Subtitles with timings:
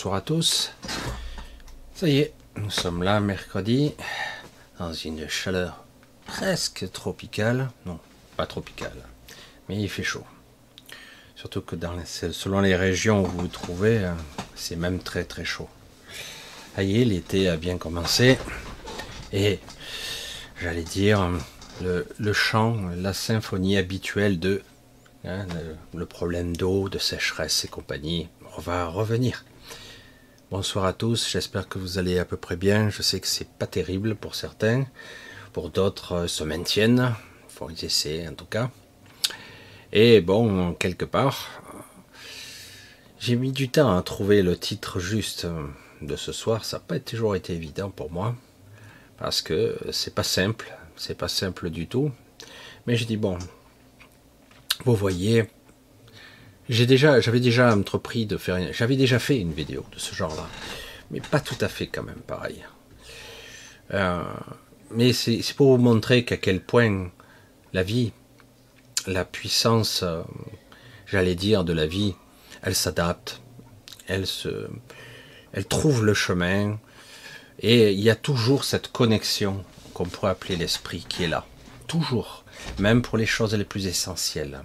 [0.00, 0.72] bonsoir à tous.
[1.94, 3.92] Ça y est, nous sommes là mercredi,
[4.78, 5.84] dans une chaleur
[6.24, 7.68] presque tropicale.
[7.84, 7.98] Non,
[8.34, 8.96] pas tropicale,
[9.68, 10.24] mais il fait chaud.
[11.36, 14.14] Surtout que dans selon les régions où vous vous trouvez, euh,
[14.54, 15.68] c'est même très très chaud.
[16.74, 18.38] Ça y est, l'été a bien commencé.
[19.34, 19.58] Et
[20.62, 21.28] j'allais dire,
[21.82, 24.62] le, chant, la symphonie habituelle de
[25.26, 25.44] hein,
[25.92, 29.44] le, problème d'eau, de sécheresse et compagnie, on va revenir.
[30.50, 32.90] Bonsoir à tous, j'espère que vous allez à peu près bien.
[32.90, 34.84] Je sais que c'est pas terrible pour certains,
[35.52, 37.14] pour d'autres euh, se maintiennent,
[37.48, 38.68] il faut essayer en tout cas.
[39.92, 41.46] Et bon, quelque part,
[43.20, 45.46] j'ai mis du temps à trouver le titre juste
[46.02, 46.64] de ce soir.
[46.64, 48.34] Ça n'a pas toujours été évident pour moi
[49.18, 52.10] parce que c'est pas simple, c'est pas simple du tout.
[52.88, 53.38] Mais j'ai dit bon,
[54.84, 55.48] vous voyez,
[56.70, 60.48] j'avais déjà entrepris de faire, j'avais déjà fait une vidéo de ce genre-là,
[61.10, 62.64] mais pas tout à fait quand même pareil.
[63.92, 64.22] Euh,
[64.92, 67.10] mais c'est pour vous montrer qu'à quel point
[67.72, 68.12] la vie,
[69.06, 70.22] la puissance, euh,
[71.06, 72.14] j'allais dire, de la vie,
[72.62, 73.40] elle s'adapte,
[74.06, 74.68] elle se,
[75.52, 76.78] elle trouve le chemin,
[77.58, 81.46] et il y a toujours cette connexion qu'on pourrait appeler l'esprit qui est là.
[81.88, 82.44] Toujours.
[82.78, 84.62] Même pour les choses les plus essentielles.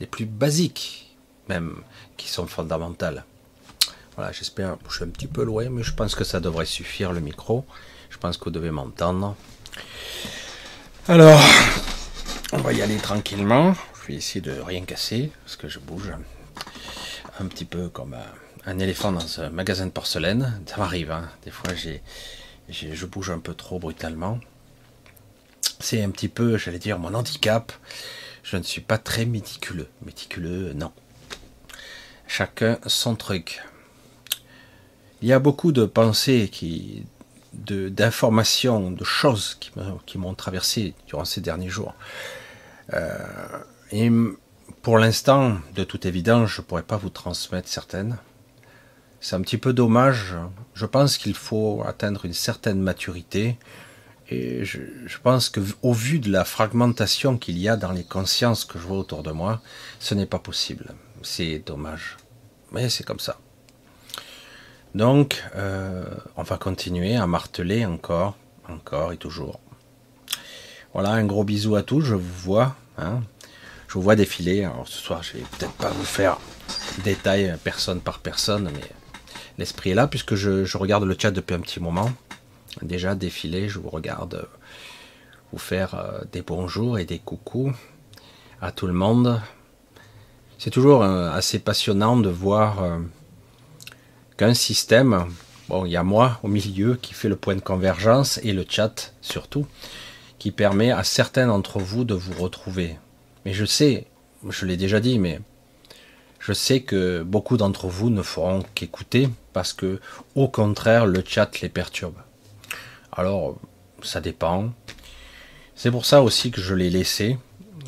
[0.00, 1.09] Les plus basiques,
[1.50, 1.82] même,
[2.16, 3.24] qui sont fondamentales.
[4.16, 7.12] Voilà, j'espère, je suis un petit peu loin, mais je pense que ça devrait suffire
[7.12, 7.64] le micro.
[8.08, 9.36] Je pense que vous devez m'entendre.
[11.08, 11.40] Alors,
[12.52, 13.74] on va y aller tranquillement.
[14.00, 16.12] Je vais essayer de rien casser, parce que je bouge
[17.40, 18.14] un petit peu comme
[18.66, 20.60] un éléphant dans un magasin de porcelaine.
[20.66, 21.28] Ça m'arrive, hein.
[21.44, 22.02] des fois j'ai,
[22.68, 24.38] je bouge un peu trop brutalement.
[25.80, 27.72] C'est un petit peu, j'allais dire, mon handicap.
[28.42, 29.88] Je ne suis pas très méticuleux.
[30.04, 30.92] Méticuleux, non.
[32.32, 33.60] Chacun son truc.
[35.20, 37.04] Il y a beaucoup de pensées qui,
[37.52, 39.58] d'informations, de, choses
[40.06, 41.92] qui, m'ont traversé durant ces derniers jours.
[42.94, 43.18] Euh,
[43.90, 44.12] et
[44.82, 48.16] pour l'instant, de toute évidence, je ne pourrais pas vous transmettre certaines.
[49.20, 50.36] C'est un petit peu dommage.
[50.74, 53.58] Je pense qu'il faut atteindre une certaine maturité.
[54.28, 54.78] Et je,
[55.20, 58.86] pense que au vu de la fragmentation qu'il y a dans les consciences que je
[58.86, 59.60] vois autour de moi,
[59.98, 60.94] ce n'est pas possible.
[61.22, 62.16] C'est dommage.
[62.72, 63.38] Mais c'est comme ça.
[64.94, 66.04] Donc, euh,
[66.36, 68.36] on va continuer à marteler encore,
[68.68, 69.60] encore et toujours.
[70.92, 72.74] Voilà, un gros bisou à tous, je vous vois.
[72.98, 73.20] Hein.
[73.86, 74.64] Je vous vois défiler.
[74.64, 76.38] Alors ce soir, je vais peut-être pas vous faire
[77.04, 78.90] détail personne par personne, mais
[79.58, 82.10] l'esprit est là puisque je, regarde le chat depuis un petit moment.
[82.82, 84.44] Déjà défilé, je vous regarde euh,
[85.52, 87.72] vous faire euh, des bonjours et des coucous
[88.60, 89.40] à tout le monde.
[90.62, 92.84] C'est toujours euh, assez passionnant de voir
[94.36, 95.24] qu'un système,
[95.70, 98.66] bon, il y a moi au milieu qui fait le point de convergence et le
[98.68, 99.66] chat surtout,
[100.38, 102.98] qui permet à certains d'entre vous de vous retrouver.
[103.46, 104.06] Mais je sais,
[104.46, 105.40] je l'ai déjà dit, mais
[106.40, 109.98] je sais que beaucoup d'entre vous ne feront qu'écouter parce que,
[110.34, 112.18] au contraire, le chat les perturbe.
[113.12, 113.56] Alors,
[114.02, 114.74] ça dépend.
[115.74, 117.38] C'est pour ça aussi que je l'ai laissé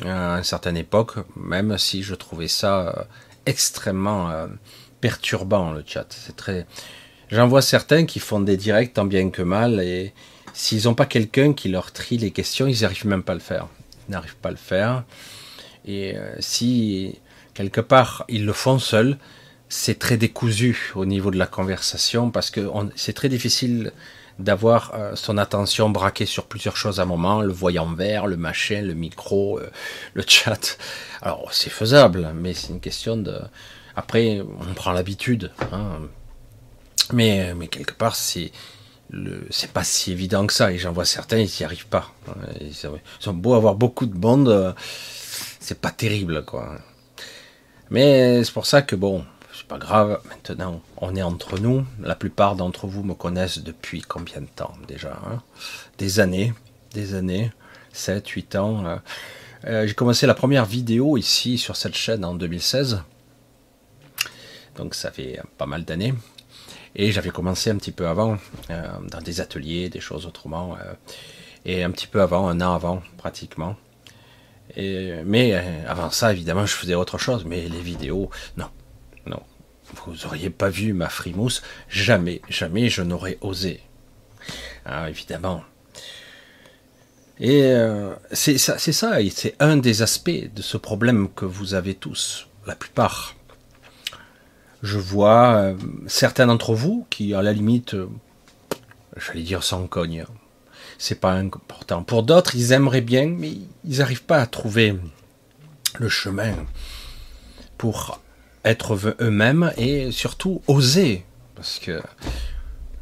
[0.05, 3.03] à une certaine époque, même si je trouvais ça euh,
[3.45, 4.47] extrêmement euh,
[5.01, 6.05] perturbant le chat.
[6.09, 6.65] C'est très.
[7.29, 10.13] J'en vois certains qui font des directs tant bien que mal et
[10.53, 13.41] s'ils n'ont pas quelqu'un qui leur trie les questions, ils n'arrivent même pas à le
[13.41, 13.67] faire.
[14.07, 15.03] Ils n'arrivent pas à le faire.
[15.85, 17.19] Et euh, si
[17.53, 19.17] quelque part, ils le font seuls.
[19.69, 23.91] C'est très décousu au niveau de la conversation parce que c'est très difficile
[24.39, 28.37] d'avoir euh, son attention braquée sur plusieurs choses à un moment, le voyant vert, le
[28.37, 29.69] machin, le micro, euh,
[30.13, 30.77] le chat.
[31.21, 33.39] Alors c'est faisable, mais c'est une question de.
[33.95, 35.51] Après, on prend l'habitude.
[35.71, 35.99] Hein.
[37.11, 38.51] Mais, mais quelque part, c'est
[39.49, 40.71] c'est pas si évident que ça.
[40.71, 42.11] Et j'en vois certains, ils n'y arrivent pas.
[42.61, 44.73] Ils ont beau avoir beaucoup de monde, euh,
[45.59, 46.77] c'est pas terrible, quoi.
[47.89, 49.23] Mais c'est pour ça que bon,
[49.77, 51.85] grave, maintenant on est entre nous.
[51.99, 55.41] La plupart d'entre vous me connaissent depuis combien de temps déjà hein?
[55.97, 56.53] Des années,
[56.93, 57.51] des années,
[57.93, 58.85] 7, 8 ans.
[58.85, 58.95] Euh,
[59.65, 63.03] euh, j'ai commencé la première vidéo ici sur cette chaîne en 2016.
[64.75, 66.13] Donc ça fait pas mal d'années.
[66.95, 68.37] Et j'avais commencé un petit peu avant,
[68.69, 70.77] euh, dans des ateliers, des choses autrement.
[71.65, 73.75] et un petit peu avant, un an avant pratiquement
[74.77, 77.45] mais euh, avant ça, évidemment, je faisais autre chose.
[77.45, 78.67] Mais les vidéos, non.
[80.05, 81.61] Vous n'auriez pas vu ma frimousse.
[81.89, 83.81] Jamais, jamais je n'aurais osé.
[84.85, 85.63] Ah, évidemment.
[87.39, 91.73] Et euh, c'est ça, c'est ça, c'est un des aspects de ce problème que vous
[91.73, 93.35] avez tous, la plupart.
[94.83, 95.75] Je vois euh,
[96.07, 98.07] certains d'entre vous qui, à la limite, euh,
[99.17, 100.25] j'allais dire sans cogne.
[100.97, 102.03] C'est pas important.
[102.03, 103.53] Pour d'autres, ils aimeraient bien, mais
[103.83, 104.95] ils n'arrivent pas à trouver
[105.99, 106.53] le chemin
[107.77, 108.21] pour
[108.65, 111.25] être eux-mêmes et surtout oser.
[111.55, 112.01] Parce que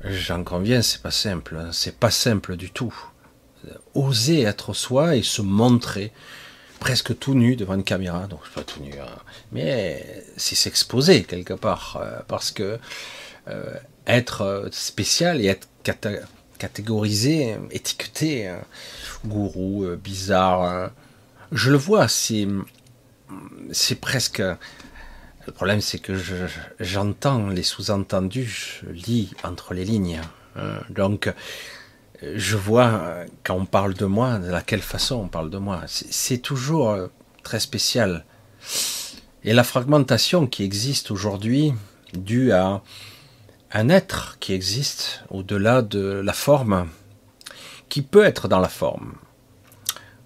[0.04, 1.58] j'en conviens, c'est pas simple.
[1.60, 1.70] Hein.
[1.72, 2.94] C'est pas simple du tout.
[3.94, 6.12] Oser être soi et se montrer
[6.82, 8.28] presque tout nu devant une caméra.
[8.28, 9.06] Donc, pas tout nu, hein.
[9.52, 12.00] mais c'est s'exposer quelque part.
[12.02, 12.80] Euh, parce que
[13.48, 13.74] euh,
[14.08, 15.68] être spécial et être
[16.58, 18.62] catégorisé, étiqueté, hein,
[19.26, 20.90] gourou, euh, bizarre,
[21.52, 22.48] je le vois, c'est
[23.72, 24.44] c'est presque.
[25.52, 26.14] Le problème, c'est que
[26.80, 30.22] j'entends les sous-entendus, je lis entre les lignes.
[30.56, 30.80] Hein.
[30.90, 31.30] donc,
[32.24, 35.82] je vois quand on parle de moi, de laquelle façon on parle de moi.
[35.88, 37.08] C'est toujours euh,
[37.44, 38.24] très spécial.
[39.44, 41.74] Et la fragmentation qui existe aujourd'hui,
[42.14, 42.82] due à
[43.74, 46.88] un être qui existe au-delà de la forme,
[47.90, 49.16] qui peut être dans la forme,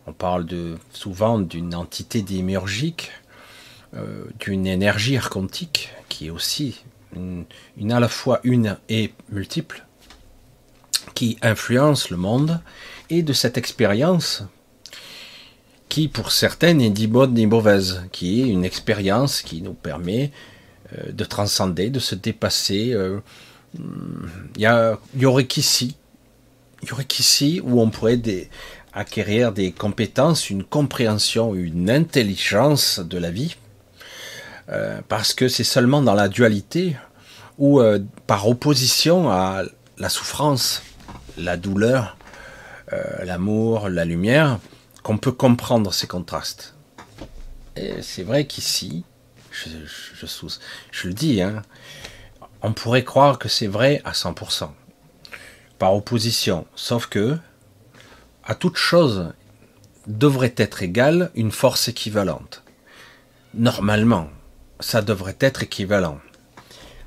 [0.06, 0.46] on parle
[0.94, 3.25] souvent d'une entité démiurgique, euh,
[4.40, 6.84] d'une énergie archontique qui est aussi
[7.16, 9.86] une, à la fois une et multiple,
[11.14, 12.62] qui influence le monde,
[13.10, 14.44] et de cette expérience
[15.90, 20.32] qui pour certains n'est ni bonne ni mauvaise, qui est une expérience qui nous permet
[20.98, 22.92] euh, de transcender, de se dépasser.
[22.94, 23.20] Euh,
[24.58, 25.96] il y, y aurait qu'ici,
[26.82, 28.20] il y aurait qu'ici où on pourrait
[28.94, 33.56] acquérir des compétences, une compréhension, une intelligence de la vie,
[34.70, 36.96] euh, parce que c'est seulement dans la dualité
[37.58, 39.64] ou euh, par opposition à
[39.98, 40.82] la souffrance,
[41.38, 42.18] la douleur,
[42.94, 44.60] euh, l'amour, la lumière,
[45.04, 46.76] qu'on peut comprendre ces contrastes.
[47.76, 49.04] Et c'est vrai qu'ici,
[49.52, 51.62] je, le dis, hein,
[52.62, 54.70] on pourrait croire que c'est vrai à 100%,
[55.78, 57.38] par opposition, sauf que
[58.44, 59.34] à toute chose
[60.08, 62.64] devrait être égale une force équivalente.
[63.54, 64.30] Normalement,
[64.80, 66.20] ça devrait être équivalent.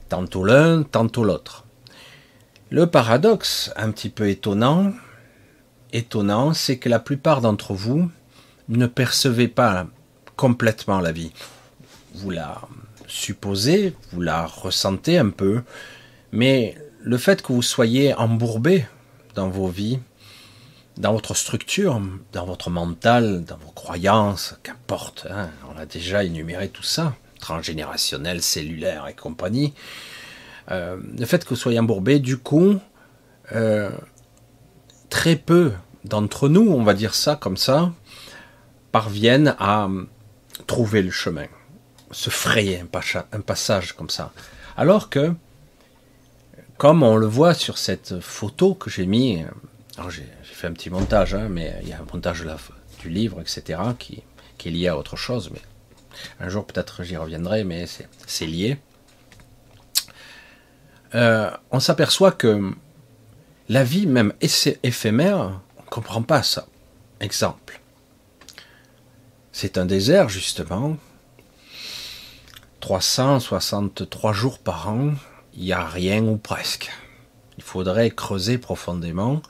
[0.08, 1.64] Tantôt l'un, tantôt l'autre.
[2.70, 4.92] Le paradoxe, un petit peu étonnant,
[5.92, 8.10] étonnant, c'est que la plupart d'entre vous
[8.68, 9.87] ne percevez pas
[10.37, 11.32] complètement la vie.
[12.14, 12.60] Vous la
[13.06, 15.62] supposez, vous la ressentez un peu,
[16.32, 18.87] mais le fait que vous soyez embourbé
[19.34, 19.98] dans vos vies,
[20.98, 22.00] dans votre structure,
[22.32, 28.42] dans votre mental, dans vos croyances, qu'importe, hein, on a déjà énuméré tout ça, transgénérationnel,
[28.42, 29.75] cellulaire et compagnie,
[30.71, 32.78] euh, le fait que vous soyez embourbé, du coup,
[33.52, 33.90] euh,
[35.09, 35.73] très peu
[36.04, 37.92] d'entre nous, on va dire ça comme ça,
[38.92, 39.88] parviennent à
[40.66, 41.47] trouver le chemin,
[42.11, 42.83] se frayer
[43.33, 44.33] un passage comme ça.
[44.76, 45.33] Alors que,
[46.76, 49.45] comme on le voit sur cette photo que j'ai mis,
[50.09, 52.45] j'ai fait un petit montage, hein, mais il y a un montage
[53.00, 54.23] du livre, etc., qui,
[54.64, 55.50] est lié à autre chose.
[55.52, 55.61] Mais
[56.40, 57.87] un jour, peut-être, j'y reviendrai, mais
[58.26, 58.78] c'est lié.
[61.14, 62.72] Euh, on s'aperçoit que
[63.68, 64.32] la vie, même
[64.82, 66.66] éphémère, on ne comprend pas ça.
[67.20, 67.80] Exemple.
[69.52, 70.96] C'est un désert, justement.
[72.80, 75.14] 363 jours par an,
[75.54, 76.90] il n'y a rien ou presque.
[77.56, 79.42] Il faudrait creuser profondément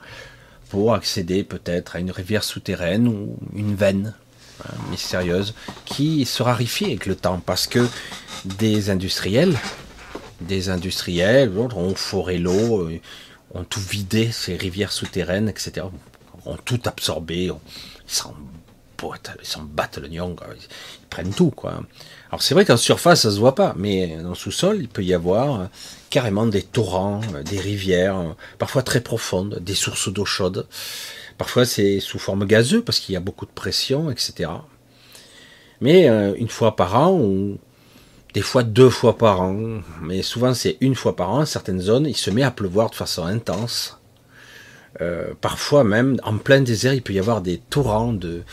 [0.69, 4.15] pour accéder peut-être à une rivière souterraine ou une veine
[4.65, 5.53] hein, mystérieuse
[5.85, 7.87] qui se raréfie avec le temps parce que
[8.45, 9.57] des industriels,
[10.41, 12.99] des industriels ont foré l'eau, euh,
[13.53, 15.87] ont tout vidé, ces rivières souterraines, etc.
[16.45, 17.55] ont tout absorbé, ils
[18.07, 18.33] s'en
[19.63, 21.51] battent le nion, ils prennent tout.
[21.51, 21.81] quoi.
[22.29, 25.03] Alors c'est vrai qu'en surface ça se voit pas, mais dans le sous-sol il peut
[25.03, 25.67] y avoir
[26.09, 30.67] carrément des torrents, euh, des rivières, euh, parfois très profondes, des sources d'eau chaude.
[31.39, 34.51] Parfois c'est sous forme gazeuse parce qu'il y a beaucoup de pression, etc.
[35.81, 37.57] Mais euh, une fois par an, ou
[38.35, 42.05] des fois deux fois par an, mais souvent c'est une fois par an, certaines zones,
[42.05, 43.97] il se met à pleuvoir de façon intense.
[45.41, 48.43] parfois même, en plein désert, il peut y avoir des torrents de,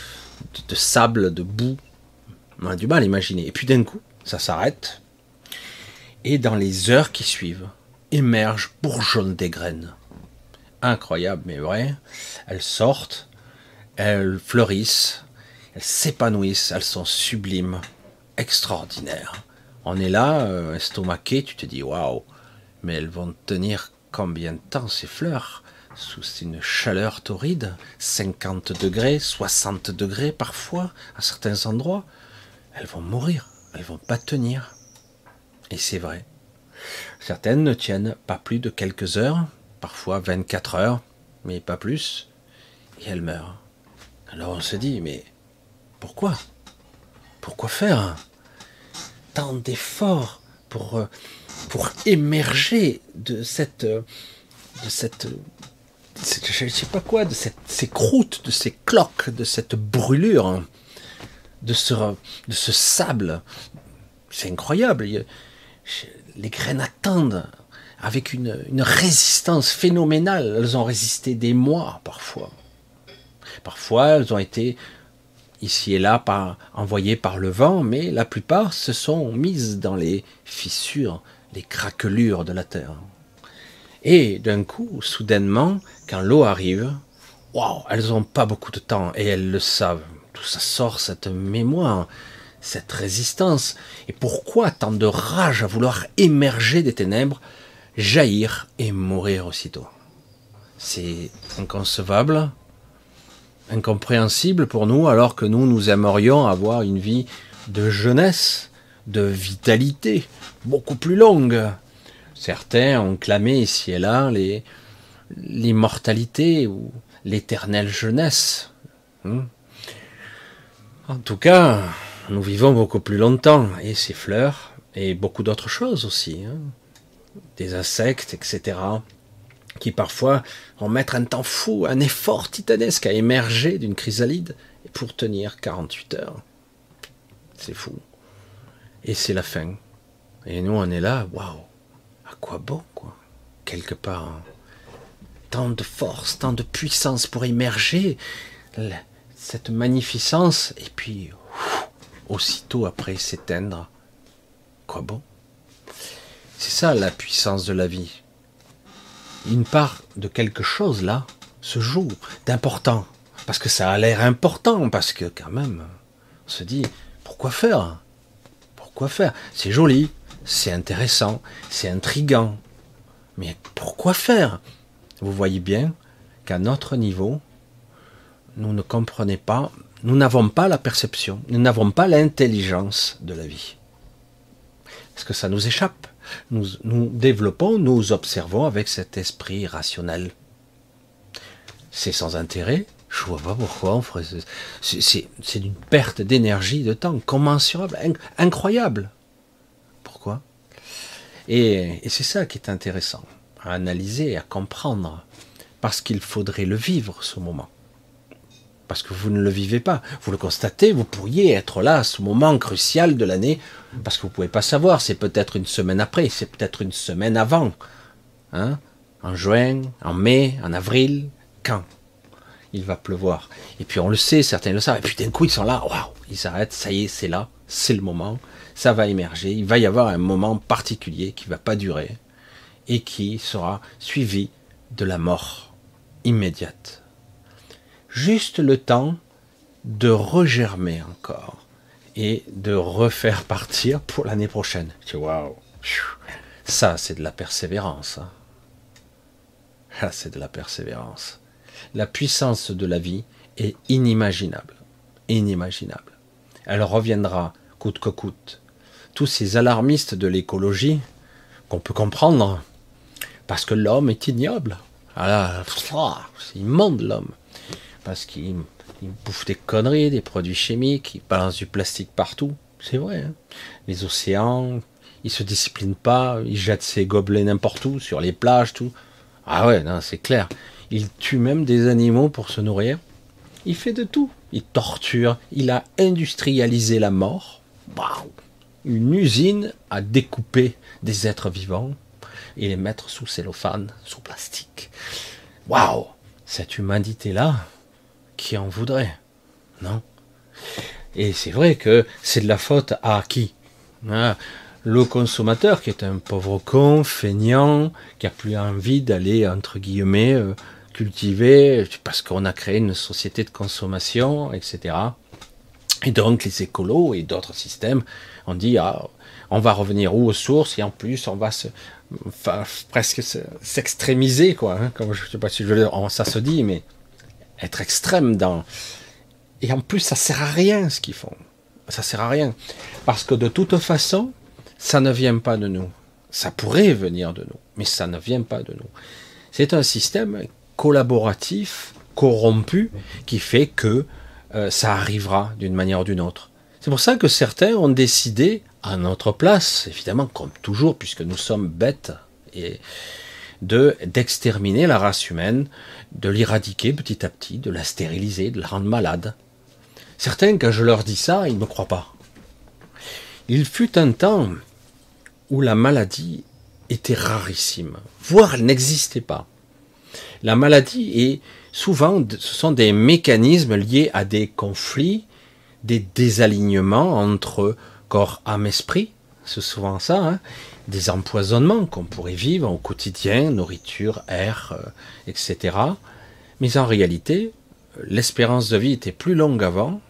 [0.68, 1.76] de, sable, de boue.
[2.62, 3.46] On a du mal à imaginer.
[3.46, 5.02] Et puis d'un coup, ça s'arrête,
[6.24, 7.68] et dans les heures qui suivent,
[8.10, 9.94] émergent, bourgeonnent des graines.
[10.82, 11.94] Incroyable, mais vrai.
[12.46, 13.28] Elles sortent,
[13.96, 15.24] elles fleurissent,
[15.74, 17.80] elles s'épanouissent, elles sont sublimes,
[18.36, 19.44] extraordinaires.
[19.84, 22.24] On est là, euh, estomaqué, tu te dis waouh,
[22.82, 25.62] mais elles vont tenir combien de temps ces fleurs?
[25.94, 32.04] Sous une chaleur torride, 50 degrés, 60 degrés parfois, à certains endroits,
[32.74, 34.74] elles vont mourir, elles vont pas tenir.
[35.70, 36.26] Et c'est vrai.
[37.18, 39.46] Certaines ne tiennent pas plus de quelques heures,
[39.86, 41.00] parfois 24 heures,
[41.44, 42.28] mais pas plus,
[43.00, 43.62] et elles meurent.
[44.32, 45.24] Alors on se dit, mais
[46.00, 46.36] pourquoi?
[47.40, 48.16] Pourquoi faire
[49.32, 51.06] tant d'efforts pour, euh,
[51.68, 54.02] pour émerger de cette, euh,
[54.84, 55.28] de cette,
[56.16, 60.64] je ne sais pas quoi, de cette, ces croûtes, de ces cloques, de cette brûlure,
[61.62, 63.40] de ce, de ce sable?
[64.30, 65.24] C'est incroyable.
[66.34, 67.46] Les graines attendent
[68.00, 70.56] avec une, résistance phénoménale.
[70.58, 72.50] Elles ont résisté des mois parfois.
[73.64, 74.76] Parfois, elles ont été
[75.62, 76.22] ici et là
[76.74, 81.22] envoyées par le vent, mais la plupart se sont mises dans les fissures,
[81.54, 82.94] les craquelures de la terre.
[84.02, 86.92] Et d'un coup, soudainement, quand l'eau arrive,
[87.54, 90.04] waouh, elles n'ont pas beaucoup de temps et elles le savent.
[90.32, 92.06] Tout ça sort, cette mémoire,
[92.60, 93.76] cette résistance?
[94.06, 97.40] Et pourquoi tant de rage à vouloir émerger des ténèbres,
[97.96, 99.86] jaillir et mourir aussitôt
[100.78, 102.50] C'est inconcevable,
[103.70, 107.26] incompréhensible pour nous, alors que nous, nous aimerions avoir une vie
[107.68, 108.70] de jeunesse,
[109.06, 110.26] de vitalité,
[110.64, 111.70] beaucoup plus longue.
[112.34, 114.30] Certains ont clamé ici et là
[115.36, 116.92] l'immortalité ou
[117.24, 118.70] l'éternelle jeunesse.
[119.24, 119.44] Hmm.
[121.08, 121.82] En tout cas,
[122.28, 126.58] nous vivons beaucoup plus longtemps, et ces fleurs, et beaucoup d'autres choses aussi, hein.
[127.56, 128.76] Des insectes, etc
[129.78, 130.42] qui parfois
[130.78, 134.56] vont mettre un temps fou, un effort titanesque à émerger d'une chrysalide
[134.92, 136.42] pour tenir 48 heures.
[137.56, 137.98] C'est fou.
[139.04, 139.74] Et c'est la fin.
[140.46, 141.60] Et nous, on est là, waouh,
[142.30, 143.16] à quoi bon, quoi?
[143.64, 144.40] Quelque part.
[145.50, 148.18] Tant de force, tant de puissance pour émerger,
[149.34, 151.30] cette magnificence, et puis,
[152.28, 153.88] aussitôt après s'éteindre.
[154.86, 155.22] Quoi bon?
[156.58, 158.22] C'est ça la puissance de la vie
[159.50, 161.26] une part de quelque chose là
[161.60, 162.08] se joue
[162.46, 163.06] d'important.
[163.46, 165.84] Parce que ça a l'air important, parce que quand même,
[166.46, 166.84] on se dit,
[167.22, 167.98] pourquoi faire?
[168.74, 169.32] Pourquoi faire?
[169.54, 170.10] C'est joli,
[170.44, 172.56] c'est intéressant, c'est intrigant.
[173.36, 174.60] Mais pourquoi faire?
[175.20, 175.92] Vous voyez bien
[176.44, 177.40] qu'à notre niveau,
[178.56, 179.70] nous ne comprenons pas,
[180.02, 183.76] nous n'avons pas la perception, nous n'avons pas l'intelligence de la vie.
[185.14, 186.06] Parce que ça nous échappe?
[186.50, 190.30] Nous, développons, nous observons avec cet esprit rationnel.
[191.90, 194.24] C'est sans intérêt, je vois pas pourquoi on ferait.
[194.80, 197.98] C'est une perte d'énergie, de temps commensurable,
[198.38, 199.10] incroyable.
[200.02, 200.42] Pourquoi?
[201.48, 203.24] Et, et c'est ça qui est intéressant
[203.62, 205.24] à analyser, à comprendre,
[205.80, 207.68] parce qu'il faudrait le vivre ce moment
[208.88, 210.02] parce que vous ne le vivez pas.
[210.22, 213.58] Vous le constatez, vous pourriez être là à ce moment crucial de l'année,
[214.04, 216.92] parce que vous ne pouvez pas savoir, c'est peut-être une semaine après, c'est peut-être une
[216.92, 217.72] semaine avant.
[218.52, 218.78] Hein?
[219.22, 221.30] En juin, en mai, en avril,
[221.62, 221.84] quand?
[222.72, 223.48] Il va pleuvoir.
[223.80, 225.82] Et puis on le sait, certains le savent, et puis d'un coup ils sont là,
[225.84, 228.38] waouh, ils s'arrêtent, ça y est, c'est là, c'est le moment,
[228.74, 232.18] ça va émerger, il va y avoir un moment particulier qui ne va pas durer,
[232.88, 234.50] et qui sera suivi
[234.92, 235.74] de la mort
[236.24, 237.02] immédiate
[238.16, 239.14] juste le temps
[239.84, 241.58] de regermer encore
[242.16, 244.90] et de refaire partir pour l'année prochaine.
[245.12, 245.54] Waouh,
[246.64, 248.18] ça c'est de la persévérance.
[250.02, 251.40] Ah, c'est de la persévérance.
[251.94, 253.24] La puissance de la vie
[253.56, 254.74] est inimaginable,
[255.30, 256.12] inimaginable.
[256.66, 258.60] Elle reviendra coûte que coûte.
[259.14, 261.00] Tous ces alarmistes de l'écologie
[261.70, 262.62] qu'on peut comprendre,
[263.46, 264.76] parce que l'homme est ignoble.
[265.16, 265.62] Ah
[266.38, 267.32] c'est immonde l'homme
[268.06, 268.54] parce qu'ils
[269.24, 272.52] bouffent des conneries, des produits chimiques, ils balancent du plastique partout.
[272.78, 273.24] C'est vrai.
[273.24, 273.32] Hein.
[273.88, 274.80] les océans,
[275.24, 278.92] ils se disciplinent pas, ils jettent ces gobelets n'importe où, sur les plages, tout.
[279.44, 280.48] Ah ouais, c'est clair.
[280.92, 283.00] Il tue même des animaux pour se nourrir.
[283.64, 284.30] Il fait de tout.
[284.52, 285.36] Il torture.
[285.50, 287.60] Il a industrialisé la mort.
[287.96, 288.30] Waouh
[288.84, 291.90] Une usine à découper des êtres vivants
[292.56, 294.90] et les mettre sous cellophane, sous plastique.
[295.68, 296.06] Waouh
[296.44, 297.56] Cette humanité-là,
[298.36, 299.18] qui en voudrait
[299.82, 300.02] Non?
[301.14, 303.54] Et c'est vrai que c'est de la faute à qui?
[304.08, 304.36] Hein
[304.84, 310.34] Le consommateur qui est un pauvre con, feignant, qui a plus envie d'aller, entre guillemets,
[310.34, 310.54] euh,
[310.92, 314.94] cultiver, parce qu'on a créé une société de consommation, etc.
[316.04, 318.02] Et donc les écolos et d'autres systèmes
[318.46, 319.08] ont dit ah,
[319.50, 321.68] on va revenir aux sources et en plus on va se,
[322.90, 323.22] presque
[323.60, 324.78] s'extrémiser quoi.
[324.80, 326.82] Hein, comme je sais pas si je veux dire, ça se dit, mais
[327.60, 328.64] être extrême dans.
[329.62, 331.34] Et en plus, ça sert à rien ce qu'ils font.
[331.88, 332.54] Ça sert à rien.
[333.04, 334.32] Parce que de toute façon,
[334.78, 335.88] ça ne vient pas de nous.
[336.30, 338.88] Ça pourrait venir de nous, mais ça ne vient pas de nous.
[339.52, 340.42] C'est un système
[340.76, 342.90] collaboratif, corrompu,
[343.24, 344.04] qui fait que
[344.54, 346.50] euh, ça arrivera d'une manière ou d'une autre.
[346.80, 351.36] C'est pour ça que certains ont décidé, à notre place, évidemment, comme toujours, puisque nous
[351.36, 352.12] sommes bêtes,
[352.54, 352.80] et
[353.62, 355.68] de d'exterminer la race humaine,
[356.20, 359.34] de l'éradiquer petit à petit, de la stériliser, de la rendre malade.
[360.18, 362.14] Certains, quand je leur dis ça, ils ne me croient pas.
[363.48, 364.50] Il fut un temps
[365.50, 366.42] où la maladie
[366.88, 369.46] était rarissime, voire elle n'existait pas.
[370.42, 371.40] La maladie est
[371.72, 375.26] souvent, ce sont des mécanismes liés à des conflits,
[375.84, 377.76] des désalignements entre
[378.08, 379.12] corps, âme, esprit.
[379.44, 380.40] C'est souvent ça, hein.
[380.88, 384.88] Des empoisonnements qu'on pourrait vivre au quotidien, nourriture, air, euh,
[385.26, 385.76] etc.
[386.60, 387.52] Mais en réalité,
[388.04, 390.00] l'espérance de vie était plus longue avant,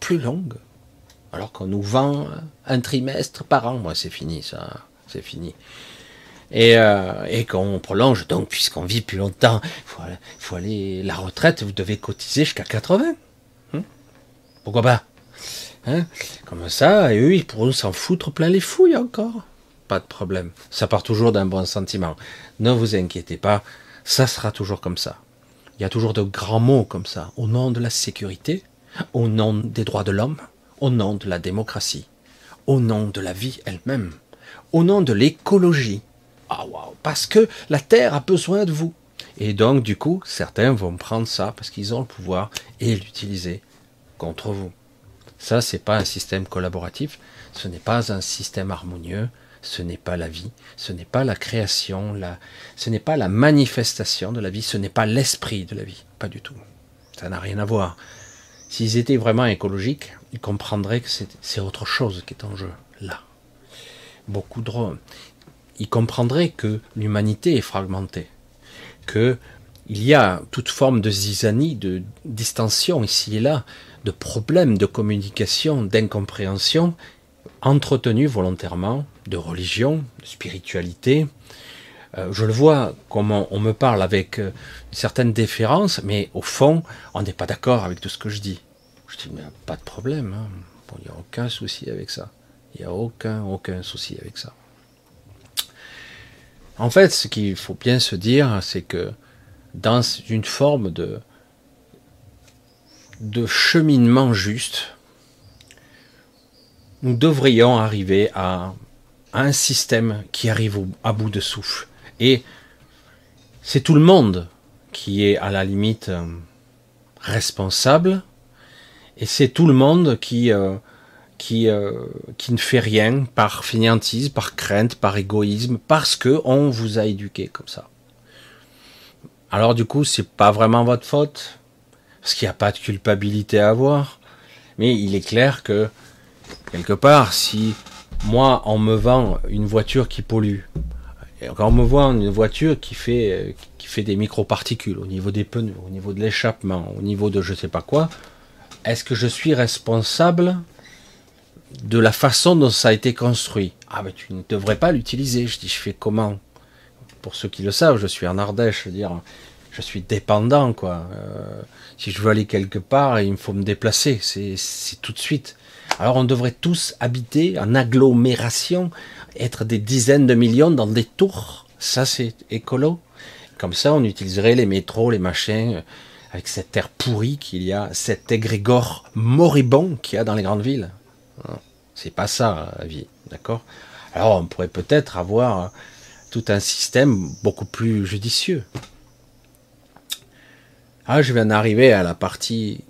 [0.00, 0.54] plus longue,
[1.32, 2.28] alors qu'on nous vend
[2.66, 3.78] un trimestre par an.
[3.78, 5.54] Moi, c'est fini, ça, c'est fini.
[6.50, 11.02] Et, euh, qu'on prolonge, donc, puisqu'on vit plus longtemps, il faut, aller.
[11.02, 13.14] La retraite, vous devez cotiser jusqu'à 80.
[13.74, 13.82] Hein?
[14.64, 15.02] Pourquoi pas?
[15.86, 16.06] Hein?
[16.46, 19.44] Comme ça, eux, ils pourront s'en foutre plein les fouilles encore.
[19.88, 20.50] Pas de problème.
[20.70, 22.14] Ça part toujours d'un bon sentiment.
[22.60, 23.62] Ne vous inquiétez pas,
[24.04, 25.16] ça sera toujours comme ça.
[25.78, 28.64] Il y a toujours de grands mots comme ça, au nom de la sécurité,
[29.14, 30.36] au nom des droits de l'homme,
[30.80, 32.06] au nom de la démocratie,
[32.66, 34.12] au nom de la vie elle-même,
[34.72, 36.02] au nom de l'écologie.
[36.50, 38.92] Ah waouh, parce que la Terre a besoin de vous.
[39.38, 43.62] Et donc, du coup, certains vont prendre ça parce qu'ils ont le pouvoir et l'utiliser
[44.18, 44.72] contre vous.
[45.38, 47.18] Ça, c'est pas un système collaboratif,
[47.52, 49.28] ce n'est pas un système harmonieux,
[49.62, 52.38] ce n'est pas la vie, ce n'est pas la création, la...
[52.76, 56.04] ce n'est pas la manifestation de la vie, ce n'est pas l'esprit de la vie,
[56.18, 56.54] pas du tout.
[57.18, 57.96] Ça n'a rien à voir.
[58.68, 63.20] S'ils étaient vraiment écologiques, ils comprendraient que c'est autre chose qui est en jeu, là.
[64.28, 64.72] Beaucoup de...
[65.78, 68.28] Ils comprendraient que l'humanité est fragmentée,
[69.06, 69.38] que
[69.88, 73.64] il y a toute forme de zizanie, de distension ici et là,
[74.04, 76.94] de problèmes de communication, d'incompréhension,
[77.62, 81.26] entretenus volontairement, de religion, de spiritualité.
[82.16, 84.50] Euh, je le vois comment on me parle avec euh,
[84.90, 86.82] une certaine déférence, mais au fond,
[87.14, 88.60] on n'est pas d'accord avec tout ce que je dis.
[89.08, 90.48] Je dis, mais pas de problème, hein.
[90.98, 92.30] il n'y a aucun souci avec ça.
[92.74, 94.52] Il n'y a aucun, aucun souci avec ça.
[96.78, 99.12] En fait, ce qu'il faut bien se dire, c'est que
[99.74, 101.20] dans une forme de,
[103.20, 104.94] de cheminement juste,
[107.02, 108.74] nous devrions arriver à,
[109.32, 111.88] un système qui arrive à bout de souffle.
[112.20, 112.42] Et
[113.62, 114.48] c'est tout le monde
[114.92, 116.24] qui est à la limite euh,
[117.20, 118.22] responsable,
[119.16, 120.76] et c'est tout le monde qui, euh,
[121.36, 121.92] qui, euh,
[122.38, 127.04] qui ne fait rien par fainéantise, par crainte, par égoïsme, parce que on vous a
[127.04, 127.88] éduqué comme ça.
[129.50, 131.58] Alors du coup, c'est pas vraiment votre faute,
[132.20, 134.20] parce qu'il n'y a pas de culpabilité à avoir,
[134.78, 135.88] mais il est clair que
[136.70, 137.74] quelque part, si
[138.24, 140.60] moi, on me vend une voiture qui pollue,
[141.40, 145.30] et quand on me vend une voiture qui fait, qui fait des microparticules au niveau
[145.30, 148.08] des pneus, au niveau de l'échappement, au niveau de je sais pas quoi,
[148.84, 150.56] est-ce que je suis responsable
[151.84, 153.72] de la façon dont ça a été construit?
[153.90, 155.46] Ah mais tu ne devrais pas l'utiliser.
[155.46, 156.40] Je dis, je fais comment?
[157.20, 159.20] Pour ceux qui le savent, je suis en Ardèche, je veux dire,
[159.70, 161.06] je suis dépendant quoi.
[161.12, 161.62] Euh,
[161.98, 164.56] si je veux aller quelque part, il faut me déplacer, c'est
[165.02, 165.56] tout de suite.
[165.98, 168.90] Alors on devrait tous habiter en agglomération,
[169.36, 171.66] être des dizaines de millions dans des tours.
[171.78, 173.00] Ça c'est écolo.
[173.58, 175.82] Comme ça on utiliserait les métros, les machins,
[176.32, 180.44] avec cet air pourri qu'il y a, cet égrégore moribond qu'il y a dans les
[180.44, 180.90] grandes villes.
[181.94, 183.62] C'est pas ça la vie, d'accord?
[184.14, 185.72] Alors on pourrait peut-être avoir
[186.30, 188.62] tout un système beaucoup plus judicieux.
[191.06, 192.84] Ah, je viens d'arriver à la partie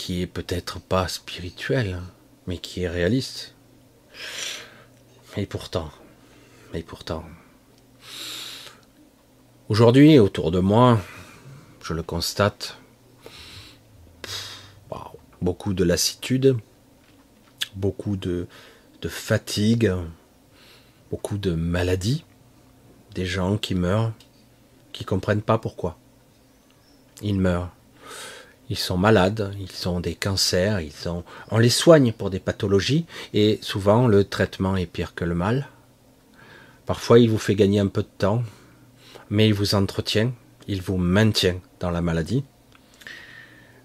[0.00, 2.00] qui est peut-être pas spirituel,
[2.46, 3.54] mais qui est réaliste.
[5.36, 5.90] Et pourtant,
[6.72, 7.22] mais pourtant,
[9.68, 10.98] aujourd'hui, autour de moi,
[11.82, 12.78] je le constate,
[15.42, 16.56] beaucoup de lassitude,
[17.74, 18.46] beaucoup de,
[19.02, 19.92] de fatigue,
[21.10, 22.24] beaucoup de maladies,
[23.14, 24.12] des gens qui meurent,
[24.92, 25.98] qui comprennent pas pourquoi.
[27.20, 27.70] Ils meurent
[28.70, 31.24] ils sont malades, ils ont des cancers, ils ont...
[31.50, 33.04] on les soigne pour des pathologies
[33.34, 35.66] et souvent le traitement est pire que le mal.
[36.86, 38.44] Parfois il vous fait gagner un peu de temps,
[39.28, 40.32] mais il vous entretient,
[40.68, 42.44] il vous maintient dans la maladie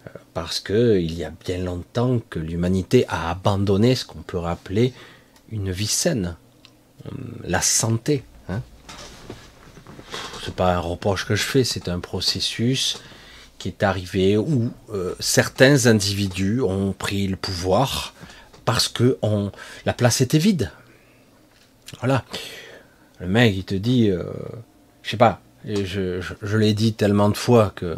[0.05, 4.37] euh, parce que il y a bien longtemps que l'humanité a abandonné ce qu'on peut
[4.37, 4.93] rappeler
[5.49, 6.37] une vie saine.
[7.43, 8.23] la santé.
[8.49, 8.61] Hein.
[10.43, 12.99] C'est pas un reproche que je fais, c'est un processus
[13.67, 18.13] est arrivé où euh, certains individus ont pris le pouvoir
[18.65, 19.51] parce que on,
[19.85, 20.71] la place était vide.
[21.99, 22.25] Voilà.
[23.19, 24.23] Le mec, il te dit, euh,
[25.03, 27.95] je sais pas, je, je, l'ai dit tellement de fois que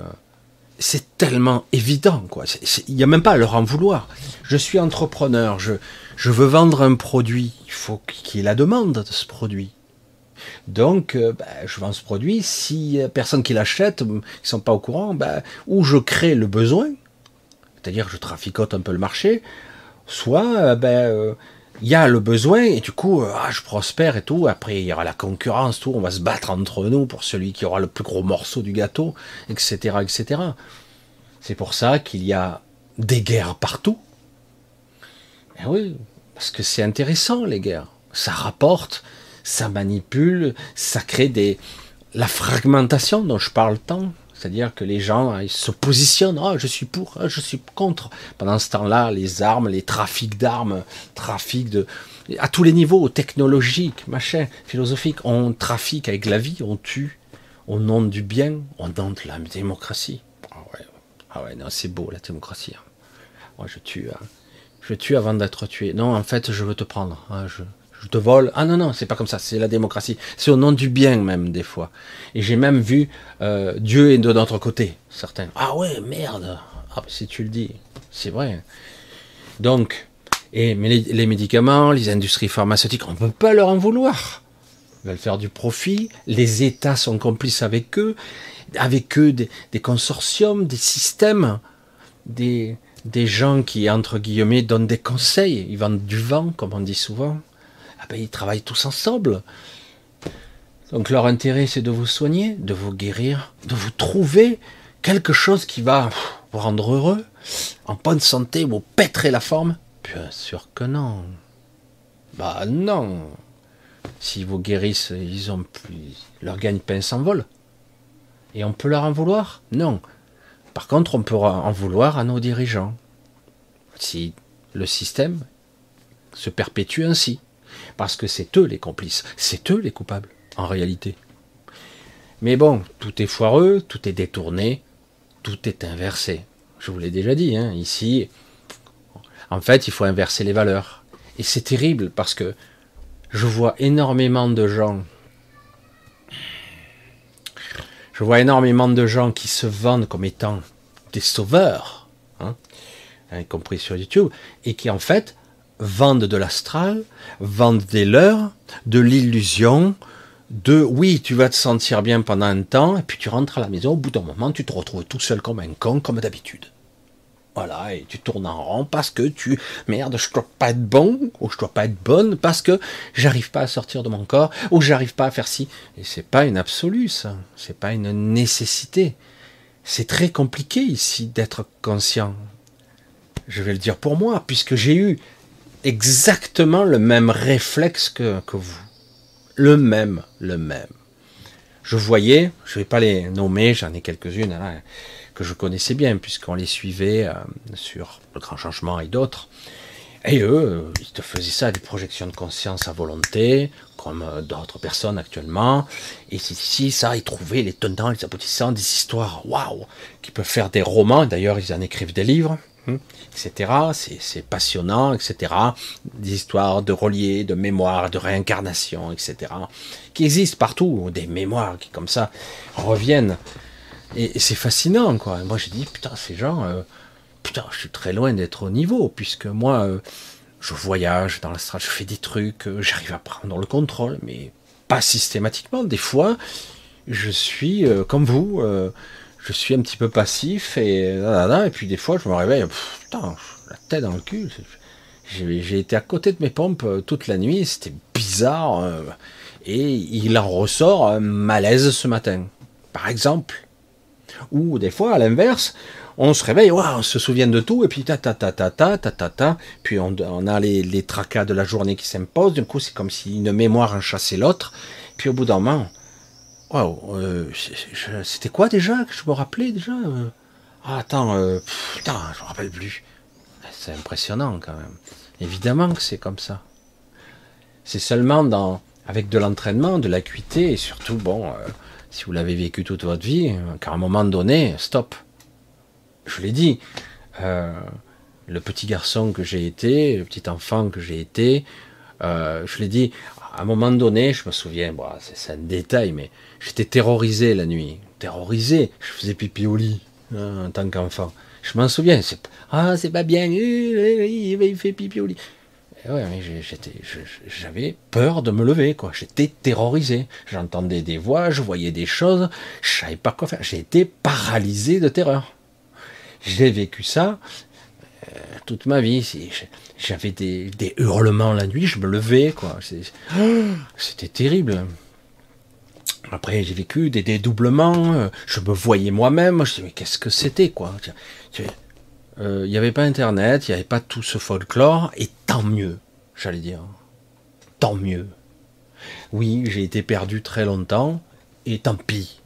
[0.77, 2.45] c'est tellement évident, quoi.
[2.87, 4.07] Il n'y a même pas à leur en vouloir.
[4.43, 5.73] Je suis entrepreneur, je,
[6.15, 9.71] je veux vendre un produit, il faut qu'il y ait la demande de ce produit.
[10.67, 12.41] Donc, euh, ben, je vends ce produit.
[12.41, 16.89] Si personne qui l'achète, ils sont pas au courant, ben, ou je crée le besoin,
[17.81, 19.41] c'est-à-dire je traficote un peu le marché,
[20.07, 21.33] soit euh, ben, euh,
[21.81, 24.47] il y a le besoin et du coup, ah, je prospère et tout.
[24.47, 25.93] Après, il y aura la concurrence, tout.
[25.95, 28.71] On va se battre entre nous pour celui qui aura le plus gros morceau du
[28.71, 29.13] gâteau,
[29.47, 30.41] etc., etc.
[31.39, 32.61] C'est pour ça qu'il y a
[32.97, 33.99] des guerres partout.
[35.61, 35.95] Eh oui,
[36.33, 37.87] parce que c'est intéressant les guerres.
[38.11, 39.03] Ça rapporte,
[39.47, 41.57] ça manipule, ça crée des
[42.13, 44.11] la fragmentation dont je parle tant.
[44.33, 48.09] C'est-à-dire que les gens ils se positionnent, oh, je suis pour, oh, je suis contre.
[48.37, 50.83] Pendant ce temps-là, les armes, les trafics d'armes,
[51.15, 51.87] trafic de
[52.39, 57.17] à tous les niveaux, technologiques, machin, philosophiques, on trafique avec la vie, on tue,
[57.67, 60.21] on nom du bien, on nom de la démocratie.
[60.51, 60.85] Ah ouais,
[61.31, 62.73] ah ouais non, c'est beau la démocratie.
[62.77, 62.83] Hein.
[63.57, 64.19] Moi, je tue, hein.
[64.81, 65.93] je tue avant d'être tué.
[65.93, 67.25] Non, en fait, je veux te prendre.
[67.29, 67.47] Hein,
[68.01, 68.51] je te vole.
[68.55, 70.17] Ah non, non, c'est pas comme ça, c'est la démocratie.
[70.37, 71.91] C'est au nom du bien même, des fois.
[72.35, 73.09] Et j'ai même vu
[73.41, 75.47] euh, Dieu est de notre côté, certains.
[75.55, 76.59] Ah ouais, merde.
[76.95, 77.71] Ah, si tu le dis,
[78.11, 78.63] c'est vrai.
[79.59, 80.07] Donc,
[80.53, 84.43] et, les, médicaments, les industries pharmaceutiques, on ne peut pas leur en vouloir.
[85.03, 86.09] Ils veulent faire du profit.
[86.25, 88.15] Les États sont complices avec eux.
[88.75, 91.59] Avec eux, des, des consortiums, des systèmes,
[92.25, 95.65] des, des gens qui, entre guillemets, donnent des conseils.
[95.69, 97.39] Ils vendent du vent, comme on dit souvent.
[98.07, 99.41] Ah ben, ils travaillent tous ensemble.
[100.91, 104.59] Donc leur intérêt, c'est de vous soigner, de vous guérir, de vous trouver
[105.01, 106.09] quelque chose qui va
[106.53, 107.25] vous rendre heureux,
[107.85, 109.77] en bonne santé, vous pèterez la forme.
[110.03, 111.25] Bien sûr que non.
[112.35, 113.27] Bah non.
[114.21, 117.45] Si vous guérissent, ils ont plus, leur gagne-pain s'envole.
[118.55, 119.61] Et on peut leur en vouloir?
[119.71, 119.99] Non.
[120.73, 122.95] Par contre, on peut en vouloir à nos dirigeants.
[123.95, 124.33] Si
[124.73, 125.41] le système
[126.33, 127.39] se perpétue ainsi.
[127.97, 131.15] Parce que c'est eux les complices, c'est eux les coupables, en réalité.
[132.41, 134.83] Mais bon, tout est foireux, tout est détourné,
[135.41, 136.45] tout est inversé.
[136.79, 138.29] Je vous l'ai déjà dit, hein, ici,
[139.49, 141.03] en fait, il faut inverser les valeurs.
[141.39, 142.53] Et c'est terrible parce que
[143.29, 145.03] je vois énormément de gens,
[148.13, 150.61] je vois énormément de gens qui se vendent comme étant
[151.13, 152.07] des sauveurs,
[152.39, 152.55] hein,
[153.31, 154.29] y compris sur YouTube,
[154.65, 155.35] et qui en fait
[155.79, 157.03] vendent de l'astral,
[157.39, 158.51] vendent des leurs,
[158.85, 159.95] de l'illusion,
[160.49, 163.61] de oui, tu vas te sentir bien pendant un temps, et puis tu rentres à
[163.61, 166.19] la maison, au bout d'un moment, tu te retrouves tout seul comme un con, comme
[166.19, 166.65] d'habitude.
[167.55, 171.31] Voilà, et tu tournes en rond parce que tu, merde, je dois pas être bon,
[171.39, 172.79] ou je dois pas être bonne, parce que
[173.15, 175.67] j'arrive pas à sortir de mon corps, ou j'arrive pas à faire ci.
[175.97, 177.35] Et c'est pas une absolue, ça.
[177.55, 179.15] C'est pas une nécessité.
[179.83, 182.35] C'est très compliqué ici d'être conscient.
[183.47, 185.19] Je vais le dire pour moi, puisque j'ai eu
[185.87, 188.79] exactement le même réflexe que, vous.
[189.55, 190.87] Le même, le même.
[191.83, 194.81] Je voyais, je ne vais pas les nommer, j'en ai quelques-unes hein,
[195.33, 197.33] que je connaissais bien, puisqu'on les suivait euh,
[197.73, 199.47] sur le grand changement et d'autres.
[200.25, 204.79] Et eux, ils te faisaient ça, des projections de conscience à volonté, comme euh, d'autres
[204.79, 205.87] personnes actuellement.
[206.31, 209.85] Et ici, ça, ils trouvaient les tenants, les aboutissants, des histoires, waouh,
[210.21, 211.25] qui peuvent faire des romans.
[211.25, 212.57] D'ailleurs, ils en écrivent des livres.
[212.87, 212.99] Hein,
[213.33, 213.71] etc.
[214.19, 215.53] C'est passionnant, etc.
[216.13, 219.35] Des histoires de reliés, de mémoire, de réincarnation, etc.
[220.13, 222.31] qui existent partout, des mémoires qui comme ça
[222.75, 223.37] reviennent.
[224.15, 225.43] Et, c'est fascinant, quoi.
[225.43, 226.81] moi j'ai dit, putain, ces gens, euh,
[227.43, 229.99] putain, je suis très loin d'être au niveau, puisque moi, euh,
[230.61, 234.51] je voyage dans l'astral, je fais des trucs, euh, j'arrive à prendre le contrôle, mais
[234.87, 235.83] pas systématiquement.
[235.83, 236.37] Des fois,
[237.07, 238.61] je suis comme vous
[239.47, 242.63] je suis un petit peu passif et nanana, et puis des fois je me réveille,
[242.63, 243.35] pff, putain,
[243.69, 244.49] la tête dans le cul.
[245.29, 248.79] J'ai été à côté de mes pompes euh, toute la nuit, c'était bizarre.
[248.83, 249.03] Euh,
[249.65, 252.45] et il en ressort un malaise ce matin,
[252.93, 253.67] par exemple.
[254.51, 255.73] Ou des fois, à l'inverse,
[256.17, 258.71] on se réveille, wow, on se souvient de tout, et puis ta ta ta ta
[258.71, 262.07] ta ta ta, ta puis on, on a les, les, tracas de la journée qui
[262.07, 264.73] s'imposent, du coup c'est comme si une mémoire en chassait l'autre,
[265.17, 265.87] puis au bout d'un moment,
[266.69, 267.49] Waouh, euh,
[268.23, 270.27] c'était quoi déjà que je me rappelais déjà euh?
[270.83, 271.59] ah, Attends, euh,
[271.95, 273.03] putain, je me rappelle plus.
[273.71, 274.95] C'est impressionnant quand même.
[275.39, 276.61] Évidemment que c'est comme ça.
[277.85, 281.53] C'est seulement dans avec de l'entraînement, de l'acuité, et surtout, bon, euh,
[282.11, 285.15] si vous l'avez vécu toute votre vie, qu'à un moment donné, stop.
[286.25, 286.81] Je l'ai dit,
[287.39, 291.63] le petit garçon que j'ai été, le petit enfant que j'ai été,
[292.19, 293.13] je l'ai dit,
[293.53, 297.65] à un moment donné, je me souviens, bon, c'est un détail, mais j'étais terrorisé la
[297.65, 297.97] nuit.
[298.19, 300.01] Terrorisé, je faisais pipi au lit
[300.35, 301.33] hein, en tant qu'enfant.
[301.61, 302.21] Je m'en souviens,
[302.71, 305.37] ah, c'est pas bien, il fait pipi au lit
[306.09, 306.61] ouais,
[307.47, 309.11] j'avais peur de me lever, quoi.
[309.13, 310.27] J'étais terrorisé.
[310.49, 312.49] J'entendais des voix, je voyais des choses,
[312.81, 313.61] je savais pas quoi faire.
[313.73, 315.53] Été paralysé de terreur.
[316.41, 317.39] J'ai vécu ça
[318.29, 319.49] euh, toute ma vie.
[319.97, 322.79] J'avais des, hurlements la nuit, je me levais, quoi.
[323.97, 324.85] C'était terrible.
[326.31, 330.17] Après, j'ai vécu des dédoublements, euh, je me voyais moi-même, je me disais, mais qu'est-ce
[330.17, 330.93] que c'était, quoi?
[332.39, 335.63] Euh, il n'y avait pas Internet, il n'y avait pas tout ce folklore, et tant
[335.63, 335.99] mieux,
[336.35, 336.81] j'allais dire.
[337.79, 338.27] Tant mieux.
[339.31, 341.21] Oui, j'ai été perdu très longtemps,
[341.65, 342.41] et tant pis.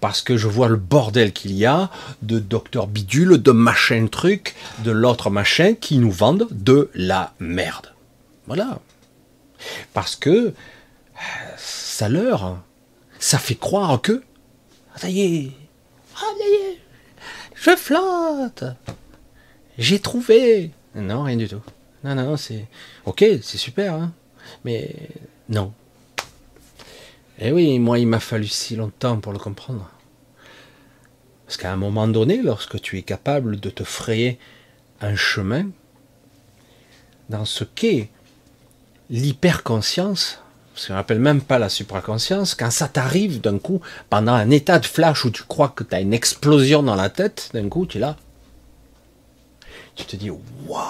[0.00, 1.90] Parce que je vois le bordel qu'il y a
[2.22, 7.92] de docteur bidule, de machin truc, de l'autre machin qui nous vendent de la merde.
[8.46, 8.80] Voilà.
[9.94, 10.52] Parce que
[11.56, 12.58] ça leur,
[13.18, 14.22] ça fait croire que,
[14.96, 15.52] ça y est,
[16.16, 16.80] ah, ça y est,
[17.54, 18.64] je flotte.
[19.78, 20.70] J'ai trouvé.
[20.94, 21.62] Non, rien du tout.
[22.04, 22.66] Non, non, c'est.
[23.04, 24.12] Ok, c'est super, hein.
[24.64, 24.94] Mais
[25.48, 25.72] non.
[27.38, 29.90] Eh oui, moi, il m'a fallu si longtemps pour le comprendre.
[31.44, 34.38] Parce qu'à un moment donné, lorsque tu es capable de te frayer
[35.00, 35.66] un chemin
[37.28, 38.08] dans ce qu'est
[39.10, 40.40] l'hyperconscience,
[40.76, 44.78] parce qu'on n'appelle même pas la supraconscience, quand ça t'arrive d'un coup, pendant un état
[44.78, 47.86] de flash où tu crois que tu as une explosion dans la tête, d'un coup,
[47.86, 48.18] tu es là.
[49.94, 50.82] Tu te dis, waouh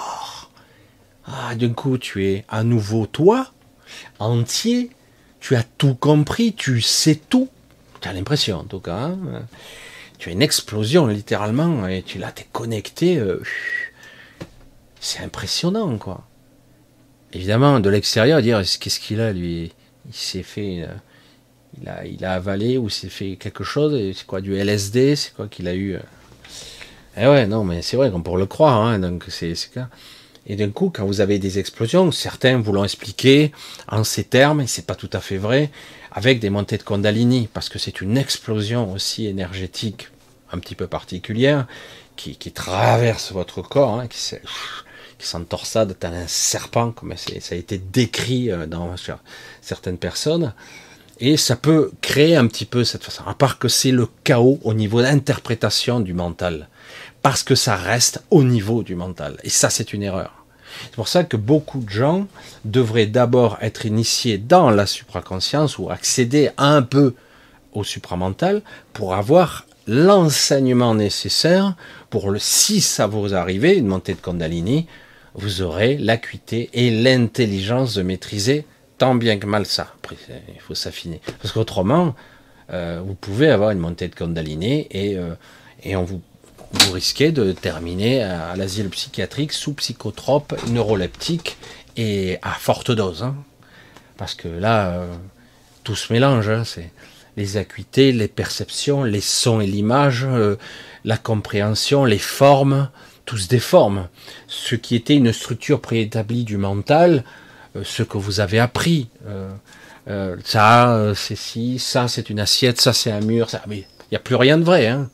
[1.25, 3.53] Ah, d'un coup, tu es à nouveau toi,
[4.19, 4.89] entier,
[5.39, 7.47] tu as tout compris, tu sais tout.
[8.01, 8.97] Tu as l'impression, en tout cas.
[8.97, 9.17] Hein.
[10.19, 13.19] tu as une explosion, littéralement, et tu l'as, t'es connecté.
[13.19, 13.41] Euh,
[14.99, 16.25] c'est impressionnant, quoi
[17.33, 19.71] évidemment, de l'extérieur, dire qu'est-ce qu'il a, lui?
[20.07, 20.83] Il s'est fait.
[20.83, 20.93] Euh,
[21.81, 25.33] il, a, il a avalé ou s'est fait quelque chose, c'est quoi, du LSD C'est
[25.33, 25.99] quoi qu'il a eu euh?
[27.19, 29.53] Eh ouais, non, mais c'est vrai qu'on pourrait le croire, hein, donc c'est.
[30.45, 33.51] Et d'un coup, quand vous avez des explosions, certains vous l'ont expliqué
[33.89, 35.71] en ces termes, et c'est pas tout à fait vrai,
[36.11, 40.09] avec des montées de Kundalini, parce que c'est une explosion aussi énergétique
[40.51, 41.65] un petit peu particulière,
[42.15, 44.35] qui, qui traverse votre corps, hein, qui,
[45.17, 48.95] qui s'entorsade tel un serpent, comme ça a été décrit euh, dans
[49.61, 50.53] certaines personnes.
[51.19, 53.23] Et ça peut créer un petit peu cette façon.
[53.25, 56.69] À part que c'est le chaos au niveau d'interprétation du mental.
[57.23, 59.37] Parce que ça reste au niveau du mental.
[59.43, 60.45] Et ça, c'est une erreur.
[60.83, 62.27] C'est pour ça que beaucoup de gens
[62.65, 67.15] devraient d'abord être initiés dans la supraconscience ou accéder un peu
[67.73, 68.61] au supramental
[68.93, 71.75] pour avoir l'enseignement nécessaire
[72.09, 74.87] pour le, si ça vous arrive, une montée de Kundalini,
[75.37, 78.65] vous aurez l'acuité et l'intelligence de maîtriser
[78.97, 79.93] tant bien que mal ça.
[79.99, 80.17] Après,
[80.53, 81.21] il faut s'affiner.
[81.41, 82.15] Parce qu'autrement,
[82.71, 85.35] euh, vous pouvez avoir une montée de Kundalini et, euh,
[85.83, 86.21] et on vous,
[86.71, 91.57] vous risquez de terminer à, l'asile psychiatrique sous psychotrope neuroleptique
[91.95, 93.23] et à forte dose.
[93.23, 93.35] Hein.
[94.17, 95.13] Parce que là, euh,
[95.83, 96.49] tout se mélange.
[96.49, 96.63] Hein.
[96.65, 96.91] c'est
[97.37, 100.25] les acuités, les perceptions, les sons et l'image,
[101.05, 102.89] la compréhension, les formes,
[103.27, 104.07] tout se déforme.
[104.47, 107.23] Ce qui était une structure préétablie du mental,
[107.75, 109.51] euh, ce que vous avez appris, euh,
[110.07, 114.11] euh, ça c'est si, ça c'est une assiette, ça c'est un mur, ça, mais il
[114.11, 114.87] n'y a plus rien de vrai.
[114.87, 115.09] Hein.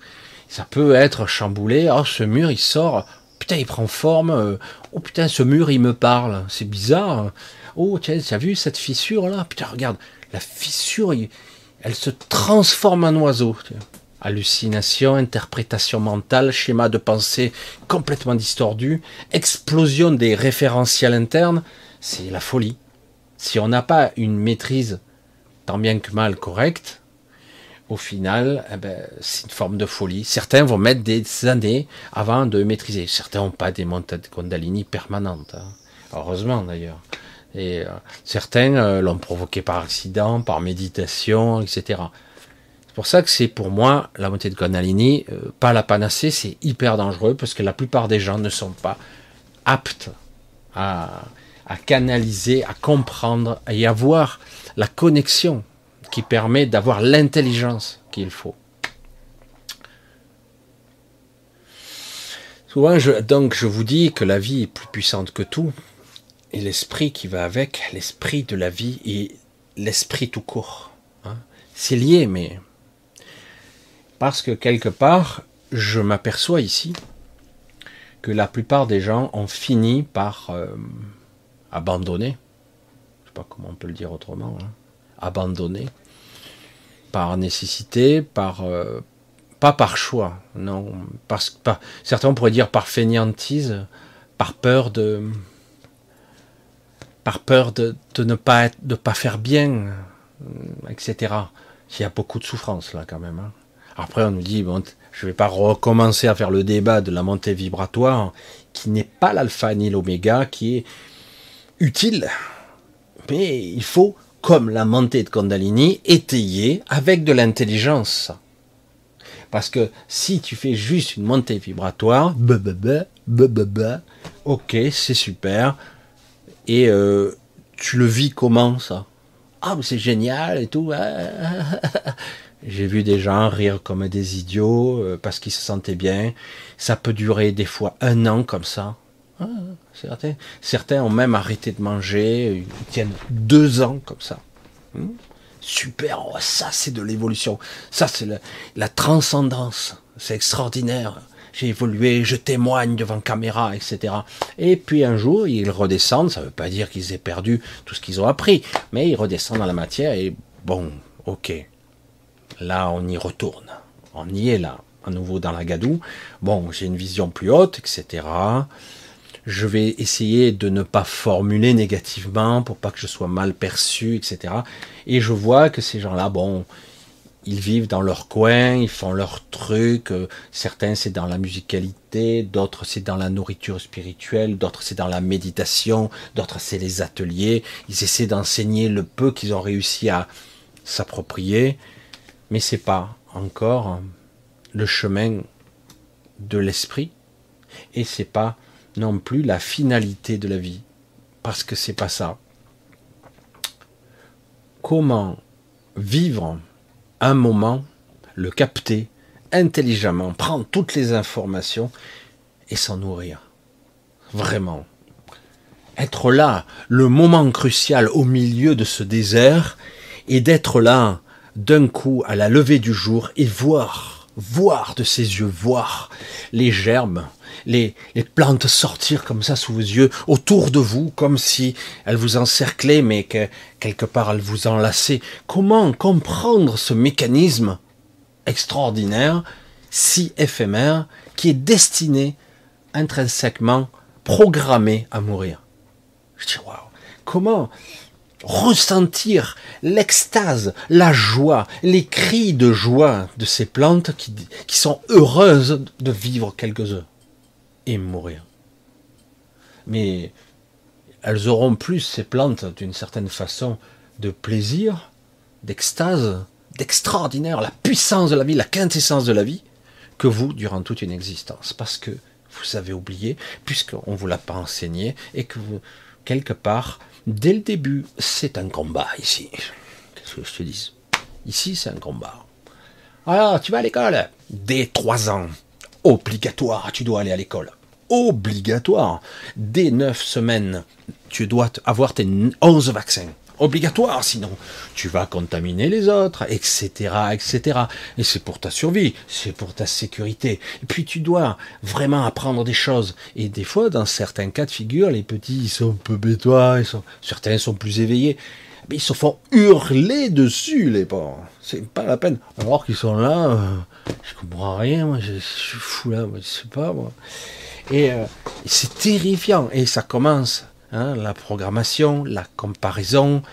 [0.48, 3.08] Ça peut être chamboulé, oh ce mur il sort,
[3.40, 4.60] putain il prend forme,
[4.94, 7.32] oh putain ce mur il me parle, c'est bizarre.
[7.76, 9.48] Oh tiens, tu as vu cette fissure là?
[9.50, 9.98] Putain regarde,
[10.32, 11.16] la fissure,
[11.82, 13.58] elle se transforme en oiseau
[14.24, 17.52] hallucination, interprétation mentale, schéma de pensée
[17.88, 21.62] complètement distordu, explosion des référentiels internes,
[22.00, 22.78] c'est la folie.
[23.38, 25.00] Si on n'a pas une maîtrise
[25.66, 27.02] tant bien que mal correcte,
[27.90, 30.24] au final, eh ben, c'est une forme de folie.
[30.24, 33.08] Certains vont mettre des années avant de maîtriser.
[33.08, 35.56] Certains n'ont pas des montées de Kundalini permanentes.
[35.56, 35.74] Hein.
[36.14, 37.00] Heureusement d'ailleurs.
[37.56, 37.86] Euh,
[38.24, 42.02] certains euh, l'ont provoqué par accident, par méditation, etc.
[42.94, 46.30] C'est pour ça que c'est pour moi la montée de Kundalini, euh, pas la panacée,
[46.30, 49.00] c'est hyper dangereux parce que la plupart des gens ne sont pas
[49.66, 50.12] aptes
[50.76, 51.24] à,
[51.88, 54.40] canaliser, à comprendre et à voir
[54.78, 55.64] la connexion
[56.12, 58.54] qui permet d'avoir l'intelligence qu'il faut.
[62.68, 65.74] Souvent, je, donc, je vous dis que la vie est plus puissante que tout,
[66.52, 69.36] et l'esprit qui va avec, l'esprit de la vie est
[69.78, 70.92] l'esprit tout court.
[71.24, 71.38] Hein.
[71.74, 72.60] C'est lié, mais
[74.20, 76.94] parce que quelque part, je m'aperçois ici
[78.22, 80.68] que la plupart des gens ont fini par euh,
[81.72, 82.38] abandonner.
[83.24, 84.58] Je sais pas comment on peut le dire autrement.
[84.62, 84.68] Hein.
[85.20, 85.88] Abandonner
[87.12, 89.02] par nécessité, par euh,
[89.60, 90.94] pas par choix, non,
[91.28, 91.70] parce que
[92.04, 93.86] certains pourraient dire par fainéantise,
[94.38, 95.30] par peur de
[97.24, 99.94] par peur de, ne pas être, de pas faire bien,
[100.90, 101.34] etc.
[101.92, 103.40] Il y a beaucoup de souffrance là quand même.
[103.40, 103.52] Hein.
[103.96, 107.24] Après on nous dit bon, je vais pas recommencer à faire le débat de la
[107.24, 108.34] montée vibratoire
[108.74, 110.86] qui n'est pas l'alpha ni l'oméga, qui est
[111.80, 112.28] utile,
[113.30, 118.32] mais il faut comme la montée de Kundalini étayer avec de l'intelligence.
[119.52, 122.36] Parce que si tu fais juste une montée vibratoire,
[124.46, 125.78] ok, c'est super,
[126.68, 127.32] et euh,
[127.78, 129.06] tu le vis comment ça?
[129.62, 130.92] Ah, c'est génial et tout.
[132.66, 136.34] J'ai vu des gens rire comme des idiots euh, parce qu'ils se sentaient bien.
[136.78, 138.96] Ça peut durer des fois un an comme ça.
[139.40, 139.48] Ah,
[139.94, 142.66] certains, certains ont même arrêté de manger.
[142.66, 144.40] Ils tiennent deux ans comme ça.
[144.94, 145.10] Hmm?
[145.60, 147.60] Super, oh, ça c'est de l'évolution.
[147.92, 148.28] Ça c'est
[148.76, 149.98] la transcendance.
[150.18, 151.22] C'est extraordinaire
[151.54, 154.14] j'ai évolué, je témoigne devant caméra, etc.
[154.58, 157.96] Et puis un jour, ils redescendent, ça ne veut pas dire qu'ils aient perdu tout
[157.96, 160.36] ce qu'ils ont appris, mais ils redescendent dans la matière et
[160.66, 160.92] bon,
[161.26, 161.54] ok,
[162.60, 163.70] là on y retourne,
[164.14, 166.00] on y est là, à nouveau dans la gadoue,
[166.42, 168.26] bon, j'ai une vision plus haute, etc.
[169.46, 174.16] Je vais essayer de ne pas formuler négativement pour pas que je sois mal perçu,
[174.16, 174.54] etc.
[175.06, 176.64] Et je vois que ces gens-là, bon,
[177.46, 180.12] ils vivent dans leur coin, ils font leur truc.
[180.12, 185.08] Euh, certains c'est dans la musicalité, d'autres c'est dans la nourriture spirituelle, d'autres c'est dans
[185.08, 187.64] la méditation, d'autres c'est les ateliers.
[187.90, 190.28] Ils essaient d'enseigner le peu qu'ils ont réussi à
[190.86, 191.78] s'approprier,
[192.54, 194.00] mais c'est pas encore
[194.74, 195.42] le chemin
[196.38, 197.10] de l'esprit
[197.96, 198.58] et c'est pas
[198.96, 200.84] non plus la finalité de la vie
[201.42, 202.38] parce que c'est pas ça.
[204.84, 205.40] Comment
[205.96, 206.60] vivre
[207.22, 207.84] un moment,
[208.36, 209.10] le capter
[209.52, 211.90] intelligemment, prendre toutes les informations
[212.70, 213.50] et s'en nourrir?
[214.32, 214.86] Vraiment.
[215.98, 219.76] Être là, le moment crucial au milieu de ce désert,
[220.28, 221.22] et d'être là
[221.56, 226.10] d'un coup à la levée du jour et voir, voir de ses yeux, voir
[226.52, 227.24] les gerbes,
[227.66, 231.76] les, les, plantes sortir comme ça sous vos yeux, autour de vous, comme si
[232.06, 233.48] elles vous encerclaient, mais que
[233.80, 235.22] quelque part elles vous enlaçaient.
[235.48, 237.78] Comment comprendre ce mécanisme
[238.46, 239.44] extraordinaire,
[239.90, 242.36] si éphémère, qui est destiné
[242.94, 243.90] intrinsèquement,
[244.24, 245.62] programmé à mourir?
[246.38, 246.76] Je dis, waouh,
[247.24, 247.70] comment
[248.44, 254.34] ressentir l'extase, la joie, les cris de joie de ces plantes qui,
[254.68, 257.08] qui sont heureuses de vivre quelques heures
[257.86, 258.46] et mourir.
[259.88, 260.32] Mais
[261.22, 263.78] elles auront plus, ces plantes, d'une certaine façon,
[264.20, 265.12] de plaisir,
[265.64, 266.44] d'extase,
[266.78, 269.64] d'extraordinaire, la puissance de la vie, la quintessence de la vie,
[270.18, 271.74] que vous durant toute une existence.
[271.74, 275.80] Parce que vous avez oublié, puisqu'on ne vous l'a pas enseigné, et que vous,
[276.26, 279.50] quelque part, dès le début, c'est un combat ici.
[279.52, 280.94] Qu'est-ce que je te dis?
[281.46, 282.46] Ici, c'est un combat.
[283.26, 284.30] Alors, tu vas à l'école?
[284.50, 285.48] Dès trois ans
[286.04, 287.72] obligatoire, tu dois aller à l'école.
[288.10, 289.22] Obligatoire.
[289.56, 290.84] Dès neuf semaines,
[291.30, 292.28] tu dois avoir tes
[292.62, 293.30] 11 vaccins.
[293.60, 294.50] Obligatoire, sinon
[294.96, 296.90] tu vas contaminer les autres, etc.,
[297.32, 297.82] etc.
[298.18, 300.60] Et c'est pour ta survie, c'est pour ta sécurité.
[300.82, 303.16] Et puis tu dois vraiment apprendre des choses.
[303.36, 306.78] Et des fois, dans certains cas de figure, les petits ils sont un peu bêtois,
[306.80, 308.38] ils sont, certains sont plus éveillés.
[308.90, 311.46] Mais ils se font hurler dessus, les pauvres.
[311.62, 312.38] C'est pas la peine.
[312.60, 313.78] Alors qu'ils sont là, euh,
[314.24, 317.12] je comprends rien, moi, je, suis fou là, moi, je sais pas, moi.
[317.92, 318.26] Et, euh,
[318.66, 319.70] c'est terrifiant.
[319.72, 323.44] Et ça commence, hein, la programmation, la comparaison.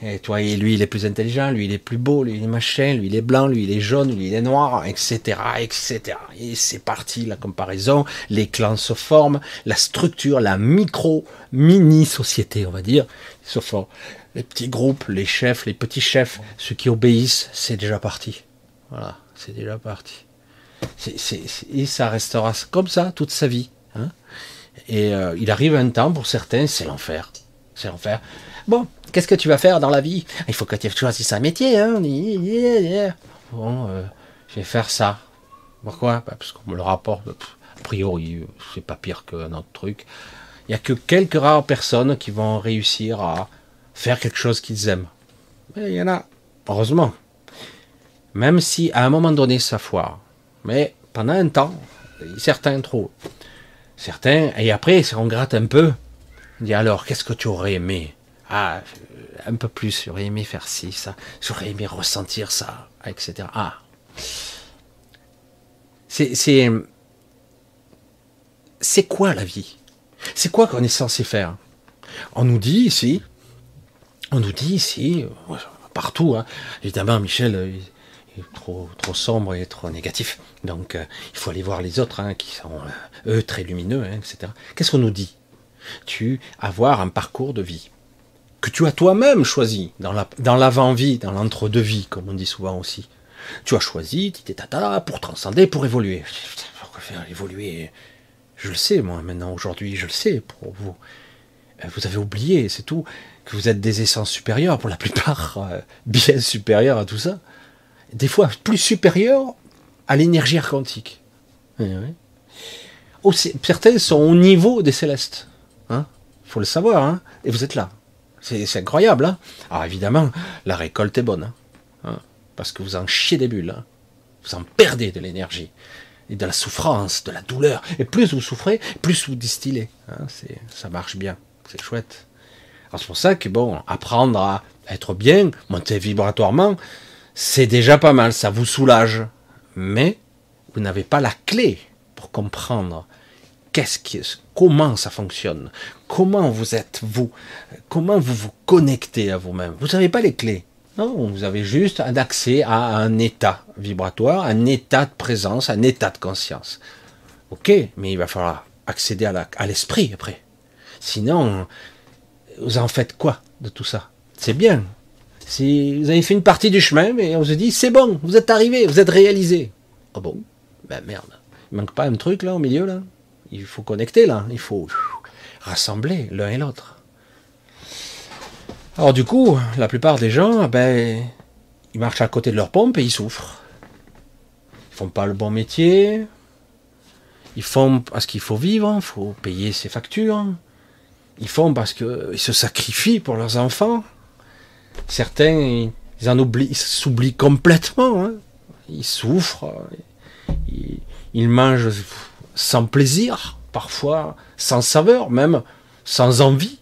[0.00, 2.48] Et toi, lui, il est plus intelligent, lui, il est plus beau, lui, il est
[2.48, 6.16] machin, lui, il est blanc, lui, il est jaune, lui, il est noir, etc., etc.
[6.38, 8.04] Et c'est parti, la comparaison.
[8.30, 13.06] Les clans se forment, la structure, la micro, mini société, on va dire,
[13.42, 13.86] se forme
[14.36, 18.44] les petits groupes, les chefs, les petits chefs, ceux qui obéissent, c'est déjà parti.
[18.90, 20.24] Voilà, c'est déjà parti.
[21.72, 23.70] et ça restera comme ça toute sa vie.
[23.96, 24.12] Hein.
[24.88, 27.30] Et euh, il arrive un temps, pour certains, c'est l'enfer.
[27.74, 28.20] C'est l'enfer.
[28.66, 30.26] Bon, qu'est-ce que tu vas faire dans la vie?
[30.48, 31.78] Il faut que tu choisisses un métier.
[31.78, 32.00] Hein
[33.52, 34.02] bon, euh,
[34.48, 35.18] je vais faire ça.
[35.84, 36.22] Pourquoi?
[36.26, 37.28] Bah, Parce qu'on me le rapporte.
[37.28, 38.40] A priori,
[38.74, 40.06] c'est pas pire que notre truc.
[40.68, 43.48] Il n'y a que quelques rares personnes qui vont réussir à
[43.94, 45.06] faire quelque chose qu'ils aiment.
[45.76, 46.24] Mais il y en a,
[46.68, 47.12] heureusement.
[48.34, 50.18] Même si à un moment donné ça foire.
[50.64, 51.74] Mais pendant un temps,
[52.36, 53.10] certains trop.
[53.98, 55.92] Certains, et après, on gratte un peu,
[56.60, 58.14] on dit alors, qu'est-ce que tu aurais aimé?
[58.48, 58.80] Ah,
[59.44, 63.48] un peu plus, j'aurais aimé faire ci, ça, j'aurais aimé ressentir ça, etc.
[63.52, 63.80] Ah,
[66.06, 66.36] c'est,
[68.80, 69.78] c'est, quoi la vie?
[70.36, 71.56] C'est quoi qu'on est censé faire?
[72.36, 73.20] On nous dit ici,
[74.30, 75.26] on nous dit ici,
[75.92, 76.46] partout, hein.
[76.84, 77.97] évidemment, Michel est
[78.54, 82.34] trop, trop sombre et trop négatif, donc euh, il faut aller voir les autres, hein,
[82.34, 82.70] qui sont,
[83.26, 84.52] euh, eux, très lumineux, hein, etc.
[84.74, 85.36] Qu'est-ce qu'on nous dit?
[86.06, 87.90] Tu avoir un parcours de vie
[88.60, 92.78] que tu as toi-même choisi dans, la, dans l'avant-vie, dans l'entre-deux-vie, comme on dit souvent
[92.78, 93.08] aussi.
[93.64, 96.24] Tu as choisi, tata, pour transcender, pour évoluer.
[96.80, 97.90] Pourquoi faire évoluer
[98.56, 100.96] Je le sais, moi, maintenant, aujourd'hui, je le sais pour vous.
[101.84, 103.04] Euh, vous avez oublié, c'est tout,
[103.44, 105.58] que vous êtes des essences supérieures, pour la plupart,
[106.06, 107.38] bien supérieures à tout ça.
[108.12, 109.54] Des fois, plus supérieures
[110.06, 111.20] à l'énergie quantique.
[113.22, 115.48] Oh, certains sont au niveau des célestes.
[115.90, 116.06] Hein
[116.44, 117.90] faut le savoir, hein et vous êtes là.
[118.40, 119.26] C'est incroyable.
[119.26, 119.38] Hein
[119.70, 120.30] Alors évidemment,
[120.64, 121.44] la récolte est bonne.
[121.44, 121.54] Hein.
[122.04, 122.18] Hein
[122.56, 123.84] parce que vous en chiez des bulles.
[124.44, 125.70] Vous en perdez de l'énergie.
[126.30, 127.82] Et de la souffrance, de la douleur.
[127.98, 129.88] Et plus vous souffrez, plus vous distillez.
[130.68, 131.36] Ça marche bien.
[131.70, 132.26] C'est chouette.
[132.96, 136.76] C'est pour ça que, bon, apprendre à être bien, monter vibratoirement,
[137.40, 138.32] c'est déjà pas mal.
[138.32, 139.24] Ça vous soulage.
[139.76, 140.18] Mais
[140.74, 141.78] vous n'avez pas la clé
[142.16, 143.06] pour comprendre
[143.72, 144.00] qu'est-ce
[144.56, 145.70] comment ça fonctionne,
[146.08, 147.30] comment vous êtes vous,
[147.88, 149.76] comment vous vous connectez à vous-même.
[149.78, 150.64] Vous n'avez pas les clés.
[150.96, 155.82] Non, vous avez juste un accès à un état vibratoire, un état de présence, un
[155.82, 156.80] état de conscience.
[157.52, 160.42] Ok, mais il va falloir accéder à l'esprit après.
[160.98, 161.68] Sinon,
[162.60, 164.10] vous en faites quoi de tout ça?
[164.36, 164.82] C'est bien.
[165.48, 168.36] Si vous avez fait une partie du chemin, mais on se dit c'est bon, vous
[168.36, 169.72] êtes arrivé, vous êtes réalisé.
[170.14, 170.36] Oh bon?
[170.88, 171.30] Ben merde.
[171.72, 173.00] Il manque pas un truc là au milieu là
[173.50, 174.88] il faut connecter là, il faut
[175.60, 176.96] rassembler l'un et l'autre.
[178.96, 181.22] Alors du coup, la plupart des gens, ben,
[181.94, 183.62] ils marchent à côté de leur pompe et ils souffrent.
[184.92, 186.26] Ils font pas le bon métier.
[187.56, 190.46] Ils font parce qu'il faut vivre, il faut payer ses factures.
[191.40, 194.02] Ils font parce qu'ils se sacrifient pour leurs enfants.
[195.06, 195.90] Certains,
[196.20, 198.24] ils en oublient, ils s'oublient complètement.
[198.24, 198.32] Hein.
[198.88, 199.72] Ils souffrent.
[200.68, 201.00] Ils,
[201.34, 201.90] ils mangent
[202.54, 205.62] sans plaisir, parfois sans saveur, même
[206.04, 206.78] sans envie.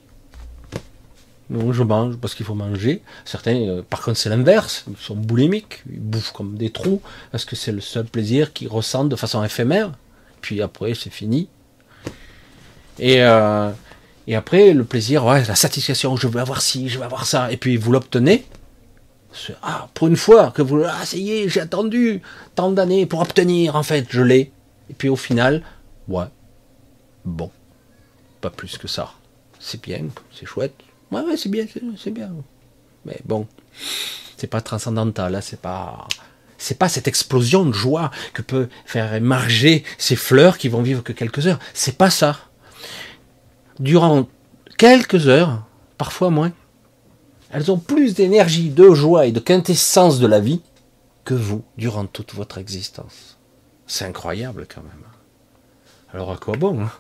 [1.51, 3.03] Donc je mange parce qu'il faut manger.
[3.25, 4.85] Certains, euh, par contre, c'est l'inverse.
[4.89, 5.83] Ils sont boulimiques.
[5.91, 7.01] Ils bouffent comme des trous
[7.31, 9.93] parce que c'est le seul plaisir qu'ils ressentent de façon éphémère.
[10.41, 11.49] Puis après, c'est fini.
[12.99, 13.71] Et, euh,
[14.27, 16.17] et après, le plaisir, ouais, la satisfaction.
[16.17, 17.53] Je veux avoir ci, je veux avoir ça.
[17.53, 18.45] Et puis vous l'obtenez.
[19.63, 22.23] Ah, pour une fois que vous, ah, j'ai attendu
[22.55, 23.77] tant d'années pour obtenir.
[23.77, 24.53] En fait, je l'ai.
[24.91, 25.63] Et puis au final,
[26.09, 26.27] ouais,
[27.25, 27.51] bon,
[28.41, 29.13] pas plus que ça.
[29.61, 30.75] C'est bien, c'est chouette.
[31.11, 31.67] Ouais, ouais, c'est bien,
[31.97, 32.33] c'est bien.
[33.05, 33.47] Mais bon,
[34.37, 36.09] c'est pas transcendantal, là, hein, c'est pas.
[36.59, 41.03] C'est pas cette explosion de joie que peut faire émerger ces fleurs qui vont vivre
[41.03, 41.59] que quelques heures.
[41.75, 42.39] C'est pas ça.
[43.79, 44.27] Durant
[44.79, 45.65] quelques heures,
[45.99, 46.53] parfois moins,
[47.51, 50.63] elles ont plus d'énergie, de joie et de quintessence de la vie
[51.25, 53.39] que vous durant toute votre existence.
[53.87, 55.05] C'est incroyable quand même.
[56.13, 56.93] Alors à quoi bon hein,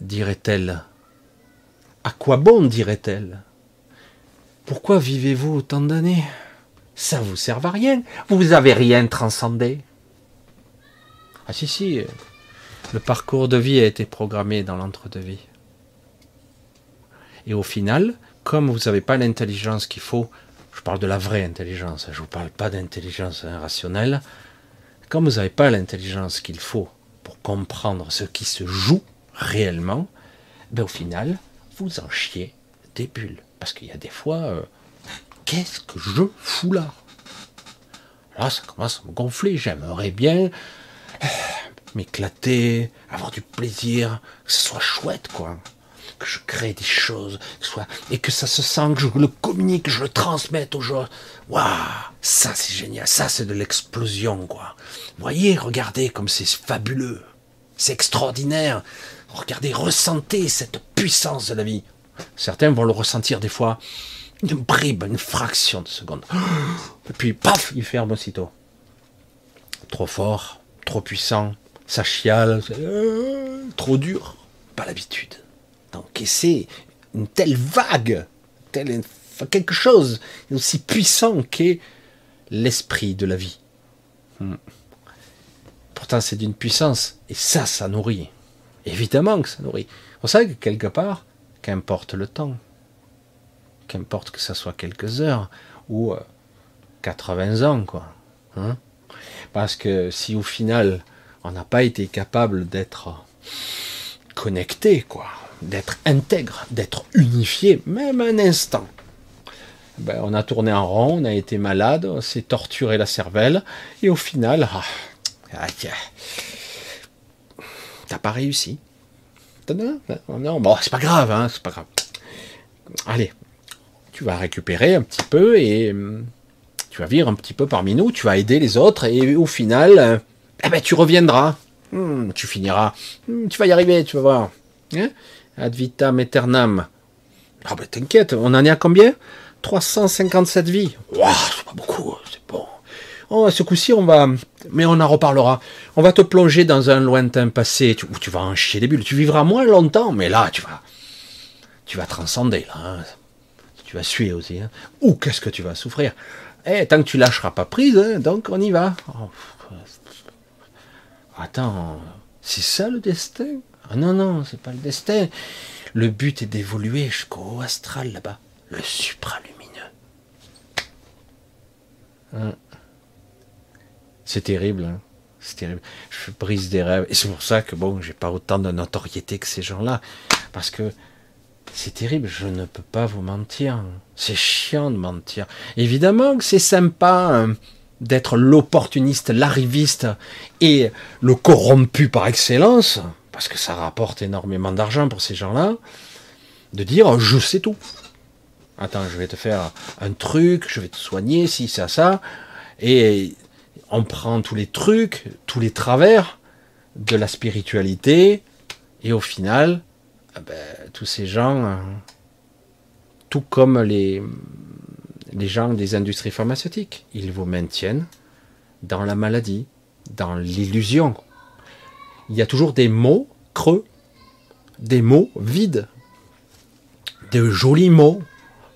[0.00, 0.82] dirait-elle?
[2.04, 3.42] À quoi bon dirait-elle?
[4.64, 6.24] Pourquoi vivez-vous autant d'années?
[6.94, 8.02] Ça vous sert à rien.
[8.28, 9.80] Vous n'avez rien transcendé.
[11.46, 12.02] Ah si si,
[12.92, 15.47] le parcours de vie a été programmé dans l'entre-deux-vie.
[17.48, 20.30] Et au final, comme vous n'avez pas l'intelligence qu'il faut,
[20.76, 24.20] je parle de la vraie intelligence, je ne vous parle pas d'intelligence rationnelle,
[25.08, 26.90] comme vous n'avez pas l'intelligence qu'il faut
[27.24, 30.08] pour comprendre ce qui se joue réellement,
[30.72, 31.38] ben au final,
[31.78, 32.54] vous en chiez
[32.94, 33.42] des bulles.
[33.58, 34.62] Parce qu'il y a des fois, euh,
[35.46, 36.92] qu'est-ce que je fous là?
[38.36, 39.56] Là, ça commence à me gonfler.
[39.56, 40.50] J'aimerais bien
[41.24, 41.26] euh,
[41.94, 45.58] m'éclater, avoir du plaisir, que ce soit chouette, quoi
[46.18, 47.38] que je crée des choses,
[48.10, 51.06] et que ça se sent, que je le communique, que je le transmette aux gens.
[51.48, 51.64] Waouh,
[52.20, 54.76] ça c'est génial, ça c'est de l'explosion, quoi.
[55.18, 57.22] Voyez, regardez comme c'est fabuleux,
[57.76, 58.82] c'est extraordinaire.
[59.28, 61.84] Regardez, ressentez cette puissance de la vie.
[62.34, 63.78] Certains vont le ressentir des fois,
[64.42, 66.24] une bribe, une fraction de seconde.
[67.10, 68.50] Et puis, paf, il ferme aussitôt.
[69.90, 71.52] Trop fort, trop puissant,
[71.86, 74.36] ça chiale, euh, trop dur,
[74.76, 75.34] pas l'habitude
[75.92, 76.68] d'encaisser
[77.14, 78.26] une telle vague,
[78.72, 79.02] telle
[79.46, 80.20] quelque chose
[80.50, 81.80] aussi puissant qu'est
[82.50, 83.58] l'esprit de la vie.
[84.40, 84.56] Hmm.
[85.94, 88.30] Pourtant, c'est d'une puissance, et ça, ça nourrit.
[88.86, 89.86] Évidemment que ça nourrit.
[90.22, 91.24] On sait que quelque part,
[91.62, 92.56] qu'importe le temps,
[93.88, 95.50] qu'importe que ça soit quelques heures
[95.88, 96.14] ou
[97.02, 98.06] 80 euh, ans, quoi.
[98.56, 98.76] Hein.
[99.52, 101.04] Parce que si au final,
[101.44, 103.24] on n'a pas été capable d'être
[104.34, 105.26] connecté, quoi,
[105.62, 108.86] d'être intègre, d'être unifié, même un instant,
[109.98, 113.64] ben, on a tourné en rond, on a été malade, on s'est torturé la cervelle,
[114.02, 115.66] et au final, ah,
[118.06, 118.78] t'as pas réussi.
[119.68, 121.84] Non, bon, c'est pas grave, hein, c'est pas grave.
[123.06, 123.32] Allez,
[124.12, 126.24] tu vas récupérer un petit peu et hum,
[126.90, 129.46] tu vas vivre un petit peu parmi nous, tu vas aider les autres et au
[129.46, 130.22] final,
[130.64, 131.56] eh ben, tu reviendras.
[131.92, 132.94] Hum, tu finiras.
[133.28, 134.50] Hum, tu vas y arriver, tu vas voir.
[134.94, 135.10] Hein?
[135.58, 136.86] Ad vitam aeternam.
[137.64, 139.14] Ah ben t'inquiète, on en est à combien?
[139.62, 140.96] 357 vies.
[141.12, 142.64] Waouh, c'est pas beaucoup, c'est bon.
[143.30, 144.26] Oh, ce coup-ci, on va.
[144.70, 145.60] Mais on en reparlera.
[145.96, 149.04] On va te plonger dans un lointain passé où tu vas en chier des bulles.
[149.04, 150.82] Tu vivras moins longtemps, mais là, tu vas.
[151.84, 152.74] Tu vas transcender, là.
[152.76, 153.04] Hein.
[153.84, 154.60] Tu vas suer aussi.
[154.60, 154.70] Hein.
[155.00, 156.12] Ou qu'est-ce que tu vas souffrir?
[156.64, 158.94] Eh, tant que tu lâcheras pas prise, hein, donc on y va.
[159.08, 159.30] Oh,
[161.38, 162.00] attends,
[162.42, 163.60] c'est ça le destin?
[163.90, 165.28] Ah non, non, c'est pas le destin.
[165.94, 168.38] Le but est d'évoluer jusqu'au astral là-bas
[168.70, 169.58] le supralumineux.
[172.34, 172.52] Hein.
[174.24, 175.00] C'est terrible, hein.
[175.40, 175.80] c'est terrible.
[176.10, 177.06] Je brise des rêves.
[177.08, 180.00] Et c'est pour ça que bon, j'ai pas autant de notoriété que ces gens-là.
[180.52, 180.92] Parce que
[181.72, 183.82] c'est terrible, je ne peux pas vous mentir.
[184.16, 185.46] C'est chiant de mentir.
[185.76, 187.54] Évidemment que c'est sympa hein,
[188.00, 190.06] d'être l'opportuniste, l'arriviste
[190.60, 190.90] et
[191.22, 193.00] le corrompu par excellence,
[193.38, 195.76] parce que ça rapporte énormément d'argent pour ces gens-là,
[196.72, 197.76] de dire je sais tout.
[198.78, 199.70] Attends, je vais te faire
[200.00, 202.20] un truc, je vais te soigner, si, ça, ça.
[202.80, 203.36] Et
[203.92, 206.40] on prend tous les trucs, tous les travers
[206.96, 208.42] de la spiritualité,
[209.04, 209.82] et au final,
[210.34, 210.56] ah ben,
[210.92, 211.84] tous ces gens, hein,
[213.30, 214.20] tout comme les
[215.38, 218.06] gens des industries pharmaceutiques, ils vous maintiennent
[218.82, 219.68] dans la maladie,
[220.16, 221.14] dans l'illusion.
[222.30, 223.84] Il y a toujours des mots creux,
[224.78, 225.88] des mots vides,
[227.32, 228.22] de jolis mots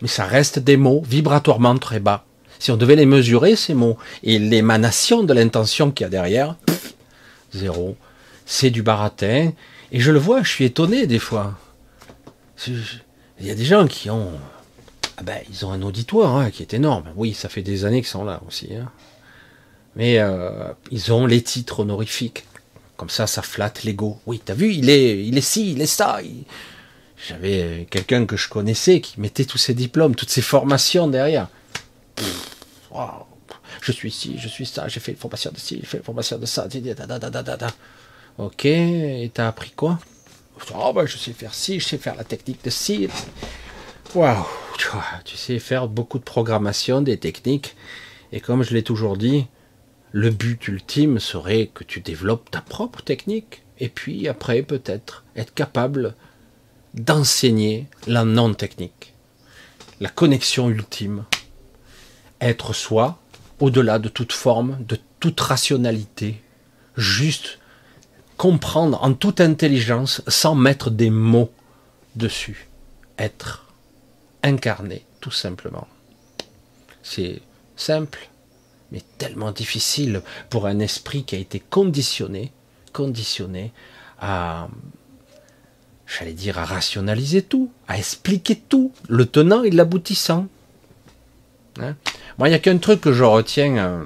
[0.03, 2.25] mais ça reste des mots vibratoirement très bas.
[2.59, 6.57] Si on devait les mesurer, ces mots, et l'émanation de l'intention qu'il y a derrière,
[7.53, 7.97] zéro.
[8.45, 9.53] C'est du baratin.
[9.93, 11.57] Et je le vois, je suis étonné des fois.
[12.67, 14.33] Il y a des gens qui ont.
[15.17, 17.05] Ah ben, ils ont un auditoire hein, qui est énorme.
[17.15, 18.75] Oui, ça fait des années qu'ils sont là aussi.
[18.75, 18.91] Hein.
[19.95, 22.45] Mais euh, ils ont les titres honorifiques.
[22.97, 24.19] Comme ça, ça flatte l'ego.
[24.27, 26.21] Oui, t'as vu, il est, il est ci, il est ça.
[27.29, 31.49] J'avais quelqu'un que je connaissais qui mettait tous ses diplômes, toutes ses formations derrière.
[33.81, 36.05] je suis ci, je suis ça, j'ai fait une formation de ci, j'ai fait une
[36.05, 36.69] formation de ça.
[38.39, 39.99] Ok, et t'as appris quoi?
[40.75, 43.09] Oh, ben, Je sais faire ci, je sais faire la technique de ci.
[44.15, 44.45] Waouh
[45.25, 47.77] Tu sais faire beaucoup de programmation, des techniques.
[48.33, 49.47] Et comme je l'ai toujours dit,
[50.13, 53.63] le but ultime serait que tu développes ta propre technique.
[53.79, 56.15] Et puis après, peut-être, être capable
[56.95, 59.15] d'enseigner la non-technique,
[60.01, 61.25] la connexion ultime,
[62.41, 63.19] être soi,
[63.61, 66.43] au-delà de toute forme, de toute rationalité,
[66.97, 67.59] juste
[68.37, 71.53] comprendre en toute intelligence sans mettre des mots
[72.17, 72.69] dessus,
[73.19, 73.73] être
[74.43, 75.87] incarné tout simplement.
[77.03, 77.41] C'est
[77.77, 78.29] simple,
[78.93, 82.53] mais tellement difficile pour un esprit qui a été conditionné,
[82.93, 83.73] conditionné
[84.21, 84.69] à
[86.19, 90.47] j'allais dire, à rationaliser tout, à expliquer tout, le tenant et l'aboutissant.
[91.81, 91.97] Hein?
[92.39, 94.05] Moi, il n'y a qu'un truc que je retiens, euh,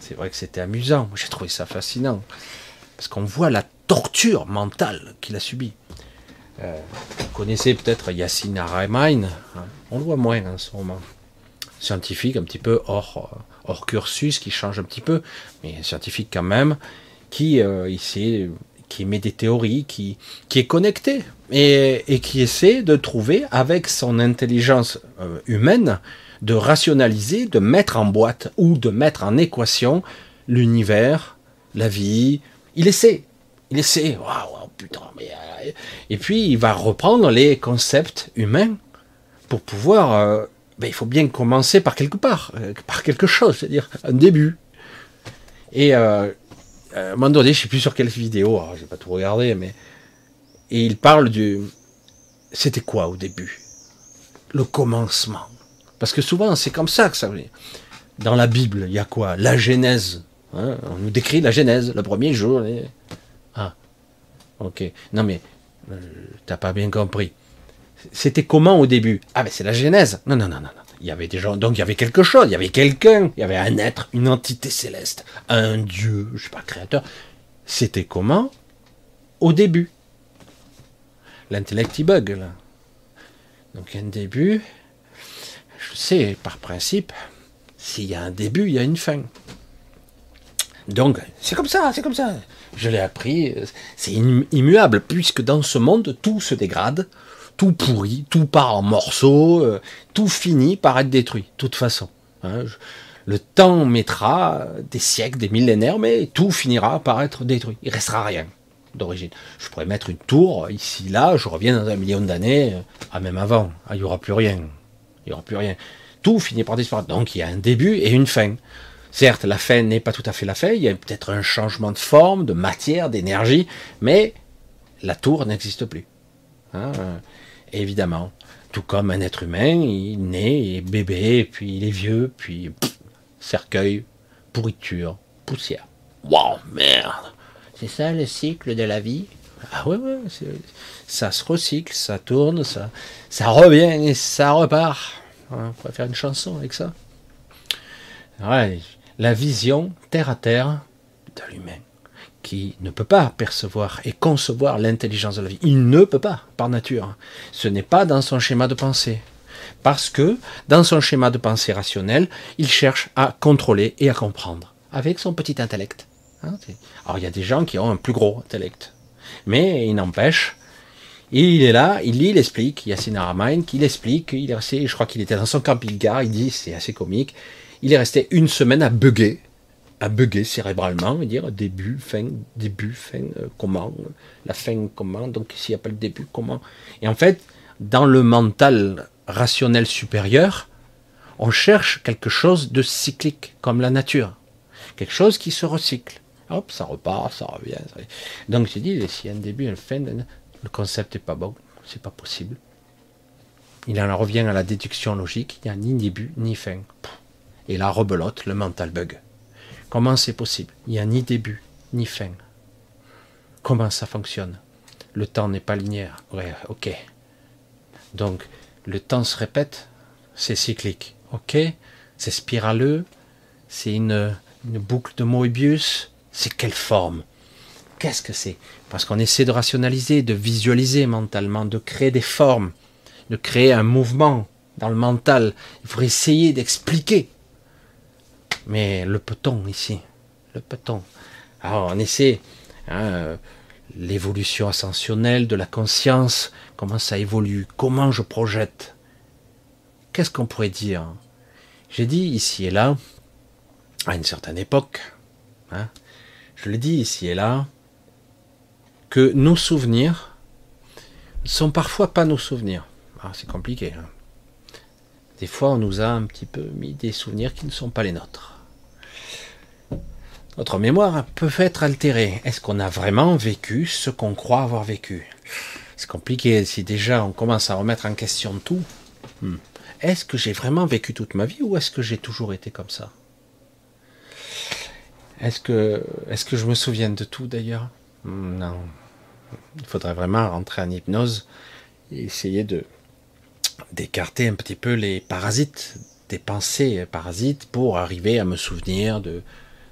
[0.00, 2.22] c'est vrai que c'était amusant, j'ai trouvé ça fascinant,
[2.96, 5.72] parce qu'on voit la torture mentale qu'il a subie.
[6.60, 6.78] Euh,
[7.18, 9.64] vous connaissez peut-être Yassine Aramain, hein?
[9.90, 11.00] On le voit moins en ce moment.
[11.80, 15.22] Scientifique, un petit peu hors, hors cursus, qui change un petit peu,
[15.62, 16.76] mais scientifique quand même,
[17.30, 18.48] qui euh, s'est
[18.88, 20.16] qui met des théories, qui,
[20.48, 26.00] qui est connecté et, et, qui essaie de trouver, avec son intelligence euh, humaine,
[26.42, 30.02] de rationaliser, de mettre en boîte ou de mettre en équation
[30.46, 31.36] l'univers,
[31.74, 32.40] la vie.
[32.76, 33.24] Il essaie,
[33.70, 34.16] il essaie.
[34.16, 35.28] Waouh, putain, mais,
[35.66, 35.70] euh,
[36.10, 38.76] et puis il va reprendre les concepts humains
[39.48, 40.48] pour pouvoir.
[40.78, 42.52] Euh, ben, il faut bien commencer par quelque part,
[42.86, 44.56] par quelque chose, c'est-à-dire un début.
[45.72, 46.30] Et euh,
[46.94, 49.54] à un moment donné, je sais plus sur quelle vidéo, je j'ai pas tout regardé,
[49.54, 49.74] mais
[50.70, 51.60] et il parle du,
[52.52, 53.60] c'était quoi au début?
[54.52, 55.46] Le commencement.
[55.98, 57.50] Parce que souvent, c'est comme ça que ça veut dire.
[58.18, 59.36] Dans la Bible, il y a quoi?
[59.36, 60.24] La Genèse.
[60.54, 62.62] Hein, on nous décrit la Genèse, le premier jour.
[63.54, 63.74] Ah,
[64.58, 64.92] ok.
[65.12, 65.40] Non mais,
[65.90, 66.00] euh,
[66.46, 67.32] t'as pas bien compris.
[68.12, 69.20] C'était comment au début?
[69.34, 70.20] Ah, mais c'est la Genèse.
[70.26, 70.68] Non, non, non, non.
[71.00, 73.30] Il y avait des gens, donc il y avait quelque chose, il y avait quelqu'un,
[73.36, 77.04] il y avait un être, une entité céleste, un Dieu, je sais pas, créateur.
[77.66, 78.50] C'était comment?
[79.38, 79.90] Au début.
[81.50, 82.50] L'intellect il bug là.
[83.76, 84.60] Donc un début,
[85.78, 87.12] je sais par principe,
[87.76, 89.22] s'il y a un début, il y a une fin.
[90.88, 92.34] Donc, c'est comme ça, c'est comme ça.
[92.76, 93.54] Je l'ai appris,
[93.96, 97.06] c'est immuable, puisque dans ce monde, tout se dégrade,
[97.58, 99.80] tout pourrit, tout part en morceaux, euh,
[100.14, 102.08] tout finit par être détruit, de toute façon.
[102.44, 102.64] Hein.
[103.26, 107.76] le temps mettra des siècles, des millénaires, mais tout finira par être détruit.
[107.82, 108.46] Il restera rien
[108.94, 109.30] d'origine.
[109.58, 112.74] Je pourrais mettre une tour ici, là, je reviens dans un million d'années,
[113.12, 114.60] ah même avant, ah, il n'y aura plus rien.
[115.26, 115.74] Il n'y aura plus rien.
[116.22, 117.08] Tout finit par disparaître.
[117.08, 118.54] Donc il y a un début et une fin.
[119.10, 121.42] Certes, la fin n'est pas tout à fait la fin, il y a peut-être un
[121.42, 123.66] changement de forme, de matière, d'énergie,
[124.00, 124.34] mais
[125.02, 126.06] la tour n'existe plus.
[126.74, 127.16] Hein, euh,
[127.72, 128.32] évidemment.
[128.72, 132.70] Tout comme un être humain, il naît, il bébé, puis il est vieux, puis
[133.40, 134.04] cercueil,
[134.52, 135.16] pourriture,
[135.46, 135.86] poussière.
[136.24, 137.32] Waouh, merde
[137.74, 139.26] C'est ça le cycle de la vie?
[139.72, 140.18] Ah ouais, ouais,
[141.06, 142.90] ça se recycle, ça tourne, ça,
[143.30, 145.14] ça revient et ça repart.
[145.50, 146.92] On pourrait faire une chanson avec ça.
[148.40, 148.78] Ouais,
[149.18, 150.80] la vision terre à terre
[151.34, 151.78] de l'humain
[152.42, 155.58] qui ne peut pas percevoir et concevoir l'intelligence de la vie.
[155.62, 157.16] Il ne peut pas, par nature.
[157.52, 159.20] Ce n'est pas dans son schéma de pensée.
[159.82, 164.74] Parce que, dans son schéma de pensée rationnel, il cherche à contrôler et à comprendre,
[164.92, 166.06] avec son petit intellect.
[166.42, 166.58] Hein,
[167.04, 168.92] Alors il y a des gens qui ont un plus gros intellect.
[169.46, 170.56] Mais il n'empêche,
[171.32, 174.94] il est là, il lit, il explique, Yassine Aramain, qu'il explique, il est resté, je
[174.94, 177.34] crois qu'il était dans son camping-car, il dit, c'est assez comique,
[177.82, 179.40] il est resté une semaine à bugger,
[180.00, 183.92] à bugger cérébralement, et dire début, fin, début, fin, euh, comment,
[184.46, 186.60] la fin, comment, donc s'il n'y a pas le début, comment.
[187.02, 187.42] Et en fait,
[187.80, 190.68] dans le mental rationnel supérieur,
[191.38, 194.36] on cherche quelque chose de cyclique, comme la nature.
[194.96, 196.20] Quelque chose qui se recycle.
[196.50, 197.76] Hop, ça repart, ça revient.
[198.48, 201.54] Donc j'ai dit, s'il y a un début, une fin, le concept n'est pas bon,
[201.84, 202.56] c'est pas possible.
[203.86, 206.78] Il en revient à la déduction logique, il n'y a ni début ni fin.
[207.68, 209.20] Et là, rebelote, le mental bug.
[209.90, 210.74] Comment c'est possible?
[210.86, 211.62] Il n'y a ni début
[211.94, 212.30] ni fin.
[213.62, 214.58] Comment ça fonctionne?
[215.14, 216.16] Le temps n'est pas linéaire.
[216.32, 216.90] Ouais, ok.
[218.14, 218.46] Donc,
[218.84, 219.88] le temps se répète,
[220.34, 221.16] c'est cyclique.
[221.32, 221.56] Ok?
[222.18, 223.04] C'est spiraleux,
[223.68, 226.12] c'est une, boucle de Moebius.
[226.32, 227.22] C'est quelle forme?
[227.98, 228.56] Qu'est-ce que c'est?
[228.90, 232.72] Parce qu'on essaie de rationaliser, de visualiser mentalement, de créer des formes,
[233.30, 235.54] de créer un mouvement dans le mental.
[235.82, 237.30] Il faut essayer d'expliquer.
[238.68, 240.00] Mais le peut-on ici
[240.54, 241.02] Le peut-on
[241.62, 242.40] Alors on essaie
[242.86, 243.38] hein,
[243.96, 248.94] l'évolution ascensionnelle de la conscience, comment ça évolue, comment je projette?
[250.12, 251.06] Qu'est-ce qu'on pourrait dire?
[251.90, 252.96] J'ai dit ici et là,
[254.06, 255.00] à une certaine époque,
[255.72, 255.88] hein,
[256.56, 257.66] je l'ai dit ici et là,
[259.08, 260.36] que nos souvenirs
[261.44, 262.86] sont parfois pas nos souvenirs.
[263.22, 263.94] Ah, c'est compliqué.
[263.94, 264.04] Hein.
[265.40, 268.02] Des fois, on nous a un petit peu mis des souvenirs qui ne sont pas
[268.02, 268.57] les nôtres.
[270.58, 272.42] Notre mémoire peut être altérée.
[272.44, 275.30] Est-ce qu'on a vraiment vécu ce qu'on croit avoir vécu?
[275.96, 276.64] C'est compliqué.
[276.64, 278.82] Si déjà on commence à remettre en question tout,
[279.40, 279.54] hmm.
[280.00, 282.90] est-ce que j'ai vraiment vécu toute ma vie ou est-ce que j'ai toujours été comme
[282.90, 283.12] ça?
[285.40, 286.02] Est-ce que,
[286.56, 287.88] je me souviens de tout d'ailleurs?
[288.24, 288.80] Non.
[289.78, 291.46] Il faudrait vraiment rentrer en hypnose
[292.10, 292.66] et essayer
[293.92, 295.98] d'écarter un petit peu les parasites,
[296.28, 299.44] des pensées parasites pour arriver à me souvenir de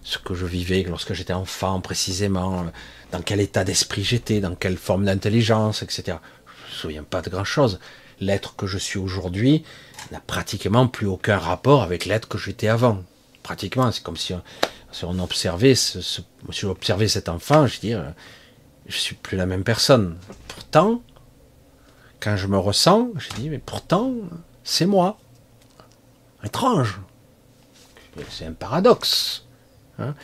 [0.06, 2.64] ce que je vivais lorsque j'étais enfant précisément,
[3.10, 6.02] dans quel état d'esprit j'étais, dans quelle forme d'intelligence, etc.
[6.04, 7.80] Je ne me souviens pas de grand chose.
[8.20, 9.64] L'être que je suis aujourd'hui
[10.12, 13.02] n'a pratiquement plus aucun rapport avec l'être que j'étais avant.
[13.42, 14.32] Pratiquement, c'est comme si
[14.92, 17.94] si on observait, ce, si cet enfant, je dis,
[18.86, 20.16] je suis plus la même personne.
[20.46, 21.02] Pourtant,
[22.20, 24.12] quand je me ressens, je dis, mais pourtant,
[24.62, 25.18] c'est moi.
[26.44, 27.00] Étrange.
[28.30, 29.45] C'est un paradoxe.
[29.98, 30.14] Hein.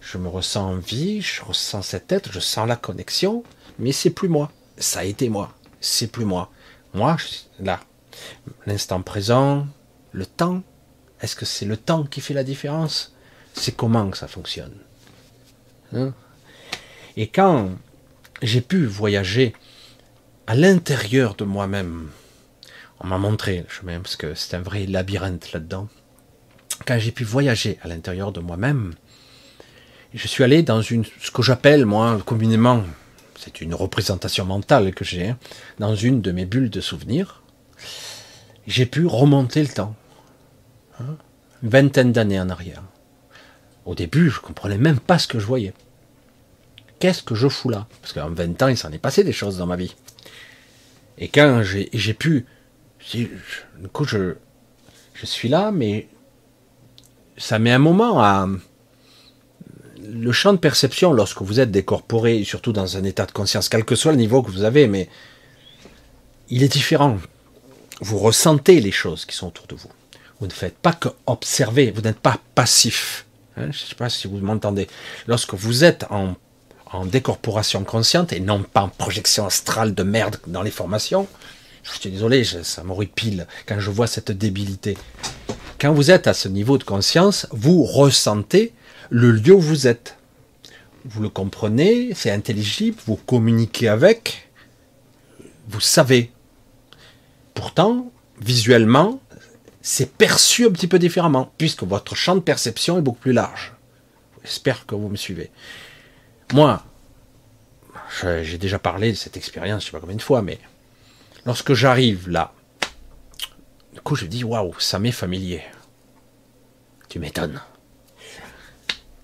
[0.00, 3.44] je me ressens en vie, je ressens cette être, je sens la connexion,
[3.78, 4.50] mais c'est plus moi.
[4.78, 5.52] Ça a été moi.
[5.80, 6.50] C'est plus moi.
[6.94, 7.16] Moi,
[7.58, 7.80] là,
[8.66, 9.66] l'instant présent,
[10.12, 10.62] le temps.
[11.20, 13.14] Est-ce que c'est le temps qui fait la différence?
[13.52, 14.76] C'est comment que ça fonctionne.
[15.92, 16.14] Hein?
[17.16, 17.70] Et quand
[18.42, 19.54] j'ai pu voyager
[20.46, 22.10] à l'intérieur de moi-même,
[23.02, 25.88] On m'a montré le chemin parce que c'est un vrai labyrinthe là-dedans.
[26.86, 28.94] Quand j'ai pu voyager à l'intérieur de moi-même,
[30.14, 32.82] je suis allé dans une, ce que j'appelle, moi, communément,
[33.38, 35.38] c'est une représentation mentale que j'ai, hein,
[35.78, 37.42] dans une de mes bulles de souvenirs.
[38.66, 39.94] J'ai pu remonter le temps.
[41.00, 41.16] Hein,
[41.62, 42.82] une vingtaine d'années en arrière.
[43.86, 45.72] Au début, je comprenais même pas ce que je voyais.
[46.98, 47.86] Qu'est-ce que je fous là?
[48.02, 49.94] Parce qu'en 20 ans, il s'en est passé des choses dans ma vie.
[51.18, 52.46] Et quand j'ai pu...
[53.12, 53.30] Du
[53.92, 54.34] coup, je,
[55.14, 56.08] je suis là, mais
[57.38, 58.46] ça met un moment à
[60.02, 63.84] le champ de perception lorsque vous êtes décorporé, surtout dans un état de conscience, quel
[63.84, 65.08] que soit le niveau que vous avez, mais
[66.48, 67.18] il est différent.
[68.00, 69.90] Vous ressentez les choses qui sont autour de vous.
[70.40, 73.26] Vous ne faites pas que observer, vous n'êtes pas passif.
[73.56, 74.88] Hein, je ne sais pas si vous m'entendez.
[75.26, 76.34] Lorsque vous êtes en,
[76.92, 81.28] en, décorporation consciente et non pas en projection astrale de merde dans les formations,
[81.82, 84.96] je suis désolé, ça m'horripile quand je vois cette débilité.
[85.78, 88.72] Quand vous êtes à ce niveau de conscience, vous ressentez
[89.10, 90.16] le lieu où vous êtes.
[91.04, 94.48] Vous le comprenez, c'est intelligible, vous communiquez avec,
[95.68, 96.30] vous savez.
[97.54, 99.20] Pourtant, visuellement,
[99.82, 103.72] c'est perçu un petit peu différemment, puisque votre champ de perception est beaucoup plus large.
[104.44, 105.50] J'espère que vous me suivez.
[106.52, 106.82] Moi,
[108.42, 110.58] j'ai déjà parlé de cette expérience, je ne sais pas combien de fois, mais
[111.46, 112.52] lorsque j'arrive là,
[113.94, 115.62] du coup je dis waouh, ça m'est familier.
[117.08, 117.60] Tu m'étonnes.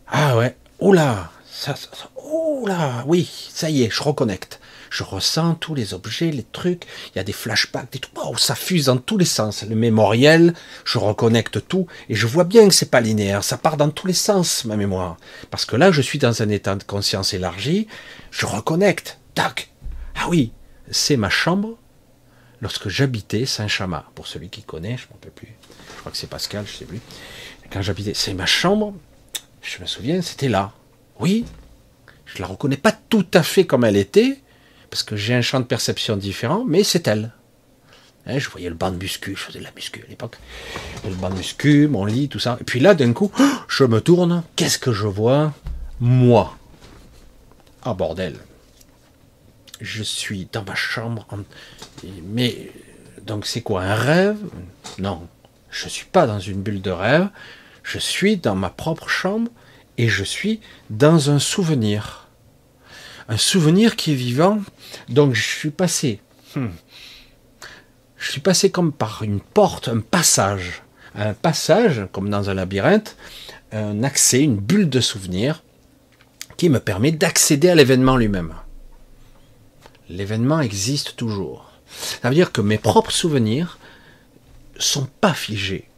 [0.08, 4.60] Ah ouais, oula, ça, ça, oula, oui, ça y est, je reconnecte.
[4.88, 8.54] Je ressens tous les objets, les trucs, il y a des flashbacks, des trucs, ça
[8.54, 9.64] fuse dans tous les sens.
[9.64, 10.54] Le mémoriel,
[10.84, 14.06] je reconnecte tout, et je vois bien que c'est pas linéaire, ça part dans tous
[14.06, 15.16] les sens, ma mémoire.
[15.50, 17.88] Parce que là, je suis dans un état de conscience élargi,
[18.30, 19.70] je reconnecte, tac.
[20.14, 20.52] Ah oui,
[20.90, 21.76] c'est ma chambre
[22.60, 24.04] lorsque j'habitais Saint-Chamas.
[24.14, 25.52] Pour celui qui connaît, je ne m'en peux plus.
[25.94, 27.00] Je crois que c'est Pascal, je sais plus.
[27.70, 28.94] Quand j'habitais, c'est ma chambre
[29.62, 30.72] je me souviens, c'était là.
[31.20, 31.44] Oui,
[32.24, 34.38] je la reconnais pas tout à fait comme elle était,
[34.90, 37.32] parce que j'ai un champ de perception différent, mais c'est elle.
[38.26, 40.36] Hein, je voyais le banc de muscu, je faisais de la muscu à l'époque.
[41.04, 42.58] Le banc de muscu, mon lit, tout ça.
[42.60, 43.30] Et puis là, d'un coup,
[43.68, 45.52] je me tourne, qu'est-ce que je vois?
[46.00, 46.56] Moi.
[47.82, 48.36] Ah bordel.
[49.80, 51.26] Je suis dans ma chambre.
[52.24, 52.72] Mais,
[53.22, 54.38] donc c'est quoi Un rêve?
[54.98, 55.28] Non.
[55.70, 57.28] Je suis pas dans une bulle de rêve
[57.86, 59.50] je suis dans ma propre chambre
[59.96, 60.60] et je suis
[60.90, 62.26] dans un souvenir.
[63.28, 64.60] Un souvenir qui est vivant.
[65.08, 66.20] Donc je suis passé.
[66.56, 66.66] Hmm,
[68.16, 70.82] je suis passé comme par une porte, un passage.
[71.14, 73.16] Un passage, comme dans un labyrinthe,
[73.70, 75.62] un accès, une bulle de souvenir
[76.56, 78.54] qui me permet d'accéder à l'événement lui-même.
[80.08, 81.70] L'événement existe toujours.
[81.88, 83.78] Ça veut dire que mes propres souvenirs
[84.76, 85.88] sont pas figés.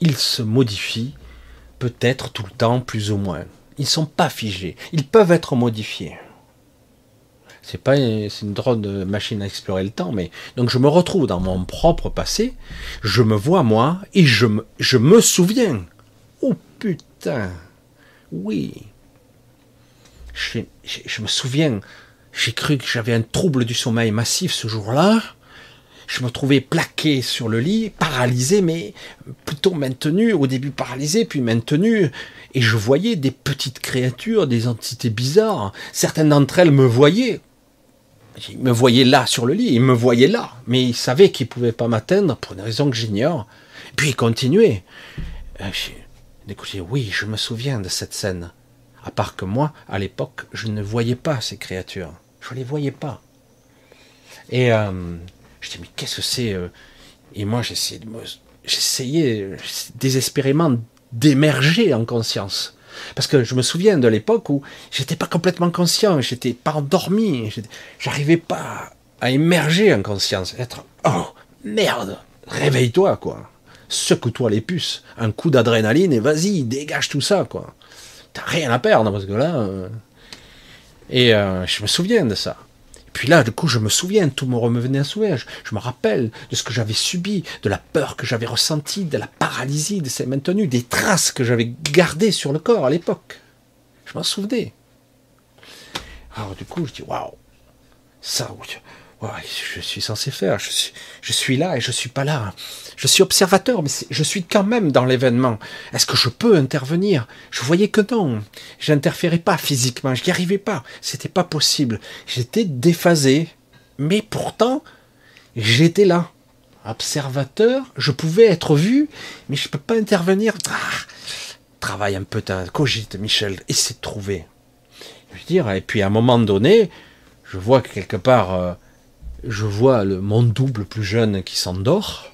[0.00, 1.14] Ils se modifient
[1.82, 3.44] peut-être tout le temps, plus ou moins.
[3.76, 4.76] Ils sont pas figés.
[4.92, 6.16] Ils peuvent être modifiés.
[7.60, 10.86] C'est pas c'est une drôle de machine à explorer le temps, mais donc je me
[10.86, 12.54] retrouve dans mon propre passé,
[13.02, 15.84] je me vois moi et je me, je me souviens.
[16.40, 17.50] Oh putain,
[18.30, 18.74] oui.
[20.34, 21.80] Je me souviens,
[22.32, 25.20] j'ai cru que j'avais un trouble du sommeil massif ce jour-là
[26.12, 28.92] je me trouvais plaqué sur le lit, paralysé, mais
[29.46, 32.10] plutôt maintenu, au début paralysé, puis maintenu,
[32.52, 35.72] et je voyais des petites créatures, des entités bizarres.
[35.90, 37.40] Certaines d'entre elles me voyaient.
[38.50, 41.46] Ils me voyaient là sur le lit, ils me voyaient là, mais ils savaient qu'ils
[41.46, 43.46] ne pouvaient pas m'atteindre pour une raison que j'ignore.
[43.96, 44.84] Puis ils continuaient.
[46.46, 48.52] Écoutez, euh, oui, je me souviens de cette scène.
[49.02, 52.12] À part que moi, à l'époque, je ne voyais pas ces créatures.
[52.42, 53.22] Je ne les voyais pas.
[54.50, 55.16] Et euh,
[55.62, 56.68] je dis, mais qu'est-ce que c'est euh
[57.34, 59.48] Et moi, j'essayais
[59.94, 60.76] désespérément
[61.12, 62.76] d'émerger en conscience.
[63.14, 67.50] Parce que je me souviens de l'époque où j'étais pas complètement conscient, j'étais pas endormi,
[67.98, 71.28] j'arrivais pas à émerger en conscience, être oh
[71.64, 73.50] merde, réveille-toi quoi,
[73.88, 77.74] secoue-toi les puces, un coup d'adrénaline et vas-y dégage tout ça quoi,
[78.34, 79.88] t'as rien à perdre parce que là, euh,
[81.08, 82.56] et euh, je me souviens de ça.
[83.12, 85.36] Puis là, du coup, je me souviens, tout me revenait à souvenir.
[85.36, 89.18] Je, me rappelle de ce que j'avais subi, de la peur que j'avais ressentie, de
[89.18, 93.40] la paralysie de ces maintenues, des traces que j'avais gardées sur le corps à l'époque.
[94.06, 94.72] Je m'en souvenais.
[96.36, 97.34] Alors du coup, je dis, waouh,
[98.20, 98.50] ça,
[99.74, 100.58] je suis censé faire.
[100.58, 102.54] Je suis, là et je suis pas là.
[102.96, 105.58] Je suis observateur, mais je suis quand même dans l'événement.
[105.92, 107.28] Est-ce que je peux intervenir?
[107.50, 108.42] Je voyais que non.
[108.80, 110.14] J'interférais pas physiquement.
[110.14, 110.82] Je n'y arrivais pas.
[111.00, 112.00] C'était pas possible.
[112.26, 113.48] J'étais déphasé.
[113.98, 114.82] Mais pourtant,
[115.54, 116.30] j'étais là.
[116.84, 119.08] observateur, je pouvais être vu,
[119.48, 120.54] mais je peux pas intervenir.
[120.68, 120.74] Ah,
[121.78, 122.42] travaille un peu,
[122.72, 124.46] cogite, Michel, essaie de trouver.
[125.32, 126.90] Je veux dire, et puis à un moment donné,
[127.44, 128.72] je vois que quelque part, euh,
[129.44, 132.30] je vois mon double plus jeune qui s'endort.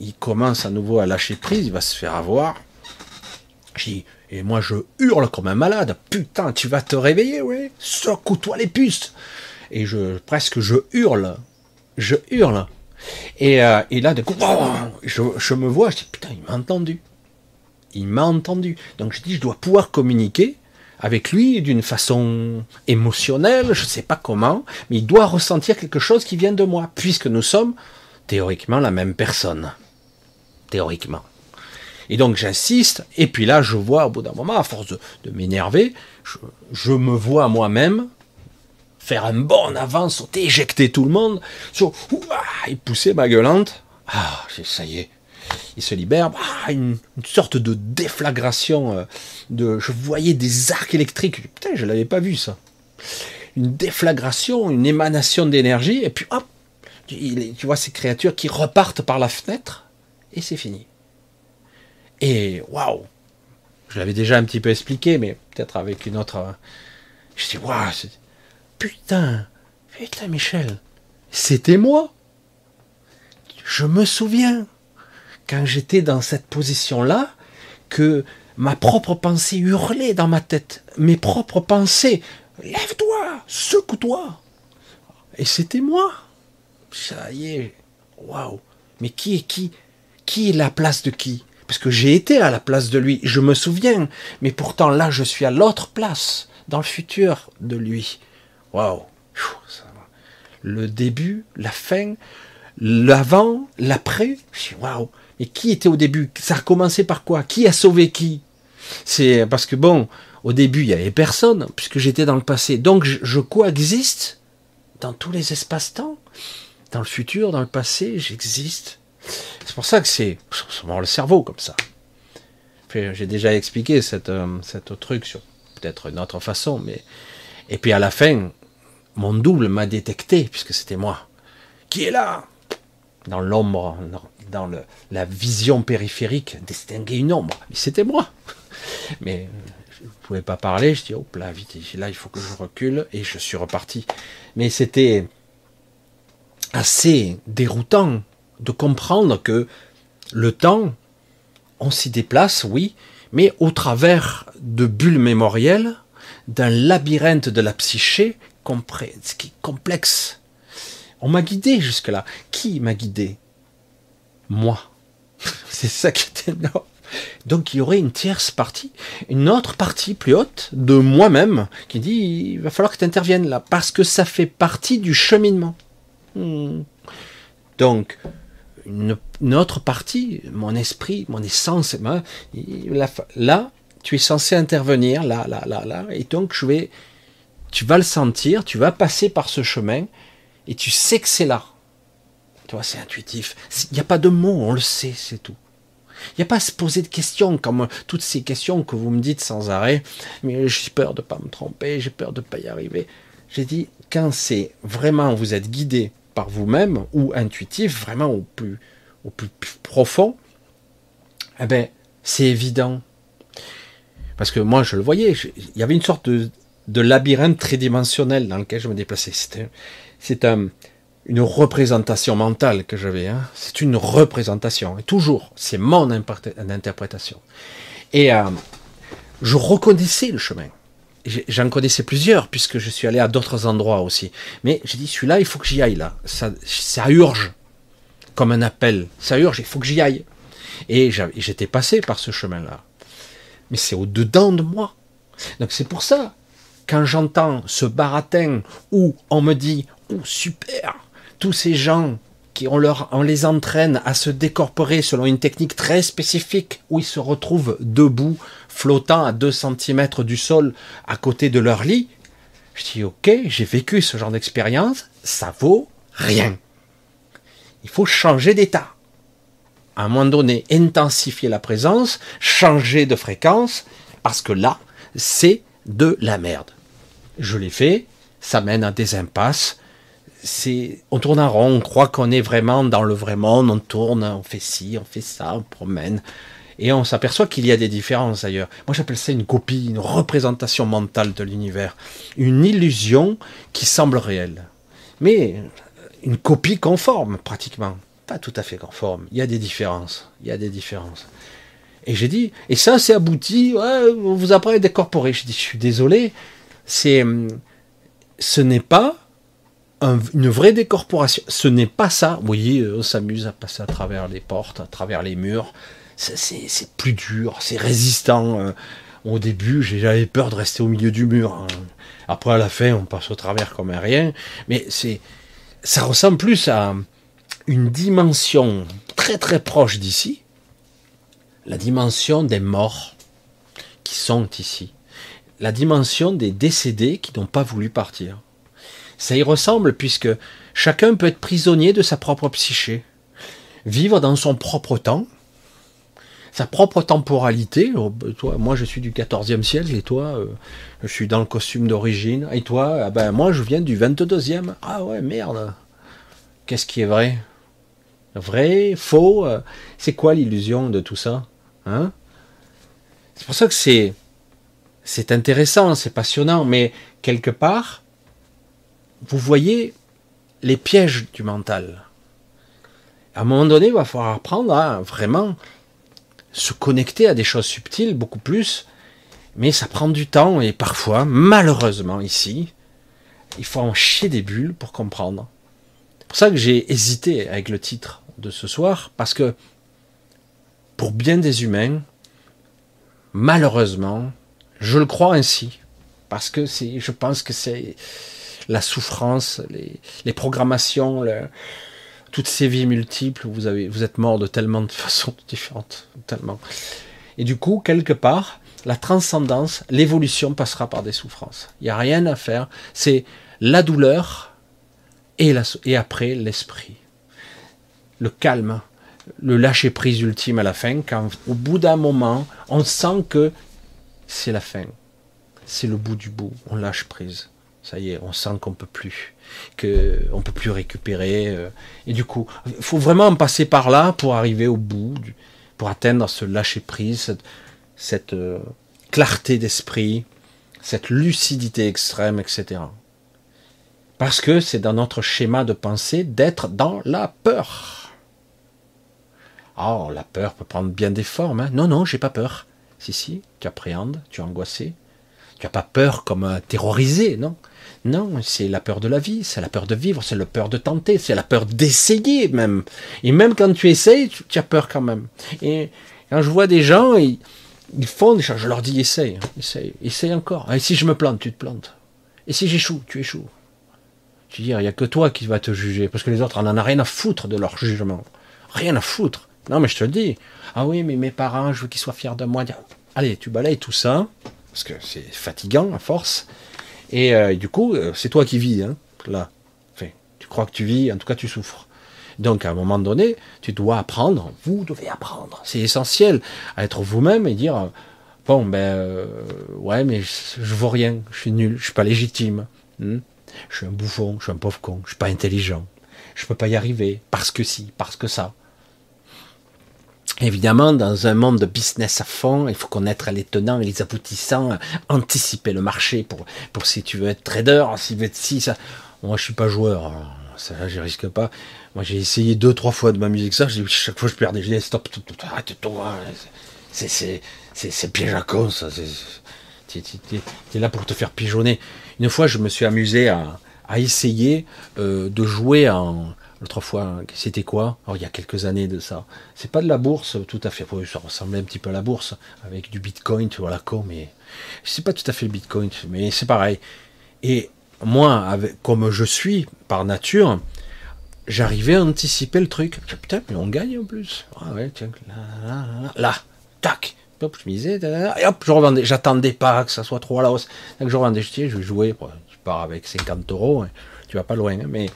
[0.00, 2.56] Il commence à nouveau à lâcher prise, il va se faire avoir.
[4.30, 5.96] et moi je hurle comme un malade.
[6.10, 9.12] Putain, tu vas te réveiller, oui Secoue-toi les puces
[9.70, 11.36] Et je presque je hurle.
[11.96, 12.66] Je hurle.
[13.38, 14.34] Et, euh, là, de coup,
[15.04, 17.00] je, je, me vois, je dis putain, il m'a entendu.
[17.94, 18.76] Il m'a entendu.
[18.98, 20.56] Donc je dis, je dois pouvoir communiquer
[21.00, 25.98] avec lui d'une façon émotionnelle, je ne sais pas comment, mais il doit ressentir quelque
[25.98, 27.74] chose qui vient de moi, puisque nous sommes
[28.26, 29.72] théoriquement la même personne.
[30.70, 31.22] Théoriquement.
[32.10, 35.30] Et donc j'insiste, et puis là je vois au bout d'un moment, à force de,
[35.30, 35.94] m'énerver,
[36.72, 38.08] je, me vois moi-même
[38.98, 41.40] faire un bond en avant, sauter, éjecter tout le monde,
[41.72, 41.92] sur,
[42.66, 43.82] et pousser ma gueulante.
[44.06, 45.10] Ah, ça y est,
[45.76, 46.32] il se libère,
[46.66, 48.98] ah, une, sorte de déflagration.
[48.98, 49.04] Euh,
[49.50, 51.42] de, je voyais des arcs électriques.
[51.54, 52.56] Putain, je l'avais pas vu ça.
[53.56, 56.44] Une déflagration, une émanation d'énergie, et puis hop,
[57.06, 59.86] tu vois ces créatures qui repartent par la fenêtre,
[60.32, 60.86] et c'est fini.
[62.20, 63.04] Et waouh,
[63.88, 66.36] je l'avais déjà un petit peu expliqué, mais peut-être avec une autre.
[66.36, 66.52] Euh,
[67.36, 67.90] je dis waouh,
[68.78, 69.46] putain,
[69.96, 70.78] putain Michel,
[71.30, 72.12] c'était moi.
[73.64, 74.66] Je me souviens
[75.48, 77.30] quand j'étais dans cette position-là,
[77.88, 78.24] que
[78.56, 80.84] ma propre pensée hurlait dans ma tête.
[80.98, 82.22] Mes propres pensées.
[82.62, 84.40] Lève-toi, secoue-toi.
[85.36, 86.12] Et c'était moi.
[86.92, 87.74] Ça y est.
[88.18, 88.60] Waouh.
[89.00, 89.70] Mais qui est qui?
[90.26, 91.44] Qui est la place de qui?
[91.66, 94.08] Parce que j'ai été à la place de lui, je me souviens.
[94.42, 98.20] Mais pourtant là, je suis à l'autre place, dans le futur de lui.
[98.72, 99.02] Waouh.
[100.62, 102.14] Le début, la fin,
[102.78, 104.38] l'avant, l'après.
[104.80, 105.10] Waouh.
[105.40, 106.30] Et qui était au début?
[106.40, 107.42] Ça a commencé par quoi?
[107.42, 108.40] Qui a sauvé qui?
[109.04, 110.08] C'est parce que bon,
[110.44, 112.78] au début, il y avait personne, puisque j'étais dans le passé.
[112.78, 114.40] Donc je, coexiste
[115.00, 116.18] dans tous les espaces-temps.
[116.92, 118.98] Dans le futur, dans le passé, j'existe.
[119.66, 120.38] C'est pour ça que c'est
[120.86, 121.76] le cerveau comme ça.
[122.94, 125.40] J'ai déjà expliqué cette, euh, cette truc sur
[125.74, 127.04] peut-être une autre façon, mais
[127.68, 128.50] et puis à la fin,
[129.14, 131.28] mon double m'a détecté puisque c'était moi.
[131.90, 132.46] Qui est là?
[133.28, 133.96] Dans l'ombre,
[134.50, 134.70] dans
[135.10, 137.58] la vision périphérique, distinguer une ombre.
[137.72, 138.30] C'était moi.
[139.20, 139.48] Mais
[139.98, 140.94] je ne pouvais pas parler.
[140.94, 143.06] Je dis, hop là, vite, là, il faut que je recule.
[143.12, 144.06] Et je suis reparti.
[144.56, 145.26] Mais c'était
[146.72, 148.22] assez déroutant
[148.60, 149.66] de comprendre que
[150.32, 150.94] le temps,
[151.80, 152.94] on s'y déplace, oui,
[153.32, 155.94] mais au travers de bulles mémorielles,
[156.48, 158.36] d'un labyrinthe de la psyché
[159.62, 160.40] complexe.
[161.20, 162.24] On m'a guidé jusque-là.
[162.50, 163.36] Qui m'a guidé?
[164.48, 164.78] Moi.
[165.68, 166.84] C'est ça qui était énorme.
[167.46, 168.92] Donc il y aurait une tierce partie,
[169.30, 173.48] une autre partie plus haute de moi-même qui dit il va falloir que tu interviennes
[173.48, 175.74] là parce que ça fait partie du cheminement.
[176.34, 176.82] Hmm.
[177.78, 178.18] Donc
[178.84, 179.16] une,
[179.54, 181.96] autre partie, mon esprit, mon essence,
[183.36, 183.70] là
[184.02, 186.90] tu es censé intervenir là, là, là, là, et donc je vais,
[187.70, 190.06] tu vas le sentir, tu vas passer par ce chemin
[190.68, 191.64] et tu sais que c'est là.
[192.68, 193.56] Tu vois, c'est intuitif.
[193.90, 195.56] Il n'y a pas de mots, on le sait, c'est tout.
[196.32, 199.08] Il n'y a pas à se poser de questions comme toutes ces questions que vous
[199.10, 200.02] me dites sans arrêt.
[200.42, 203.06] Mais j'ai peur de ne pas me tromper, j'ai peur de ne pas y arriver.
[203.48, 208.78] J'ai dit, quand c'est vraiment, vous êtes guidé par vous-même ou intuitif, vraiment au plus,
[209.82, 210.36] profond,
[211.60, 211.88] eh ben,
[212.22, 213.00] c'est évident.
[214.36, 218.58] Parce que moi, je le voyais, il y avait une sorte de labyrinthe tridimensionnel dans
[218.58, 219.32] lequel je me déplaçais.
[220.18, 220.68] C'est un,
[221.26, 223.28] une représentation mentale que j'avais.
[223.28, 223.48] Hein.
[223.54, 224.98] C'est une représentation.
[224.98, 227.40] Et toujours, c'est mon interprétation.
[228.12, 228.44] Et euh,
[229.42, 230.68] je reconnaissais le chemin.
[231.46, 234.32] J'en connaissais plusieurs, puisque je suis allé à d'autres endroits aussi.
[234.64, 236.16] Mais j'ai dit, celui-là, il faut que j'y aille là.
[236.24, 237.52] Ça, ça urge.
[238.34, 239.08] Comme un appel.
[239.18, 240.24] Ça urge, il faut que j'y aille.
[240.88, 242.82] Et j'étais passé par ce chemin-là.
[243.70, 244.94] Mais c'est au-dedans de moi.
[245.60, 246.34] Donc c'est pour ça,
[246.88, 250.96] quand j'entends ce baratin où on me dit, oh super,
[251.38, 252.18] tous ces gens
[252.54, 256.98] qui on, leur, on les entraîne à se décorporer selon une technique très spécifique où
[256.98, 258.36] ils se retrouvent debout,
[258.68, 260.74] flottant à 2 cm du sol
[261.06, 262.08] à côté de leur lit,
[262.74, 266.56] je dis ok, j'ai vécu ce genre d'expérience, ça vaut rien.
[267.84, 268.94] Il faut changer d'état.
[269.94, 273.84] À un moment donné, intensifier la présence, changer de fréquence,
[274.22, 274.78] parce que là,
[275.16, 276.70] c'est de la merde.
[277.38, 278.06] Je l'ai fait,
[278.40, 279.78] ça mène à des impasses,
[281.10, 284.24] on tourne en rond, on croit qu'on est vraiment dans le vrai monde, on tourne,
[284.24, 286.22] on fait ci, on fait ça, on promène.
[286.78, 288.68] Et on s'aperçoit qu'il y a des différences d'ailleurs.
[288.86, 291.96] Moi j'appelle ça une copie, une représentation mentale de l'univers.
[292.36, 293.36] Une illusion
[293.72, 294.64] qui semble réelle.
[295.20, 295.56] Mais
[296.22, 297.96] une copie conforme pratiquement.
[298.28, 299.26] Pas tout à fait conforme.
[299.32, 300.30] Il y a des différences.
[300.42, 301.26] Il y a des différences.
[302.06, 303.74] Et j'ai dit, et ça c'est abouti,
[304.16, 305.32] vous apprend à décorporer.
[305.32, 306.32] Je dis, je suis désolé,
[306.88, 307.24] c'est,
[308.38, 309.14] ce n'est pas
[310.02, 311.42] une vraie décorporation.
[311.46, 312.38] Ce n'est pas ça.
[312.40, 315.72] Vous voyez, on s'amuse à passer à travers les portes, à travers les murs.
[316.16, 318.58] C'est plus dur, c'est résistant.
[318.60, 318.72] Euh.
[319.24, 321.52] Au début, j'avais peur de rester au milieu du mur.
[321.52, 321.66] Hein.
[322.28, 324.32] Après, à la fin, on passe au travers comme un rien.
[324.68, 325.20] Mais c'est,
[325.82, 326.94] ça ressemble plus à
[327.66, 328.86] une dimension
[329.16, 330.42] très très proche d'ici,
[331.66, 333.14] la dimension des morts
[334.04, 334.94] qui sont ici,
[335.60, 338.40] la dimension des décédés qui n'ont pas voulu partir.
[339.16, 340.28] Ça y ressemble puisque
[340.74, 343.04] chacun peut être prisonnier de sa propre psyché,
[343.84, 345.26] vivre dans son propre temps,
[346.52, 347.92] sa propre temporalité.
[347.96, 350.46] Oh, ben, toi, moi, je suis du 14e siècle et toi, euh,
[351.02, 352.48] je suis dans le costume d'origine.
[352.52, 354.74] Et toi, ah ben, moi, je viens du 22e.
[354.82, 355.74] Ah ouais, merde.
[356.66, 357.38] Qu'est-ce qui est vrai?
[358.34, 359.46] Vrai Faux?
[359.46, 359.60] Euh,
[359.98, 361.46] C'est quoi l'illusion de tout ça
[361.86, 362.12] hein?
[363.34, 364.14] C'est pour ça que c'est
[365.08, 366.92] c'est intéressant, c'est passionnant, mais
[367.22, 368.02] quelque part,
[369.26, 369.94] vous voyez
[370.62, 372.04] les pièges du mental.
[373.34, 375.56] À un moment donné, il va falloir apprendre à vraiment
[376.52, 378.86] se connecter à des choses subtiles beaucoup plus,
[379.56, 382.74] mais ça prend du temps et parfois, malheureusement ici,
[383.58, 385.48] il faut en chier des bulles pour comprendre.
[386.18, 389.54] C'est pour ça que j'ai hésité avec le titre de ce soir, parce que
[390.98, 392.02] pour bien des humains,
[393.32, 394.32] malheureusement,
[394.80, 395.78] je le crois ainsi,
[396.28, 397.96] parce que je pense que c'est
[398.68, 399.62] la souffrance,
[400.24, 401.24] les, programmations,
[402.32, 406.60] toutes ces vies multiples, vous, vous êtes mort de tellement de façons différentes, tellement.
[407.38, 411.68] Et du coup, quelque part, la transcendance, l'évolution passera par des souffrances.
[411.80, 412.68] Il n'y a rien à faire.
[412.94, 413.24] C'est
[413.60, 414.52] la douleur
[415.38, 416.96] et après l'esprit.
[418.18, 418.80] Le calme,
[419.42, 423.52] le lâcher prise ultime à la fin, quand au bout d'un moment, on sent que
[424.28, 424.84] c'est la fin.
[425.66, 426.52] C'est le bout du bout.
[426.70, 427.50] On lâche prise.
[427.82, 429.34] Ça y est, on sent qu'on peut plus,
[429.76, 431.48] que on peut plus récupérer.
[431.48, 431.70] Euh,
[432.06, 435.14] et du coup, il faut vraiment passer par là pour arriver au bout,
[435.78, 437.36] pour atteindre ce lâcher prise,
[437.96, 438.58] cette, euh,
[439.10, 440.24] clarté d'esprit,
[440.82, 442.82] cette lucidité extrême, etc.
[444.18, 448.10] Parce que c'est dans notre schéma de pensée d'être dans la peur.
[449.78, 451.60] Oh, la peur peut prendre bien des formes.
[451.60, 451.70] Hein.
[451.72, 452.66] Non, non, j'ai pas peur.
[452.98, 454.94] Si, si, tu appréhendes, tu es angoissé.
[455.58, 457.56] Tu n'as pas peur comme terrorisé, non?
[458.04, 460.68] Non, c'est la peur de la vie, c'est la peur de vivre, c'est la peur
[460.68, 462.84] de tenter, c'est la peur d'essayer même.
[463.24, 465.26] Et même quand tu essayes, tu, as peur quand même.
[465.62, 465.90] Et
[466.30, 467.38] quand je vois des gens, ils,
[468.06, 470.72] font des choses, je leur dis essaye, hein, essaye, essaye encore.
[470.72, 471.94] Et si je me plante, tu te plantes.
[472.46, 473.48] Et si j'échoue, tu échoues.
[474.48, 476.62] Tu dis, il n'y a que toi qui vas te juger, parce que les autres,
[476.62, 478.24] n'en a rien à foutre de leur jugement.
[478.70, 479.47] Rien à foutre.
[479.68, 480.36] Non, mais je te le dis.
[480.74, 482.64] Ah oui, mais mes parents, je veux qu'ils soient fiers de moi.
[483.14, 484.26] Allez, tu balayes tout ça,
[484.70, 486.46] parce que c'est fatigant à force.
[487.10, 488.96] Et, euh, du coup, euh, c'est toi qui vis, hein,
[489.26, 489.50] là.
[489.94, 491.86] Enfin, tu crois que tu vis, en tout cas, tu souffres.
[492.38, 495.60] Donc, à un moment donné, tu dois apprendre, vous devez apprendre.
[495.64, 496.40] C'est essentiel
[496.76, 497.90] à être vous-même et dire,
[498.46, 499.26] bon, ben, euh,
[499.76, 502.66] ouais, mais je, je vaux rien, je suis nul, je suis pas légitime.
[503.00, 503.18] Hmm?
[503.68, 505.86] je suis un bouffon, je suis un pauvre con, je suis pas intelligent.
[506.34, 508.54] Je peux pas y arriver, parce que si, parce que ça.
[510.40, 514.02] Évidemment, dans un monde de business à fond, il faut connaître les tenants et les
[514.02, 514.78] aboutissants,
[515.08, 518.60] anticiper le marché pour, pour si tu veux être trader, si tu veux être si,
[518.60, 518.76] ça.
[519.24, 520.12] Moi, je suis pas joueur,
[520.56, 521.50] ça, je risque pas.
[521.96, 524.72] Moi, j'ai essayé deux, trois fois de m'amuser avec ça, chaque fois je perdais, je
[524.72, 525.08] dis stop,
[525.42, 526.14] arrête toi,
[526.92, 527.40] c'est, c'est,
[527.74, 530.02] c'est, c'est piège à con, ça, c'est,
[530.70, 531.80] t'es, là pour te faire pigeonner.
[532.20, 533.58] Une fois, je me suis amusé à,
[533.88, 534.66] à essayer
[534.98, 539.24] euh, de jouer en, L'autre fois, c'était quoi il y a quelques années de ça.
[539.54, 540.84] C'est pas de la bourse tout à fait.
[541.06, 542.34] ça ressemblait un petit peu à la bourse
[542.64, 544.28] avec du bitcoin, tu vois la con, mais
[544.82, 546.80] c'est pas tout à fait le bitcoin, mais c'est pareil.
[547.44, 547.70] Et
[548.04, 550.60] moi, comme je suis par nature,
[551.46, 552.98] j'arrivais à anticiper le truc.
[553.06, 554.44] Putain, mais on gagne en plus.
[554.60, 555.34] Ah ouais, tiens, là,
[555.64, 556.34] là, là, là,
[556.80, 557.14] tac.
[557.40, 559.04] Hop, je misais, et hop, je revendais.
[559.04, 560.66] J'attendais pas que ça soit trop à la hausse.
[560.98, 562.12] Donc je revendais, je, je jouais,
[562.50, 563.82] je pars avec 50 euros.
[563.82, 563.90] Hein
[564.28, 564.78] tu vas pas loin.
[564.78, 565.06] Hein, mais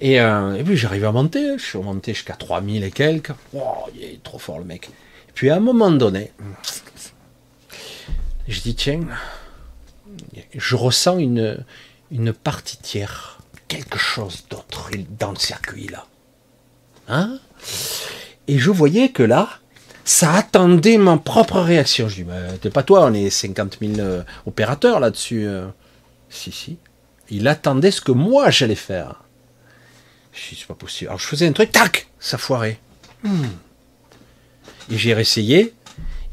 [0.00, 3.32] et, euh, et puis j'arrive à monter, je suis monté jusqu'à 3000 et quelques.
[3.54, 4.88] Oh, il est trop fort le mec.
[5.28, 6.32] Et puis à un moment donné,
[8.48, 9.00] je dis tiens,
[10.54, 11.64] je ressens une
[12.12, 14.90] une partie tiers, quelque chose d'autre.
[15.18, 16.06] dans le circuit là.
[17.08, 17.38] Hein?
[18.48, 19.48] Et je voyais que là,
[20.04, 22.08] ça attendait ma propre réaction.
[22.08, 25.46] Je dis, mais t'es pas toi, on est 50 000 euh, opérateurs là-dessus.
[25.46, 25.66] Euh.
[26.28, 26.78] Si, si.
[27.30, 29.22] Il attendait ce que moi j'allais faire.
[30.32, 31.08] Je c'est pas possible.
[31.08, 32.78] Alors je faisais un truc, tac, ça foirait.
[33.22, 33.46] Hmm.
[34.90, 35.74] Et j'ai réessayé,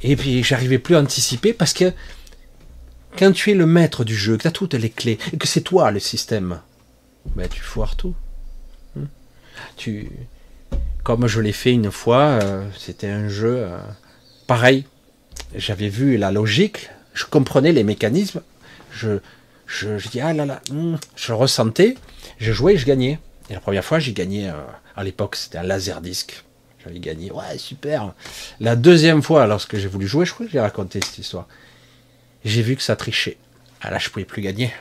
[0.04, 1.92] et puis j'arrivais plus à anticiper parce que
[3.18, 5.48] quand tu es le maître du jeu, que tu as toutes les clés, et que
[5.48, 6.60] c'est toi le système,
[7.36, 8.16] ben tu foires tout.
[8.96, 9.06] Hmm.
[9.78, 10.10] Tu,
[11.04, 13.78] comme je l'ai fait une fois, euh, c'était un jeu euh,
[14.48, 14.86] pareil.
[15.56, 18.42] J'avais vu la logique, je comprenais les mécanismes,
[18.92, 19.20] je,
[19.66, 20.96] je, dis ah là là, hmm.
[21.16, 21.96] je ressentais,
[22.40, 23.20] je jouais et je gagnais.
[23.50, 24.54] Et la première fois, j'ai gagné, euh,
[24.96, 26.44] à l'époque, c'était un laser disque.
[26.84, 28.14] J'avais gagné, ouais, super.
[28.60, 31.48] La deuxième fois, lorsque j'ai voulu jouer, je crois que j'ai raconté cette histoire
[32.46, 33.38] j'ai vu que ça trichait.
[33.82, 34.72] Ah là, je pouvais plus gagner.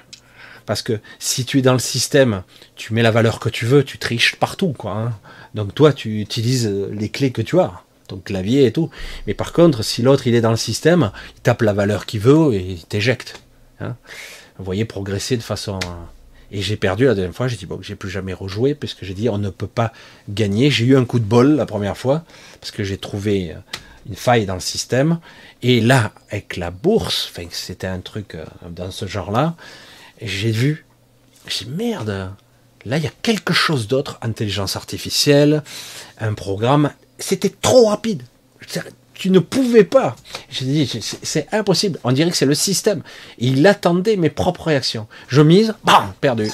[0.67, 2.43] Parce que si tu es dans le système,
[2.77, 4.93] tu mets la valeur que tu veux, tu triches partout, quoi.
[4.93, 5.13] Hein.
[5.55, 8.91] Donc toi, tu utilises euh, les clés que tu as, ton clavier et tout.
[9.27, 12.21] Mais par contre, si l'autre il est dans le système, il tape la valeur qu'il
[12.21, 13.43] veut et il t'éjecte.
[13.81, 13.97] Hein.
[14.59, 15.79] Vous voyez progresser de façon.
[15.85, 15.89] Euh,
[16.51, 17.49] et j'ai perdu la deuxième fois.
[17.49, 19.93] J'ai dit bon, j'ai plus jamais rejoué puisque j'ai dit on ne peut pas
[20.29, 20.71] gagner.
[20.71, 22.25] J'ai eu un coup de bol la première fois
[22.61, 23.59] parce que j'ai trouvé euh,
[24.09, 25.19] une faille dans le système.
[25.63, 29.55] Et là, avec la bourse, enfin, c'était un truc euh, dans ce genre-là,
[30.21, 30.85] j'ai vu,
[31.47, 32.33] j'ai dit merde,
[32.85, 35.63] là il y a quelque chose d'autre, intelligence artificielle,
[36.19, 38.23] un programme, c'était trop rapide.
[39.23, 40.17] Tu ne pouvais pas.
[40.51, 42.01] J'ai dit, c'est impossible.
[42.03, 43.05] On dirait que c'est le système.
[43.39, 45.07] Il attendait mes propres réactions.
[45.29, 46.51] Je mise, bam, perdu.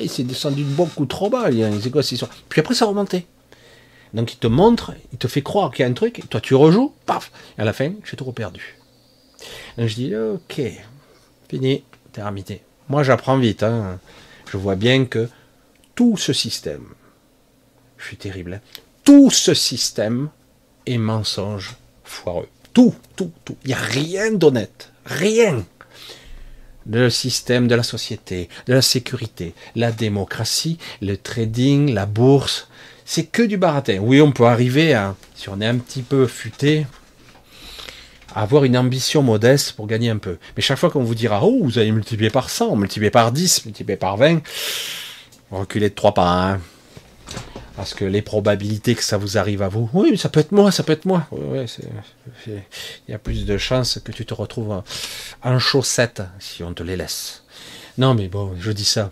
[0.00, 1.50] Il s'est descendu beaucoup trop bas.
[1.82, 3.26] C'est quoi cette Puis après, ça remontait.
[4.14, 6.54] Donc il te montre, il te fait croire qu'il y a un truc, toi tu
[6.54, 8.78] rejoues, paf, et à la fin, j'ai tout perdu.
[9.76, 10.62] Donc je dis, ok,
[11.50, 12.62] fini, terminé.
[12.88, 14.00] Moi j'apprends vite, hein.
[14.50, 15.28] je vois bien que
[15.94, 16.84] tout ce système,
[17.98, 18.82] je suis terrible, hein.
[19.04, 20.30] tout ce système
[20.86, 22.48] est mensonge foireux.
[22.72, 23.56] Tout, tout, tout.
[23.64, 24.90] Il n'y a rien d'honnête.
[25.04, 25.64] Rien.
[26.88, 32.68] Le système de la société, de la sécurité, la démocratie, le trading, la bourse,
[33.04, 33.98] c'est que du baratin.
[34.00, 36.86] Oui, on peut arriver à, si on est un petit peu futé,
[38.34, 40.38] à avoir une ambition modeste pour gagner un peu.
[40.56, 43.66] Mais chaque fois qu'on vous dira, oh, vous allez multiplier par 100, multiplier par 10,
[43.66, 44.40] multiplier par 20,
[45.50, 46.60] reculez de 3 par 1.
[47.82, 50.70] Parce que les probabilités que ça vous arrive à vous, oui, ça peut être moi,
[50.70, 51.26] ça peut être moi.
[52.46, 52.62] il
[53.08, 54.84] y a plus de chances que tu te retrouves
[55.42, 57.42] en chaussettes si on te les laisse.
[57.98, 59.10] Non, mais bon, je dis ça.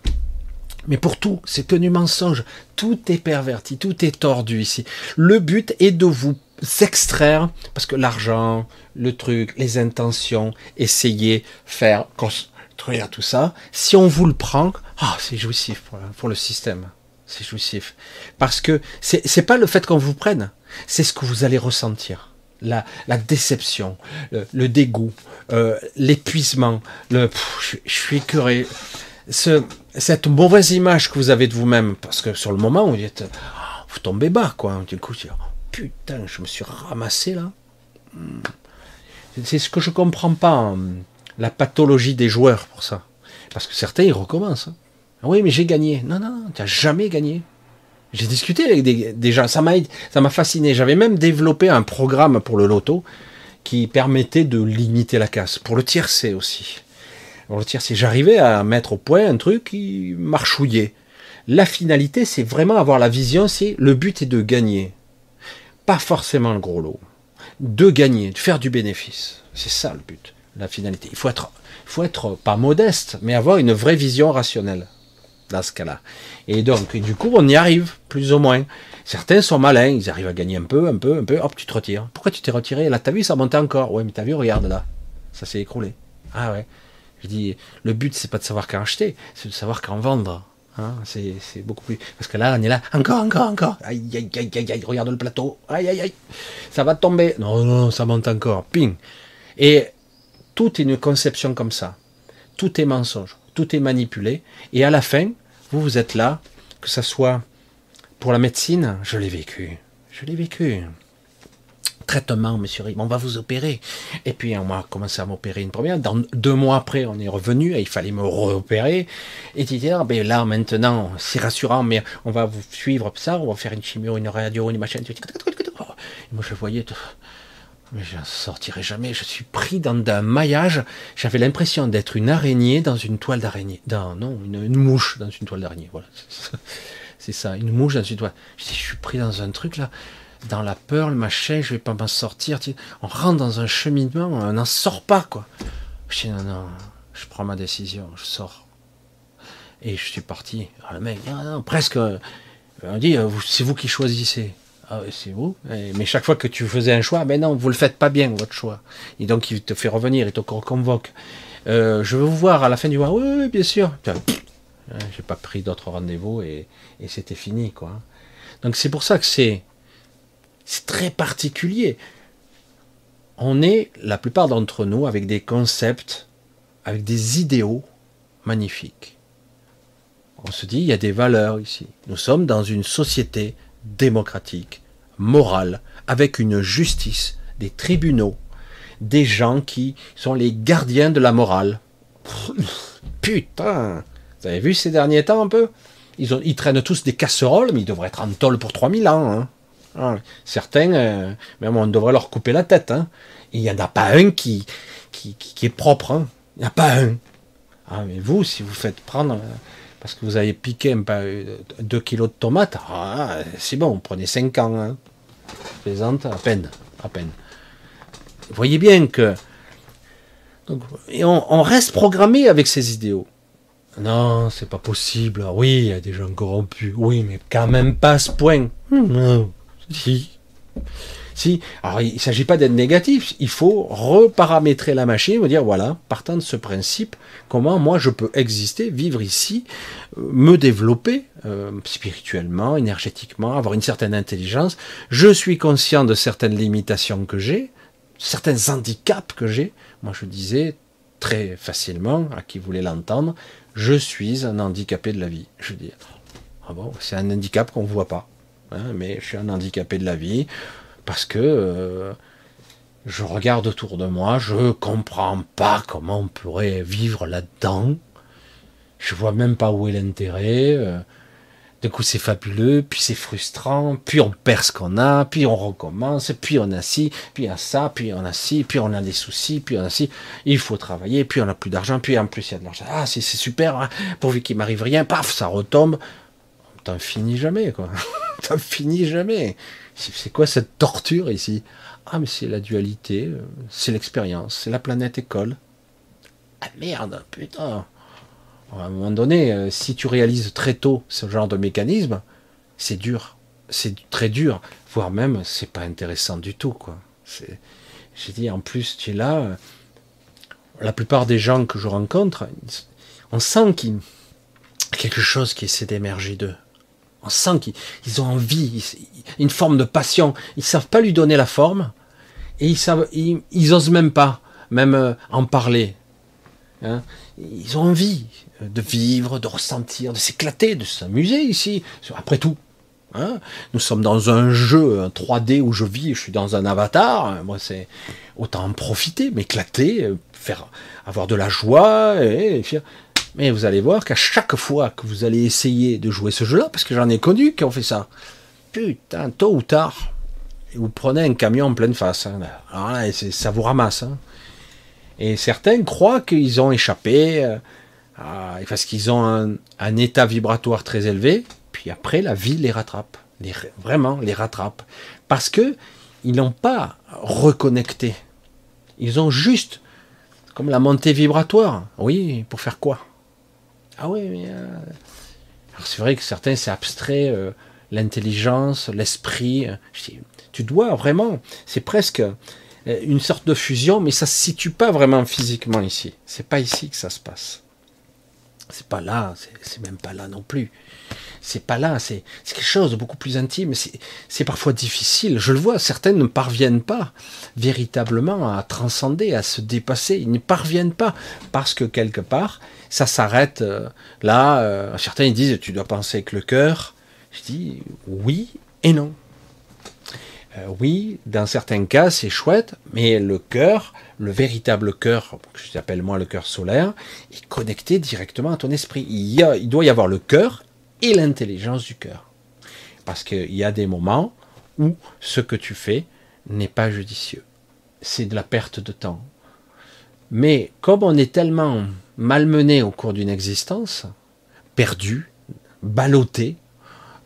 [0.87, 2.45] Mais pour tout, c'est que du mensonge.
[2.77, 4.85] Tout est perverti, tout est tordu ici.
[5.17, 6.37] Le but est de vous
[6.81, 14.07] extraire, parce que l'argent, le truc, les intentions, essayer, faire, construire tout ça, si on
[14.07, 16.87] vous le prend, ah, c'est jouissif pour, le système.
[17.31, 17.95] C'est jouissif.
[18.39, 20.51] Parce que c'est pas le fait qu'on vous prenne,
[20.89, 22.27] c'est ce que vous allez ressentir.
[22.61, 22.85] La,
[23.17, 23.97] déception,
[24.53, 25.13] le, dégoût,
[25.51, 27.31] euh, l'épuisement, le,
[27.63, 28.67] je, suis écœuré
[29.31, 29.63] ce,
[29.95, 33.25] cette mauvaise image que vous avez de vous-même, parce que sur le moment, vous dites,
[33.89, 34.83] vous tombez bas, quoi.
[34.87, 35.35] Du coup, oh,
[35.71, 37.51] putain, je me suis ramassé là.
[38.13, 38.41] Hmm.
[39.45, 40.77] C'est ce que je comprends pas, hein,
[41.39, 43.07] la pathologie des joueurs pour ça.
[43.55, 44.69] Parce que certains, ils recommencent.
[44.69, 44.75] Hein.
[45.23, 46.03] Oui, mais j'ai gagné.
[46.05, 47.43] Non, non, non, tu n'as jamais gagné.
[48.13, 49.73] J'ai discuté avec des, gens, ça m'a
[50.11, 50.75] ça m'a fasciné.
[50.75, 53.05] J'avais même développé un programme pour le loto
[53.63, 55.59] qui permettait de limiter la casse.
[55.59, 56.81] Pour le tiercé aussi
[57.59, 60.95] le si j'arrivais à mettre au point un truc qui marchouillait.
[61.49, 64.93] La finalité, c'est vraiment avoir la vision, c'est le but est de gagner.
[65.87, 67.01] Pas forcément le gros lot.
[67.59, 69.43] De gagner, de faire du bénéfice.
[69.53, 71.09] C'est ça le but, la finalité.
[71.11, 71.51] Il faut être,
[71.87, 74.87] il faut être pas modeste, mais avoir une vraie vision rationnelle
[75.51, 76.01] dans ce cas-là.
[76.49, 78.65] Et donc, du coup, on y arrive, plus ou moins.
[79.05, 81.67] Certains sont malins, ils arrivent à gagner un peu, un peu, un peu, hop, tu
[81.67, 82.09] te retires.
[82.15, 82.89] Pourquoi tu t'es retiré?
[82.89, 83.93] Là, t'as vu, ça montait encore.
[83.93, 84.85] Ouais, mais t'as vu, regarde là.
[85.33, 85.95] Ça s'est écroulé.
[86.35, 86.67] Ah ouais.
[87.23, 90.47] Je dis, le but, c'est pas de savoir quand acheter, c'est de savoir quand vendre.
[90.79, 91.99] Hein, c'est, beaucoup plus.
[92.19, 93.77] Parce que là, on est là, encore, encore, encore.
[93.83, 95.59] Aïe, aïe, aïe, aïe, aïe, regarde le plateau.
[95.69, 96.13] Aïe, aïe, aïe.
[96.71, 97.35] Ça va tomber.
[97.39, 98.65] Non, non, ça monte encore.
[98.65, 98.95] Ping.
[99.59, 99.89] Et
[100.55, 101.97] tout est une conception comme ça.
[102.57, 103.37] Tout est mensonge.
[103.55, 104.43] Tout est manipulé.
[104.73, 105.31] Et à la fin,
[105.71, 106.41] vous, vous êtes là,
[106.81, 107.43] que ça soit
[108.19, 109.79] pour la médecine, je l'ai vécu.
[110.11, 110.83] Je l'ai vécu
[112.11, 113.81] traitement, monsieur Rib, on va vous opérer.
[114.25, 115.97] Et puis on a commencé à m'opérer une première.
[115.97, 119.07] Dans deux mois après, on est revenu et il fallait me réopérer.
[119.55, 123.39] Et tu dis, ah, ben là maintenant, c'est rassurant, mais on va vous suivre ça,
[123.39, 125.03] on va faire une chimio, une radio, une machine.
[125.09, 125.15] Et
[126.33, 126.85] moi je voyais,
[127.93, 129.15] mais je ne sortirai jamais.
[129.15, 130.85] Je suis pris dans un maillage.
[131.17, 133.83] J'avais l'impression d'être une araignée dans une toile d'araignée.
[133.89, 135.89] non, une, mouche dans une toile d'araignée.
[135.93, 136.07] Voilà.
[137.19, 138.33] C'est ça, une mouche dans une toile.
[138.57, 139.91] Je, suis pris dans un truc là,
[140.49, 142.59] dans la peur, le machin, je vais pas m'en sortir.
[143.03, 145.47] On rentre dans un cheminement, on n'en sort pas, quoi.
[146.09, 146.67] Je dis, non, non,
[147.13, 148.67] je prends ma décision, je sors.
[149.83, 150.69] Et je suis parti.
[150.81, 151.99] Alors, le mec, ah, non, presque,
[152.83, 154.55] on dit, euh, c'est vous qui choisissez.
[154.93, 155.55] Ah c'est vous.
[155.95, 158.29] Mais chaque fois que tu faisais un choix, ben non, vous le faites pas bien,
[158.31, 158.83] votre choix.
[159.21, 161.13] Et donc, il te fait revenir, il te convoque.
[161.69, 163.13] Euh, je veux vous voir à la fin du mois.
[163.13, 163.97] Oui, oui, bien sûr.
[165.17, 166.67] J'ai pas pris d'autres rendez-vous et,
[167.07, 168.01] c'était fini, quoi.
[168.63, 169.63] Donc, c'est pour ça que c'est
[170.87, 171.97] très particulier.
[173.39, 176.27] On est, la plupart d'entre nous, avec des concepts,
[176.85, 177.85] avec des idéaux
[178.45, 179.17] magnifiques.
[180.45, 181.87] On se dit, il y a des valeurs ici.
[182.09, 183.55] Nous sommes dans une société
[183.85, 184.83] démocratique,
[185.19, 188.37] morale, avec une justice, des tribunaux,
[189.01, 191.81] des gens qui sont les gardiens de la morale.
[193.21, 194.05] Putain
[194.41, 195.69] Vous avez vu ces derniers temps un peu?
[196.19, 199.31] Ils, traînent tous des casseroles, mais ils devraient être en tôle pour 3000 ans.
[199.33, 199.49] Hein.
[199.99, 202.91] Ah, certains, euh, même on devrait leur couper la tête.
[202.91, 203.09] Hein.
[203.53, 204.67] Il n'y en a pas un qui,
[205.13, 206.13] qui, qui, est propre.
[206.13, 206.29] Hein.
[206.57, 207.17] Il n'y a pas un.
[207.91, 209.35] Ah, mais vous, si vous faites prendre...
[209.35, 209.55] Euh,
[210.01, 214.27] parce que vous avez piqué un peu, 2 kilos de tomates, ah, c'est bon, prenez
[214.27, 214.77] 5 ans.
[214.77, 214.97] Hein.
[215.83, 216.71] Plaisante, à peine,
[217.03, 217.31] à peine.
[218.49, 219.35] Vous voyez bien que.
[221.09, 223.27] Et on, reste programmé avec ces idéaux.
[223.99, 225.45] Non, c'est pas possible.
[225.53, 226.95] Oui, il y a des gens corrompus.
[226.97, 228.69] Oui, mais quand même pas à ce point.
[229.91, 230.39] Si.
[231.83, 236.37] Alors il ne s'agit pas d'être négatif, il faut reparamétrer la machine, dire voilà, partant
[236.37, 237.17] de ce principe,
[237.49, 239.65] comment moi je peux exister, vivre ici,
[240.19, 244.77] euh, me développer euh, spirituellement, énergétiquement, avoir une certaine intelligence.
[245.11, 247.71] Je suis conscient de certaines limitations que j'ai,
[248.19, 249.73] certains handicaps que j'ai.
[250.03, 250.77] Moi je disais
[251.21, 253.35] très facilement à qui voulait l'entendre,
[253.75, 255.47] je suis un handicapé de la vie.
[255.59, 255.93] Je dis
[256.69, 258.29] ah bon, c'est un handicap qu'on ne voit pas.
[258.73, 260.47] Hein, mais je suis un handicapé de la vie
[261.11, 262.13] parce que euh,
[263.05, 267.97] je regarde autour de moi, je comprends pas comment on pourrait vivre là-dedans.
[269.01, 270.77] Je vois même pas où est l'intérêt.
[270.77, 271.01] Euh.
[271.83, 275.57] Du coup, c'est fabuleux, puis c'est frustrant, puis on perd ce qu'on a, puis on
[275.57, 278.93] recommence, puis on a ci, puis on a ça, puis on a ci, puis on
[278.93, 280.11] a des soucis, puis on a ci.
[280.45, 282.65] Il faut travailler, puis on a plus d'argent, puis en plus il y a de
[282.65, 282.85] l'argent.
[282.89, 283.89] Ah, c'est super, hein.
[284.21, 285.99] pourvu qu'il m'arrive rien, paf, ça retombe.
[286.85, 287.91] T'en finis jamais, quoi.
[288.49, 289.57] T'en finis jamais.
[290.01, 291.63] C'est quoi cette torture ici?
[292.07, 295.57] Ah, mais c'est la dualité, euh, c'est l'expérience, c'est la planète école.
[296.63, 297.85] Ah merde, putain
[298.73, 302.23] À un moment donné, euh, si tu réalises très tôt ce genre de mécanisme,
[302.79, 303.37] c'est dur.
[303.69, 304.63] C'est très dur,
[304.93, 306.99] voire même, c'est pas intéressant du tout, quoi.
[308.15, 309.55] J'ai dit, en plus, tu es là, euh,
[310.81, 312.49] la plupart des gens que je rencontre,
[313.33, 313.99] on sent qu'il y
[314.93, 316.57] a quelque chose qui essaie d'émerger d'eux.
[317.23, 318.83] On sent qu'ils ont envie,
[319.39, 320.35] une forme de passion.
[320.57, 321.93] Ils savent pas lui donner la forme
[322.61, 323.43] et ils savent, ils,
[323.91, 324.41] même pas,
[324.71, 325.95] même euh, en parler.
[326.83, 327.03] Hein?
[327.39, 328.27] Ils ont envie
[328.61, 331.83] de vivre, de ressentir, de s'éclater, de s'amuser ici.
[332.15, 332.57] Après tout,
[333.15, 333.41] hein.
[333.73, 337.43] nous sommes dans un jeu un 3D où je vis, je suis dans un avatar.
[337.45, 337.89] Moi, c'est
[338.37, 340.67] autant en profiter, m'éclater, euh, faire
[341.07, 342.63] avoir de la joie et,
[343.35, 346.69] mais vous allez voir qu'à chaque fois que vous allez essayer de jouer ce jeu-là,
[346.71, 348.09] parce que j'en ai connu qui ont fait ça,
[348.73, 350.13] putain, tôt ou tard,
[350.75, 352.27] vous prenez un camion en pleine face.
[352.27, 352.41] Hein.
[352.73, 354.03] Alors là, ça vous ramasse.
[354.03, 354.19] Hein.
[355.19, 357.59] Et certains croient qu'ils ont échappé euh,
[358.69, 359.25] parce qu'ils ont
[359.79, 363.17] un, état vibratoire très élevé, puis après la vie les rattrape,
[363.83, 364.83] vraiment les rattrape,
[365.29, 365.77] parce que
[366.25, 368.15] ils n'ont pas reconnecté.
[368.99, 369.81] Ils ont juste
[370.55, 371.87] comme la montée vibratoire.
[371.97, 372.99] Oui, pour faire quoi?
[374.01, 374.47] Ah oui, mais.
[374.49, 374.67] Euh,
[375.85, 377.53] c'est vrai que certains, c'est abstrait, euh,
[377.91, 379.69] l'intelligence, l'esprit.
[379.69, 379.77] Euh,
[380.53, 381.41] tu dois vraiment.
[381.67, 382.23] C'est presque
[382.87, 386.15] une sorte de fusion, mais ça se situe pas vraiment physiquement ici.
[386.25, 387.63] C'est pas ici que ça se passe.
[388.71, 390.71] C'est pas là, c'est même pas là non plus
[391.41, 393.73] c'est pas là, c'est quelque chose de beaucoup plus intime.
[394.29, 395.39] C'est parfois difficile.
[395.39, 397.13] Je le vois, certaines ne parviennent pas
[397.57, 400.17] véritablement à transcender, à se dépasser.
[400.17, 401.15] Ils ne parviennent pas
[401.53, 402.61] parce que quelque part,
[402.91, 403.89] ça s'arrête euh,
[404.23, 404.61] là.
[404.61, 406.95] Euh, certains ils disent tu dois penser avec le cœur.
[407.31, 408.51] Je dis oui
[408.83, 409.13] et non.
[410.59, 416.03] Euh, oui, dans certains cas, c'est chouette, mais le cœur, le véritable cœur, que j'appelle
[416.03, 416.93] moi le cœur solaire,
[417.33, 419.07] est connecté directement à ton esprit.
[419.09, 420.65] Il, y a, il doit y avoir le cœur
[421.03, 422.27] et l'intelligence du cœur.
[423.05, 424.33] Parce qu'il y a des moments
[424.79, 426.05] où ce que tu fais
[426.49, 427.45] n'est pas judicieux.
[428.03, 429.23] c'est de la perte de temps.
[430.31, 431.85] Mais comme on est tellement
[432.17, 434.07] malmené au cours d'une existence,
[434.75, 435.31] perdu,
[435.83, 436.57] ballotté,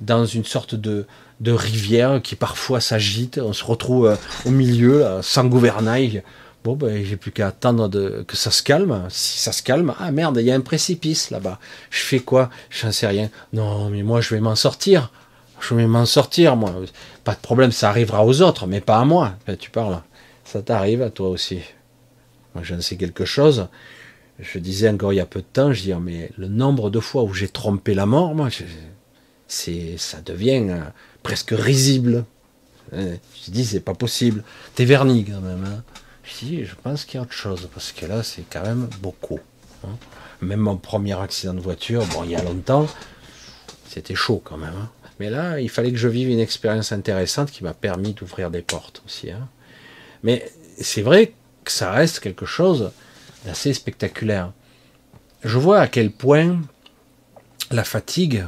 [0.01, 1.06] dans une sorte de,
[1.40, 6.22] de rivière qui parfois s'agite, on se retrouve euh, au milieu, sans gouvernail.
[6.65, 7.89] Bon, ben, j'ai plus qu'à attendre
[8.23, 9.07] que ça se calme.
[9.11, 11.61] Si ça se calme, ah merde, il y a un précipice là-bas.
[11.91, 12.49] Je fais quoi?
[12.70, 13.28] J'en sais rien.
[13.53, 15.11] Non, mais moi, je vais m'en sortir.
[15.61, 16.74] Je vais m'en sortir, moi.
[17.23, 19.35] Pas de problème, ça arrivera aux autres, mais pas à moi.
[19.47, 20.01] Ben, tu parles.
[20.45, 21.61] Ça t'arrive à toi aussi.
[22.55, 23.69] Moi, j'en sais quelque chose.
[24.39, 26.89] Je disais encore il y a peu de temps, je dis, ah, mais le nombre
[26.89, 28.49] de fois où j'ai trompé la mort, moi,
[29.49, 30.81] c'est, ça devient euh,
[31.23, 32.24] presque risible.
[32.95, 34.43] Euh, je dis, c'est pas possible.
[34.74, 35.65] T'es verni quand même.
[35.65, 35.82] Hein.
[36.24, 39.40] Je je pense qu'il y a autre chose, parce que là, c'est quand même beaucoup.
[39.84, 39.96] Hein.
[40.40, 42.86] Même mon premier accident de voiture, bon, il y a longtemps,
[43.88, 44.74] c'était chaud quand même.
[44.74, 44.90] Hein.
[45.20, 48.62] Mais là, il fallait que je vive une expérience intéressante qui m'a permis d'ouvrir des
[48.62, 49.30] portes aussi.
[50.22, 52.90] Mais c'est vrai que ça reste quelque chose
[53.44, 54.52] d'assez spectaculaire.
[55.44, 56.60] Je vois à quel point
[57.70, 58.46] la fatigue,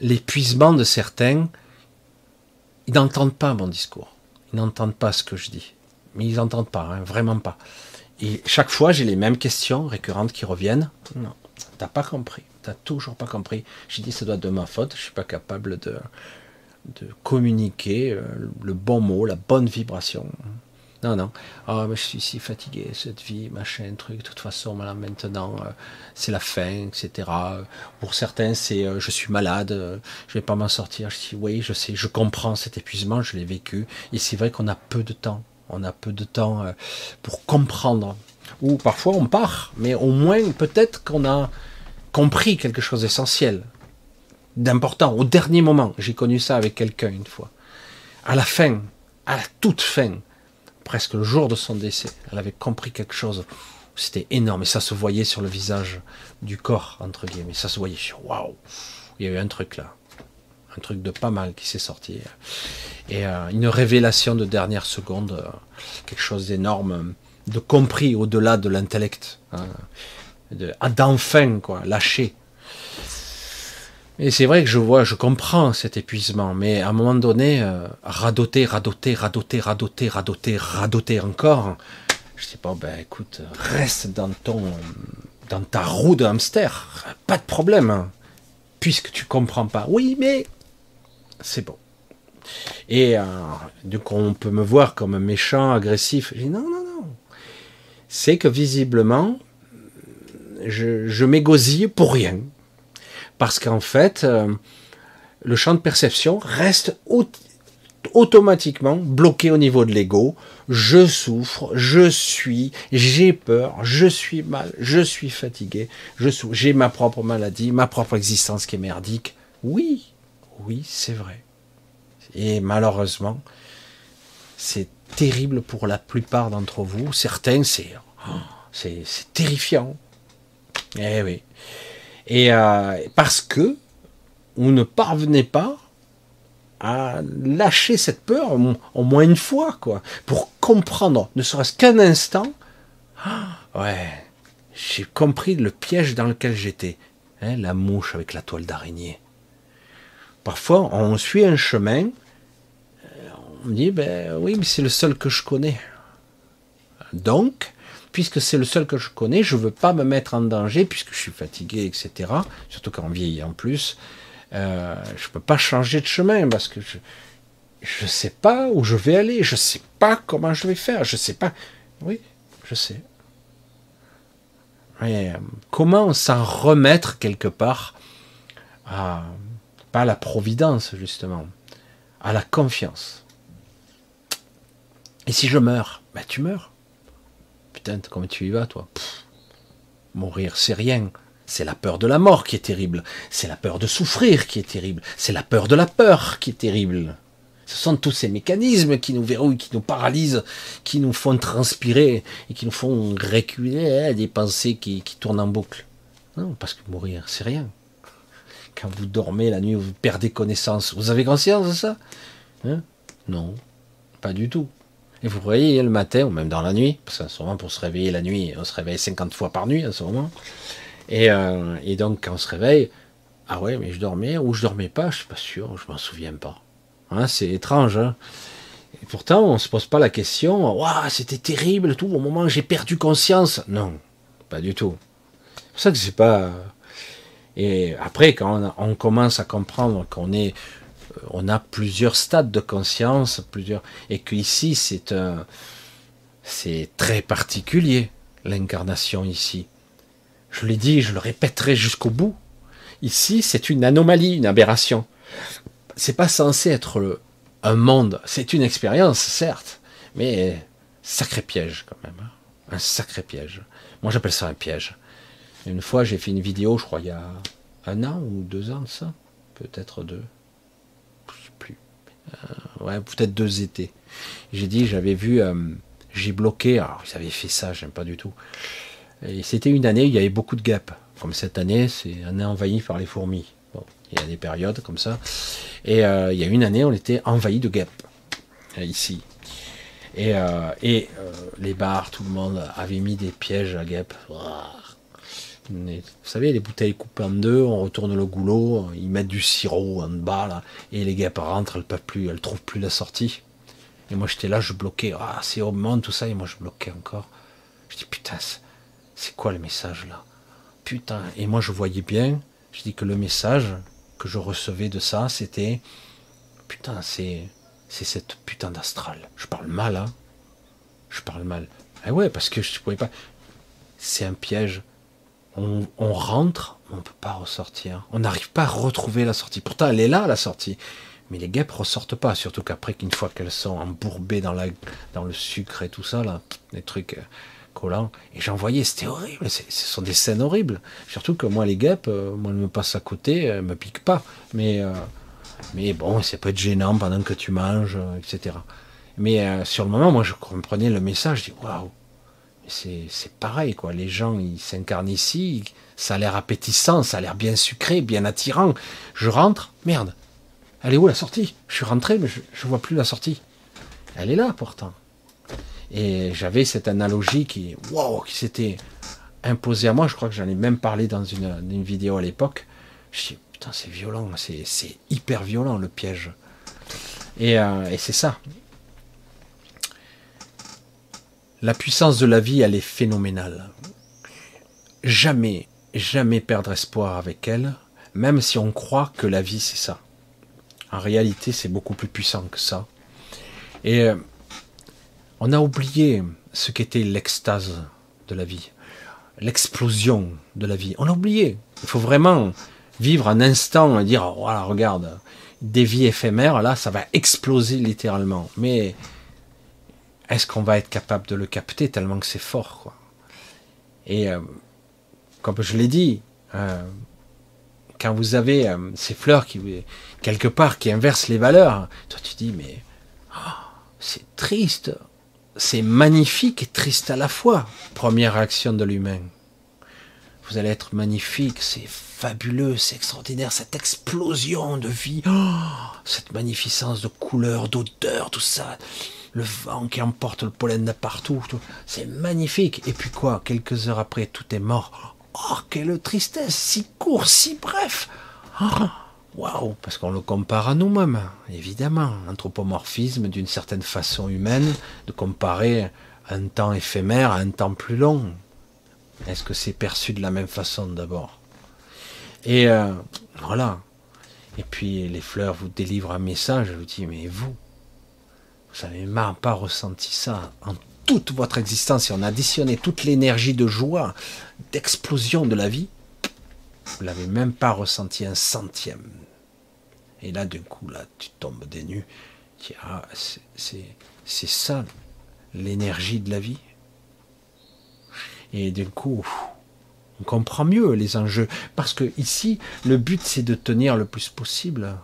[0.00, 1.48] l'épuisement de certains,
[2.86, 4.14] ils n'entendent pas mon discours.
[4.52, 5.75] Ils n'entendent pas ce que je dis.
[6.16, 7.58] Mais ils n'entendent pas, hein, vraiment pas.
[8.20, 10.90] Et chaque fois, j'ai les mêmes questions récurrentes qui reviennent.
[11.16, 11.34] Non,
[11.78, 12.42] t'as pas compris.
[12.62, 13.64] T'as toujours pas compris.
[13.88, 14.94] J'ai dit, ça doit être de ma faute.
[14.96, 15.98] Je suis pas capable de,
[17.00, 18.22] de communiquer euh,
[18.62, 20.26] le bon mot, la bonne vibration.
[21.02, 21.30] Non, non.
[21.68, 24.18] Oh, mais je suis si fatigué, cette vie, machin, truc.
[24.18, 25.70] De toute façon, maintenant, euh,
[26.14, 27.30] c'est la fin, etc.
[28.00, 31.10] Pour certains, c'est euh, je suis malade, je vais pas m'en sortir.
[31.10, 33.86] Je dis oui, je sais, je comprends cet épuisement, je l'ai vécu.
[34.14, 35.44] Et c'est vrai qu'on a peu de temps.
[35.68, 36.64] On a peu de temps
[37.22, 38.16] pour comprendre.
[38.62, 41.50] Ou parfois on part, mais au moins peut-être qu'on a
[42.12, 43.62] compris quelque chose d'essentiel,
[44.56, 45.94] d'important, au dernier moment.
[45.98, 47.50] J'ai connu ça avec quelqu'un une fois.
[48.24, 48.80] À la fin,
[49.26, 50.14] à la toute fin,
[50.84, 52.08] presque le jour de son décès.
[52.32, 53.44] Elle avait compris quelque chose.
[53.96, 56.00] C'était énorme et ça se voyait sur le visage
[56.42, 57.54] du corps, entre guillemets.
[57.54, 57.96] Ça se voyait.
[58.24, 58.54] Waouh
[59.18, 59.94] Il y a eu un truc là.
[60.76, 62.18] Un truc de pas mal qui s'est sorti.
[63.08, 65.32] Et euh, une révélation de dernière seconde.
[65.32, 65.50] Euh,
[66.06, 67.14] quelque chose d'énorme.
[67.46, 69.38] De compris au-delà de l'intellect.
[69.52, 69.66] Hein,
[70.90, 71.82] d'enfin, quoi.
[71.84, 72.34] Lâcher.
[74.18, 77.62] Et c'est vrai que je vois, je comprends cet épuisement, mais à un moment donné,
[77.62, 81.76] euh, radoter, radoter, radoter, radoter, radoter, radoter encore,
[82.36, 84.62] je dis pas, ben écoute, reste dans ton,
[85.50, 88.10] dans ta roue de hamster, pas de problème, hein,
[88.80, 89.84] puisque tu comprends pas.
[89.88, 90.46] Oui, mais
[91.46, 91.76] c'est bon.
[92.88, 93.24] Et euh,
[93.84, 96.32] donc on peut me voir comme méchant, agressif.
[96.36, 97.06] Non, non, non.
[98.08, 99.38] C'est que visiblement,
[100.64, 102.38] je, m'égosille pour rien
[103.38, 104.52] parce qu'en fait, euh,
[105.42, 106.96] le champ de perception reste
[108.14, 110.34] automatiquement bloqué au niveau de l'ego.
[110.68, 115.88] Je souffre, je suis, j'ai peur, je suis mal, je suis fatigué,
[116.50, 119.36] j'ai ma propre maladie, ma propre existence qui est merdique.
[119.62, 120.12] Oui,
[120.60, 121.44] oui, c'est vrai.
[122.34, 123.40] Et malheureusement,
[124.56, 127.12] c'est terrible pour la plupart d'entre vous.
[127.12, 127.94] Certains, c'est,
[128.28, 128.88] oh,
[129.32, 129.96] terrifiant.
[130.98, 131.42] Eh oui.
[132.26, 133.76] Et euh, parce que
[134.56, 135.76] vous ne parvenez pas
[136.80, 142.52] à lâcher cette peur au moins une fois, quoi, pour comprendre, ne serait-ce qu'un instant,
[143.24, 144.10] ah, ouais,
[144.74, 146.98] j'ai compris le piège dans lequel j'étais,
[147.40, 149.18] hein, la mouche avec la toile d'araignée.
[150.46, 153.28] Parfois, on suit un chemin, euh,
[153.64, 155.76] on dit, ben oui, mais c'est le seul que je connais.
[157.12, 157.72] Donc,
[158.12, 160.84] puisque c'est le seul que je connais, je ne veux pas me mettre en danger,
[160.84, 162.32] puisque je suis fatigué, etc.
[162.68, 163.98] Surtout quand on vieillit en plus.
[164.52, 168.84] Euh, je ne peux pas changer de chemin, parce que je ne sais pas où
[168.84, 171.52] je vais aller, je ne sais pas comment je vais faire, je ne sais pas.
[172.02, 172.20] Oui,
[172.70, 173.00] je sais.
[175.02, 175.32] Euh,
[175.72, 177.96] comment s'en remettre quelque part
[178.86, 179.24] à,
[180.00, 181.46] à la providence, justement,
[182.20, 183.24] à la confiance.
[185.26, 186.72] Et si je meurs, ben tu meurs
[188.10, 188.88] comment tu y vas, toi?
[190.14, 191.10] Mourir, c'est rien.
[191.46, 193.04] C'est la peur de la mort qui est terrible.
[193.30, 195.02] C'est la peur de souffrir qui est terrible.
[195.16, 197.16] C'est la peur de la peur qui est terrible.
[197.66, 200.44] Ce sont tous ces mécanismes qui nous verrouillent, qui nous paralysent,
[200.84, 205.48] qui nous font transpirer et qui nous font reculer hein, des pensées qui, tournent en
[205.48, 205.84] boucle.
[206.36, 207.68] Non, parce que mourir, c'est rien.
[208.80, 210.94] Quand vous dormez la nuit, vous perdez connaissance.
[210.94, 211.96] Vous avez conscience de ça?
[212.64, 212.82] Hein?
[213.28, 213.54] Non,
[214.20, 214.68] pas du tout.
[215.22, 217.72] Et vous voyez le matin, ou même dans la nuit, parce qu'en ce moment, pour
[217.72, 220.30] se réveiller la nuit, on se réveille 50 fois par nuit en ce moment.
[221.08, 222.90] Et, euh, donc, quand on se réveille,
[223.48, 225.98] ah ouais, mais je dormais, ou je dormais pas, je suis pas sûr, je m'en
[225.98, 226.60] souviens pas.
[227.10, 227.96] Hein, c'est étrange.
[227.96, 228.14] Hein
[229.02, 232.48] Et pourtant, on se pose pas la question, waouh, c'était terrible, tout, au moment où
[232.48, 233.62] j'ai perdu conscience.
[233.68, 233.94] Non,
[234.48, 234.96] pas du tout.
[235.56, 236.50] C'est pour ça que c'est pas.
[237.56, 240.54] Et après, quand on, commence à comprendre qu'on est,
[241.16, 245.46] euh, on a plusieurs stades de conscience, plusieurs, et qu'ici c'est un,
[246.42, 248.10] c'est très particulier
[248.44, 249.66] l'incarnation ici.
[250.50, 252.36] Je l'ai dit, je le répéterai jusqu'au bout.
[253.02, 255.04] Ici, c'est une anomalie, une aberration.
[255.96, 257.20] C'est pas censé être
[257.62, 258.20] un monde.
[258.24, 259.80] C'est une expérience, certes,
[260.14, 260.64] mais
[261.02, 262.14] sacré piège quand même.
[262.22, 262.30] Hein.
[262.72, 263.62] Un sacré piège.
[264.02, 264.96] Moi, j'appelle ça un piège.
[265.66, 267.22] Une fois, j'ai fait une vidéo, je crois, il y a
[267.86, 269.12] un an ou deux ans de ça.
[269.54, 270.22] Peut-être deux.
[271.28, 271.76] Je sais plus.
[272.34, 273.90] Euh, ouais, peut-être deux étés.
[274.52, 275.54] J'ai dit, j'avais vu, euh,
[276.12, 276.78] j'ai bloqué.
[276.78, 278.32] Alors, ils avaient fait ça, j'aime pas du tout.
[279.26, 280.92] Et c'était une année, il y avait beaucoup de guêpes.
[281.20, 283.46] Comme cette année, c'est une année envahie par les fourmis.
[284.12, 285.18] il y a des périodes comme ça.
[285.84, 289.22] Et euh, il y a une année, on était envahi de euh, ici.
[290.18, 290.32] Et,
[290.82, 291.10] et
[291.58, 294.14] les bars, tout le monde avait mis des pièges à guêpes.
[295.70, 300.02] Vous savez, les bouteilles coupées en deux, on retourne le goulot, ils mettent du sirop
[300.02, 300.62] en bas, là,
[300.92, 303.42] et les guêpes rentrent, elles peuvent plus, elles trouvent plus la sortie.
[304.10, 306.92] Et moi j'étais là, je bloquais, ah, c'est monde, tout ça, et moi je bloquais
[306.92, 307.28] encore.
[307.88, 308.36] Je dis putain,
[309.14, 310.24] c'est quoi le message là?
[310.84, 311.22] Putain.
[311.36, 312.40] Et moi, je voyais bien,
[312.70, 313.74] je dis que le message
[314.20, 315.80] que je recevais de ça, c'était
[316.68, 317.48] Putain, c'est
[317.88, 319.28] cette putain d'astral.
[319.36, 320.06] Je parle mal, hein
[321.10, 321.66] Je parle mal.
[322.06, 323.10] Eh ouais, parce que je pouvais pas.
[323.98, 324.82] C'est un piège.
[325.56, 328.06] On, rentre, on ne peut pas ressortir.
[328.12, 329.60] On n'arrive pas à retrouver la sortie.
[329.60, 330.76] Pourtant, elle est là, la sortie.
[331.30, 334.66] Mais les guêpes ressortent pas, surtout qu'après qu'une fois qu'elles sont embourbées dans, la,
[335.14, 336.40] dans le sucre et tout ça, là,
[336.72, 337.22] les trucs euh,
[337.74, 338.12] collant.
[338.34, 339.48] Et j'en voyais, c'était horrible.
[339.50, 340.80] Ce sont des scènes horribles.
[341.08, 344.04] Surtout que moi, les guêpes, euh, moi, elles me passent à côté, elles me piquent
[344.04, 344.22] pas.
[344.54, 344.92] Mais, euh,
[345.74, 348.56] mais bon, c'est peut être gênant pendant que tu manges, etc.
[349.18, 351.38] Mais sur le moment, moi, je comprenais le message.
[351.38, 351.90] Je dis, waouh,
[352.68, 353.92] c'est pareil, quoi.
[353.92, 355.64] Les gens, ils s'incarnent ici,
[355.96, 358.74] ça a l'air appétissant, ça a l'air bien sucré, bien attirant.
[359.14, 360.14] Je rentre, merde.
[360.82, 361.54] Elle est où la sortie?
[361.68, 363.40] Je suis rentré, mais je, je vois plus la sortie.
[364.16, 364.92] Elle est là pourtant.
[365.90, 368.76] Et j'avais cette analogie qui, wow, qui s'était
[369.44, 370.08] imposée à moi.
[370.08, 372.66] Je crois que j'en ai même parlé dans une, vidéo à l'époque.
[373.12, 376.32] Je dis, putain, c'est violent, c'est hyper violent le piège.
[377.38, 378.38] Et, euh, et c'est ça.
[381.66, 383.70] La puissance de la vie, elle est phénoménale.
[385.02, 387.74] Jamais, jamais perdre espoir avec elle,
[388.14, 389.98] même si on croit que la vie, c'est ça.
[390.92, 392.86] En réalité, c'est beaucoup plus puissant que ça.
[393.82, 394.14] Et euh,
[395.40, 396.22] on a oublié
[396.52, 397.82] ce qu'était l'extase
[398.28, 398.70] de la vie,
[399.40, 400.94] l'explosion de la vie.
[400.98, 401.58] On a oublié.
[401.82, 402.52] Il faut vraiment
[403.00, 405.18] vivre un instant et dire voilà, regarde,
[405.62, 408.48] des vies éphémères, là, ça va exploser littéralement.
[408.56, 408.94] Mais
[410.28, 412.94] est-ce qu'on va être capable de le capter tellement que c'est fort quoi?
[414.06, 414.40] Et euh,
[415.42, 416.22] comme je l'ai dit,
[416.54, 416.82] euh,
[418.00, 419.60] quand vous avez euh, ces fleurs qui
[420.22, 422.82] quelque part qui inversent les valeurs, toi tu dis mais
[423.34, 423.50] oh,
[423.98, 424.92] c'est triste
[425.56, 427.66] c'est magnifique et triste à la fois.
[427.94, 429.20] Première réaction de l'humain.
[430.48, 435.58] Vous allez être magnifique, c'est fabuleux, c'est extraordinaire, cette explosion de vie, oh,
[436.04, 438.78] cette magnificence de couleurs, d'odeurs, tout ça,
[439.36, 441.44] le vent qui emporte le pollen de partout,
[441.84, 442.80] c'est magnifique.
[442.88, 445.14] Et puis quoi, quelques heures après, tout est mort.
[445.34, 448.08] Oh, quelle tristesse, si court, si bref.
[448.62, 448.86] Oh,
[449.34, 452.14] Waouh, parce qu'on le compare à nous-mêmes, évidemment.
[452.30, 454.72] Anthropomorphisme d'une certaine façon humaine,
[455.06, 455.90] de comparer
[456.30, 458.32] un temps éphémère à un temps plus long.
[459.26, 461.38] Est-ce que c'est perçu de la même façon d'abord?
[462.46, 462.94] Et euh,
[463.42, 463.80] voilà.
[464.56, 467.54] Et puis les fleurs vous délivrent un message, je vous dis, mais vous,
[468.76, 470.74] vous n'avez même pas ressenti ça en
[471.06, 474.14] toute votre existence, et on a additionné toute l'énergie de joie,
[474.72, 475.88] d'explosion de la vie,
[476.84, 479.08] vous l'avez même pas ressenti un centième.
[480.22, 482.04] Et là, d'un coup, là, tu tombes des nues.
[482.82, 483.02] Ah,
[483.54, 484.84] c'est ça
[485.54, 486.58] l'énergie de la vie.
[488.52, 489.26] Et d'un coup,
[490.20, 491.48] on comprend mieux les enjeux.
[491.76, 494.96] Parce que ici, le but, c'est de tenir le plus possible.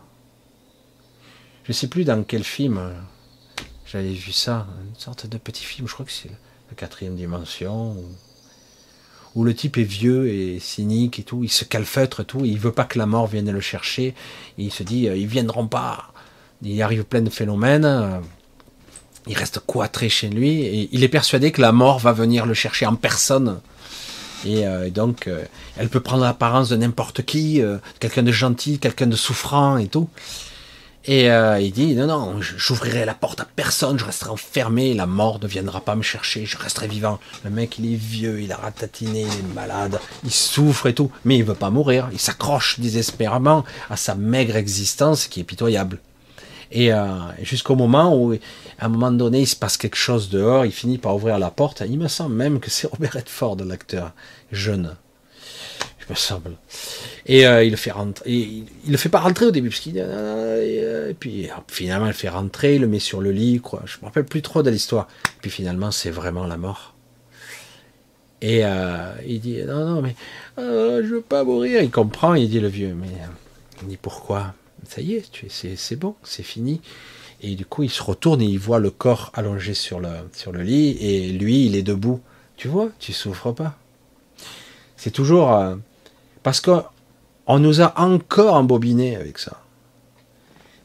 [1.65, 2.93] Je ne sais plus dans quel film
[3.93, 7.97] j'avais vu ça, une sorte de petit film, je crois que c'est la quatrième dimension
[9.35, 12.59] où le type est vieux et cynique et tout, il se calfeutre et tout, il
[12.59, 14.15] veut pas que la mort vienne le chercher,
[14.59, 16.13] il se dit, euh, ils viendront pas.
[16.63, 18.19] Il arrive plein de phénomènes, euh,
[19.27, 22.55] il reste cloîtré chez lui, et il est persuadé que la mort va venir le
[22.55, 23.61] chercher en personne.
[24.45, 25.31] Et, euh, donc,
[25.77, 27.63] elle peut prendre l'apparence de n'importe qui,
[28.01, 30.09] quelqu'un de gentil, quelqu'un de souffrant et tout.
[31.05, 35.07] Et euh, il dit non non, j'ouvrirai la porte à personne, je resterai enfermé, la
[35.07, 37.19] mort ne viendra pas me chercher, je resterai vivant.
[37.45, 41.11] Le mec il est vieux, il a ratatiné, il est malade, il souffre et tout,
[41.25, 45.99] mais il veut pas mourir, il s'accroche désespérément à sa maigre existence qui est pitoyable.
[46.71, 47.07] Et euh,
[47.43, 50.97] jusqu'au moment où, à un moment donné, il se passe quelque chose dehors, il finit
[50.97, 51.83] par ouvrir la porte.
[51.87, 54.13] Il me semble même que c'est Robert Redford, l'acteur
[54.53, 54.97] jeune.
[56.09, 56.53] Il me semble.
[57.27, 58.31] Et euh, il le fait rentrer.
[58.31, 62.15] il, le fait pas rentrer au début, parce qu'il euh, et puis finalement, il le
[62.15, 63.83] fait rentrer, il le met sur le lit, quoi.
[63.87, 65.09] Je me rappelle plus trop de l'histoire.
[65.41, 66.95] Puis finalement, c'est vraiment la mort.
[68.41, 70.17] Et euh, il dit non, non, mais
[70.59, 71.83] je veux pas mourir.
[71.83, 73.09] Il comprend, il dit le vieux, mais
[73.83, 74.55] il dit pourquoi?
[74.89, 76.81] Ça y est, c'est bon, c'est fini.
[77.41, 80.51] Et du coup, il se retourne et il voit le corps allongé sur le, sur
[80.51, 82.21] le lit, et lui, il est debout.
[82.57, 83.77] Tu vois, tu souffres pas.
[84.97, 85.51] C'est toujours
[86.43, 89.63] parce qu'on nous a encore embobiné avec ça.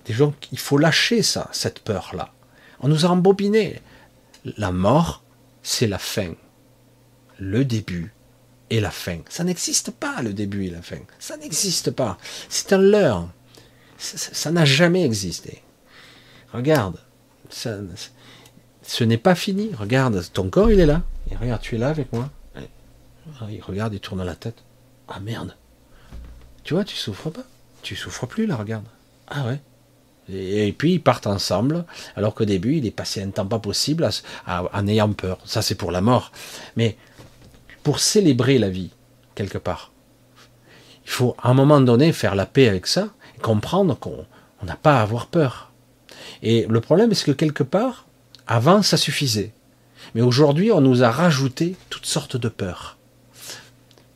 [0.06, 2.30] Des gens, il faut lâcher ça, cette peur-là.
[2.80, 3.82] On nous a embobiné.
[4.58, 5.24] La mort,
[5.64, 6.34] c'est la fin.
[7.40, 8.14] Le début
[8.70, 9.20] et la fin.
[9.30, 11.00] Ça n'existe pas, le début et la fin.
[11.20, 12.18] Ça n'existe pas.
[12.50, 13.30] C'est un leurre.
[13.98, 15.62] Ça n'a jamais existé.
[16.54, 17.00] Regarde,
[17.50, 19.72] ce n'est pas fini.
[19.74, 21.02] Regarde, ton corps, il est là.
[21.32, 22.30] Et regarde, tu es là avec moi.
[23.50, 24.64] Il regarde, il tourne la tête.
[25.08, 25.56] Ah merde.
[26.64, 27.44] Tu vois, tu souffres pas.
[27.82, 28.86] Tu souffres plus là, regarde.
[29.28, 29.62] Ah ouais.
[30.30, 31.86] Et, puis ils partent ensemble,
[32.16, 34.10] alors qu'au début il est passé un temps pas possible
[34.46, 35.40] en ayant peur.
[35.46, 36.32] Ça c'est pour la mort.
[36.76, 36.98] Mais
[37.84, 38.92] pour célébrer la vie,
[39.36, 39.92] quelque part,
[41.06, 44.26] il faut à un moment donné faire la paix avec ça, et comprendre qu'on
[44.64, 45.72] n'a pas à avoir peur.
[46.44, 48.06] Et le problème c'est que quelque part,
[48.48, 49.54] avant ça suffisait.
[50.14, 52.97] Mais aujourd'hui on nous a rajouté toutes sortes de peurs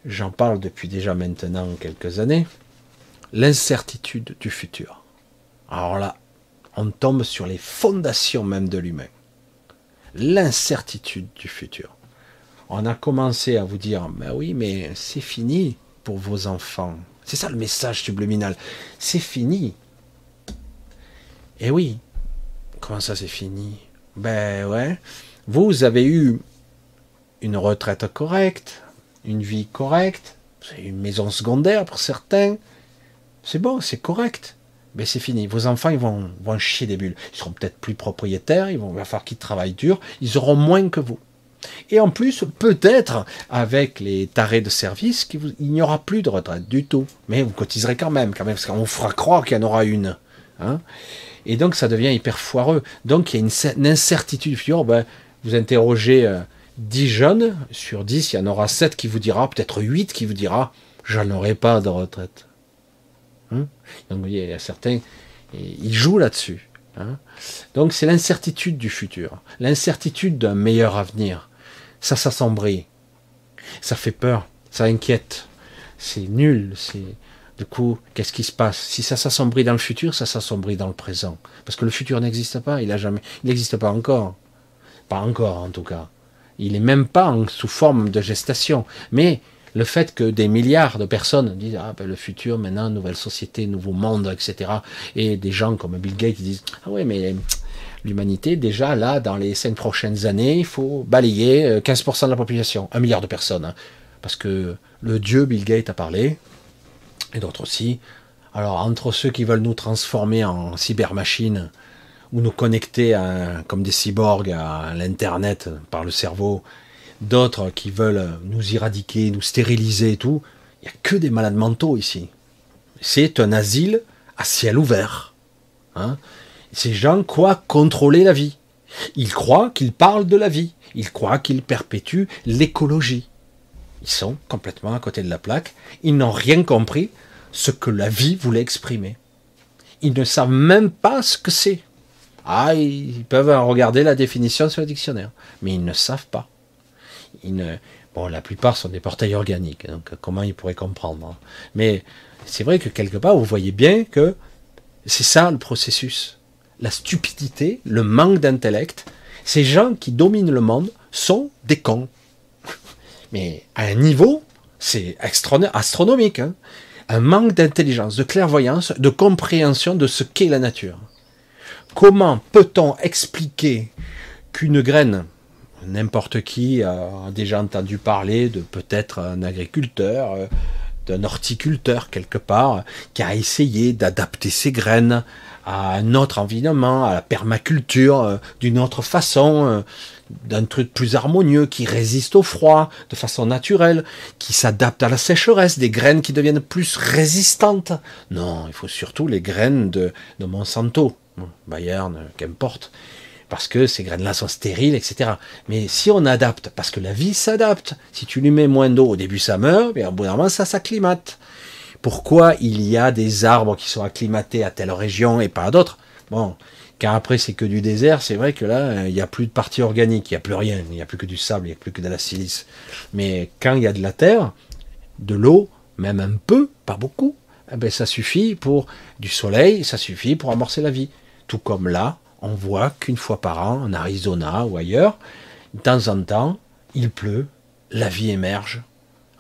[0.05, 2.47] j'en parle depuis déjà maintenant quelques années,
[3.33, 5.03] l'incertitude du futur.
[5.69, 6.17] Alors là,
[6.75, 9.07] on tombe sur les fondations même de l'humain.
[10.13, 11.95] L'incertitude du futur.
[12.69, 16.97] On a commencé à vous dire, ben oui, mais c'est fini pour vos enfants.
[17.23, 18.55] C'est ça le message subliminal.
[18.99, 19.73] C'est fini.
[21.59, 21.99] Et eh oui.
[22.79, 23.77] Comment ça c'est fini?
[24.15, 24.99] Ben ouais.
[25.47, 26.39] Vous avez eu
[27.41, 28.81] une retraite correcte,
[29.26, 30.38] une vie correcte,
[30.77, 32.57] une maison secondaire pour certains.
[33.43, 34.56] C'est bon, c'est correct.
[34.95, 35.48] Mais c'est fini.
[35.48, 37.15] Vos enfants, ils vont, vont chier des bulles.
[37.34, 40.99] Ils seront peut-être plus propriétaires, ils vont faire qu'ils travaillent dur, ils auront moins que
[40.99, 41.19] vous.
[41.89, 45.27] Et en plus, peut-être, avec les tarés de service,
[45.60, 47.06] il n'y aura plus de retraite du tout.
[47.30, 49.85] Mais vous cotiserez quand même, quand même, parce qu'on fera croire qu'il y en aura
[49.85, 50.18] une.
[50.64, 50.80] Hein.
[51.48, 52.84] et donc, ça devient hyper foireux.
[53.03, 54.60] Donc, il y a une, incertitude.
[54.85, 55.06] Ben,
[55.43, 56.41] vous interrogez euh,
[56.81, 60.25] 10 jeunes, sur 10, il y en aura 7 qui vous dira, peut-être 8 qui
[60.25, 62.47] vous dira, j'en aurai pas de retraite.
[63.51, 63.67] Hein?
[64.09, 64.99] Donc il y a certains,
[65.53, 66.69] ils jouent là-dessus.
[66.97, 67.19] Hein
[67.75, 71.49] Donc c'est l'incertitude du futur, l'incertitude d'un meilleur avenir.
[71.99, 72.87] Ça s'assombrit,
[73.79, 75.47] ça fait peur, ça inquiète,
[75.97, 77.15] c'est nul, c'est...
[77.57, 78.79] Du coup, qu'est-ce qui se passe?
[78.79, 81.37] Si ça s'assombrit dans le futur, ça s'assombrit dans le présent.
[81.63, 84.35] Parce que le futur n'existe pas, il a jamais, il n'existe pas encore.
[85.09, 86.09] Pas encore, en tout cas.
[86.61, 88.85] Il n'est même pas sous forme de gestation.
[89.11, 89.41] Mais
[89.73, 93.67] le fait que des milliards de personnes disent ah ben le futur maintenant nouvelle société
[93.67, 94.69] nouveau monde etc
[95.15, 97.35] et des gens comme Bill Gates disent ah ouais mais
[98.03, 102.35] l'humanité déjà là dans les cinq prochaines années il faut balayer 15% euh, de la
[102.35, 103.75] population un milliard de personnes hein.
[104.21, 106.38] parce que le dieu Bill Gates a parlé
[107.33, 107.99] et d'autres aussi
[108.53, 111.71] alors entre ceux qui veulent nous transformer en cybermachines
[112.33, 113.19] ou nous connecter
[113.67, 116.63] comme des cyborgs à l'Internet par le cerveau,
[117.19, 120.41] d'autres qui veulent nous éradiquer, nous stériliser et tout.
[120.81, 122.29] Il n'y a que des malades mentaux ici.
[123.01, 124.01] C'est un asile
[124.37, 125.33] à ciel ouvert.
[125.95, 126.17] Hein.
[126.71, 128.57] Ces gens croient contrôler la vie.
[129.15, 130.73] Ils croient qu'ils parlent de la vie.
[130.95, 133.27] Ils croient qu'ils perpétuent l'écologie.
[134.01, 135.73] Ils sont complètement à côté de la plaque.
[136.03, 137.09] Ils n'ont rien compris
[137.51, 139.17] ce que la vie voulait exprimer.
[140.01, 141.81] Ils ne savent même pas ce que c'est.
[142.45, 145.31] Ah, ils peuvent regarder la définition sur le dictionnaire,
[145.61, 146.47] mais ils ne savent pas.
[148.13, 151.38] Bon, la plupart sont des portails organiques, donc comment ils pourraient comprendre hein.
[151.76, 152.03] Mais
[152.45, 154.35] c'est vrai que quelque part, vous voyez bien que
[155.05, 156.38] c'est ça le processus.
[156.80, 159.05] La stupidité, le manque d'intellect,
[159.45, 162.09] ces gens qui dominent le monde sont des cons.
[163.31, 164.43] Mais à un niveau,
[164.80, 166.39] c'est astronomique.
[166.39, 166.53] Hein.
[167.07, 170.97] un manque d'intelligence, de clairvoyance, de compréhension de ce qu'est la nature.
[171.93, 173.91] Comment peut-on expliquer
[174.53, 175.26] qu'une graine,
[175.85, 180.45] n'importe qui a déjà entendu parler de peut-être un agriculteur, euh,
[181.07, 185.23] d'un horticulteur quelque part qui a essayé d'adapter ses graines
[185.65, 189.81] à un autre environnement, à la permaculture, euh, d'une autre façon, euh,
[190.45, 194.03] d'un truc plus harmonieux, qui résiste au froid de façon naturelle,
[194.39, 197.91] qui s'adapte à la sécheresse, des graines qui deviennent plus résistantes?
[198.31, 201.15] Non, il faut surtout les graines de, de Monsanto,
[201.67, 202.91] Bayern, qu'importe,
[203.49, 205.31] parce que ces graines-là sont stériles, etc.
[205.67, 209.09] Mais si on adapte, parce que la vie s'adapte, si tu lui mets moins d'eau,
[209.09, 211.37] au début ça meurt, mais au bout d'un moment ça s'acclimate.
[212.01, 215.71] Pourquoi il y a des arbres qui sont acclimatés à telle région et pas à
[215.71, 215.97] d'autres?
[216.31, 216.55] Bon,
[216.97, 219.51] car après c'est que du désert, c'est vrai que là, il n'y a plus de
[219.51, 221.71] partie organique, il n'y a plus rien, il n'y a plus que du sable, il
[221.71, 222.65] n'y a plus que de la silice.
[223.13, 224.53] Mais quand il y a de la terre,
[225.19, 227.35] de l'eau, même un peu, pas beaucoup,
[227.73, 228.85] eh ben ça suffit pour
[229.19, 231.10] du soleil, ça suffit pour amorcer la vie.
[231.48, 235.18] Tout comme là, on voit qu'une fois par an, en Arizona ou ailleurs,
[235.73, 236.60] de temps en temps,
[236.95, 237.48] il pleut,
[237.91, 238.81] la vie émerge.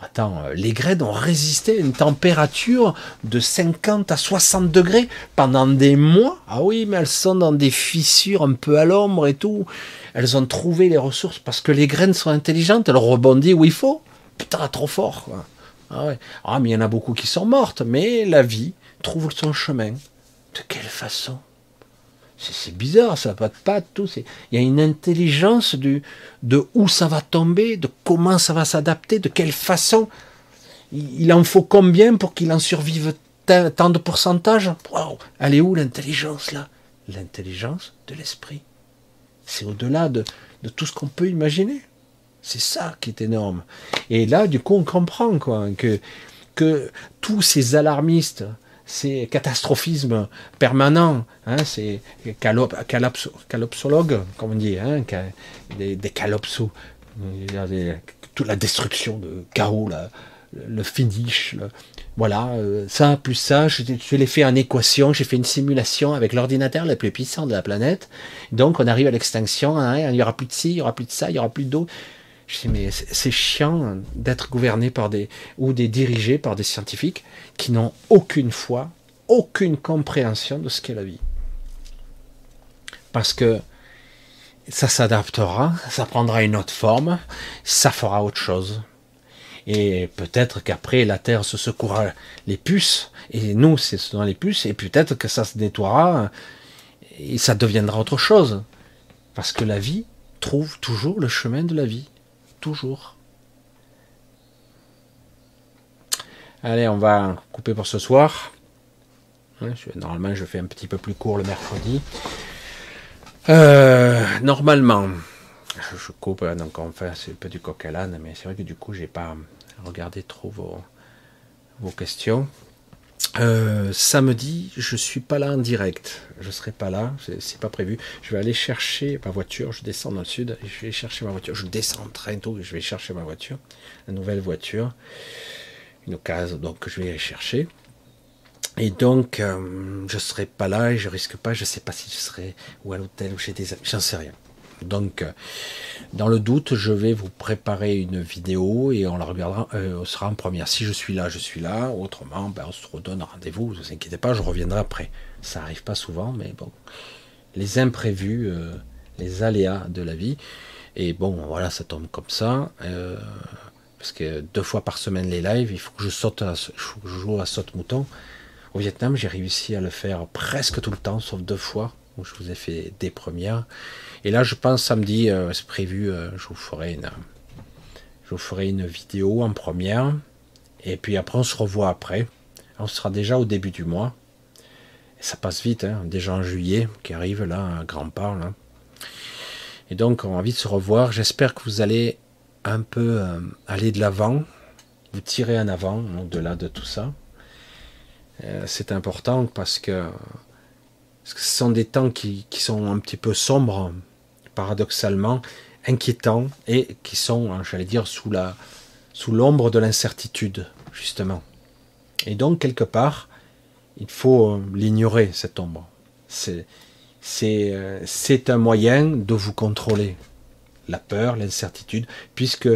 [0.03, 5.67] Attends, euh, les graines ont résisté à une température de 50 à 60 degrés pendant
[5.67, 6.39] des mois.
[6.47, 9.67] Ah oui, mais elles sont dans des fissures un peu à l'ombre et tout.
[10.15, 13.71] Elles ont trouvé les ressources parce que les graines sont intelligentes, elles rebondissent où il
[13.71, 14.01] faut.
[14.39, 15.27] Putain, trop fort.
[15.93, 16.19] Ah, ouais.
[16.43, 18.73] ah, mais il y en a beaucoup qui sont mortes, mais la vie
[19.03, 19.91] trouve son chemin.
[19.91, 21.37] De quelle façon?
[22.37, 24.09] C'est bizarre, ça n'a pas de tout.
[24.15, 26.01] Il y a une intelligence du,
[26.41, 30.09] de où ça va tomber, de comment ça va s'adapter, de quelle façon.
[30.91, 33.13] Il en faut combien pour qu'il en survive
[33.45, 34.71] tant de pourcentage?
[34.91, 35.19] Wow.
[35.39, 36.67] Elle est où l'intelligence là?
[37.07, 38.61] L'intelligence de l'esprit.
[39.45, 40.23] C'est au-delà de,
[40.63, 41.81] de tout ce qu'on peut imaginer.
[42.41, 43.63] C'est ça qui est énorme.
[44.09, 45.99] Et là, du coup, on comprend quoi, que,
[46.55, 46.91] que
[47.21, 48.45] tous ces alarmistes,
[48.85, 50.27] c'est catastrophisme
[50.59, 52.01] permanent, hein, c'est
[52.39, 52.75] calop,
[53.47, 55.03] calopsologue, comme on dit, hein,
[55.77, 56.69] des, calopsos,
[58.35, 59.89] toute la destruction, de chaos,
[60.53, 61.55] le finish,
[62.17, 66.33] voilà, euh, ça plus ça, je, l'ai fait en équation, j'ai fait une simulation avec
[66.33, 68.09] l'ordinateur le plus puissant de la planète,
[68.51, 70.93] donc on arrive à l'extinction, hein, il n'y aura plus de ci, il n'y aura
[70.93, 71.87] plus de ça, il n'y aura plus d'eau,
[72.51, 77.23] je dis, mais c'est chiant d'être gouverné par des, ou des dirigés par des scientifiques
[77.57, 78.89] qui n'ont aucune foi,
[79.29, 81.19] aucune compréhension de ce qu'est la vie.
[83.13, 83.59] Parce que
[84.67, 87.19] ça s'adaptera, ça prendra une autre forme,
[87.63, 88.81] ça fera autre chose.
[89.65, 92.07] Et peut-être qu'après la Terre se secouera
[92.47, 96.31] les puces, et nous, ce sont les puces, et peut-être que ça se nettoiera,
[97.17, 98.63] et ça deviendra autre chose.
[99.35, 100.05] Parce que la vie
[100.41, 102.09] trouve toujours le chemin de la vie
[102.61, 103.15] toujours.
[106.63, 108.51] Allez, on va couper pour ce soir.
[109.95, 112.01] Normalement, je fais un petit peu plus court le mercredi.
[113.49, 115.09] Euh, normalement,
[115.75, 118.55] je, coupe, hein, donc on fait un peu du coq à l'âne, mais c'est vrai
[118.55, 119.35] que du coup, j'ai pas
[119.83, 120.81] regardé trop vos,
[121.79, 122.47] vos questions.
[123.39, 126.21] Euh, samedi, je suis pas là en direct.
[126.41, 127.97] Je serai pas là, c'est pas prévu.
[128.21, 129.71] Je vais aller chercher ma voiture.
[129.71, 131.55] Je descends dans le sud je vais chercher ma voiture.
[131.55, 133.57] Je descends très tôt je vais chercher ma voiture,
[134.07, 134.93] une nouvelle voiture,
[136.07, 136.59] une case.
[136.59, 137.67] Donc je vais aller chercher.
[138.77, 141.53] Et donc, euh, je serai pas là et je risque pas.
[141.53, 143.81] Je sais pas si je serai ou à l'hôtel ou chez des amis.
[143.83, 144.31] J'en sais rien.
[144.83, 145.31] Donc, euh,
[146.13, 150.27] dans le doute, je vais vous préparer une vidéo et on la regardera, euh, sera
[150.27, 150.67] en première.
[150.67, 151.89] Si je suis là, je suis là.
[151.89, 153.73] Autrement, ben, on se redonne rendez-vous.
[153.73, 155.09] Ne vous inquiétez pas, je reviendrai après.
[155.41, 156.71] Ça arrive pas souvent, mais bon.
[157.55, 158.73] Les imprévus, euh,
[159.19, 160.37] les aléas de la vie.
[160.95, 162.71] Et bon, voilà, ça tombe comme ça.
[163.97, 167.39] parce que deux fois par semaine les lives, il faut que je saute, je joue
[167.39, 168.05] à saute mouton.
[168.73, 172.23] Au Vietnam, j'ai réussi à le faire presque tout le temps, sauf deux fois où
[172.23, 173.65] je vous ai fait des premières.
[174.23, 177.09] Et là, je pense samedi, euh, c'est prévu, euh, je vous ferai une,
[178.23, 180.13] je vous ferai une vidéo en première.
[180.83, 182.27] Et puis après, on se revoit après.
[182.77, 184.13] On sera déjà au début du mois.
[185.19, 188.35] Et ça passe vite, hein, déjà en juillet, qui arrive là, à grands pas.
[188.35, 188.53] Là.
[189.89, 191.11] Et donc, on a envie de se revoir.
[191.11, 192.19] J'espère que vous allez
[192.63, 194.43] un peu euh, aller de l'avant,
[195.13, 197.11] vous tirer en avant, au-delà de tout ça.
[198.65, 200.09] c'est important parce que,
[201.23, 203.93] parce que, ce sont des temps qui, qui sont un petit peu sombres
[204.55, 205.41] paradoxalement
[205.87, 208.55] inquiétants et qui sont, hein, j'allais dire, sous la
[209.13, 211.43] sous l'ombre de l'incertitude, justement.
[212.25, 213.29] Et donc, quelque part,
[213.97, 215.87] il faut euh, l'ignorer, cette ombre.
[216.27, 216.65] C'est,
[217.43, 220.15] euh, c'est un moyen de vous contrôler.
[220.87, 222.69] La peur, l'incertitude, puisque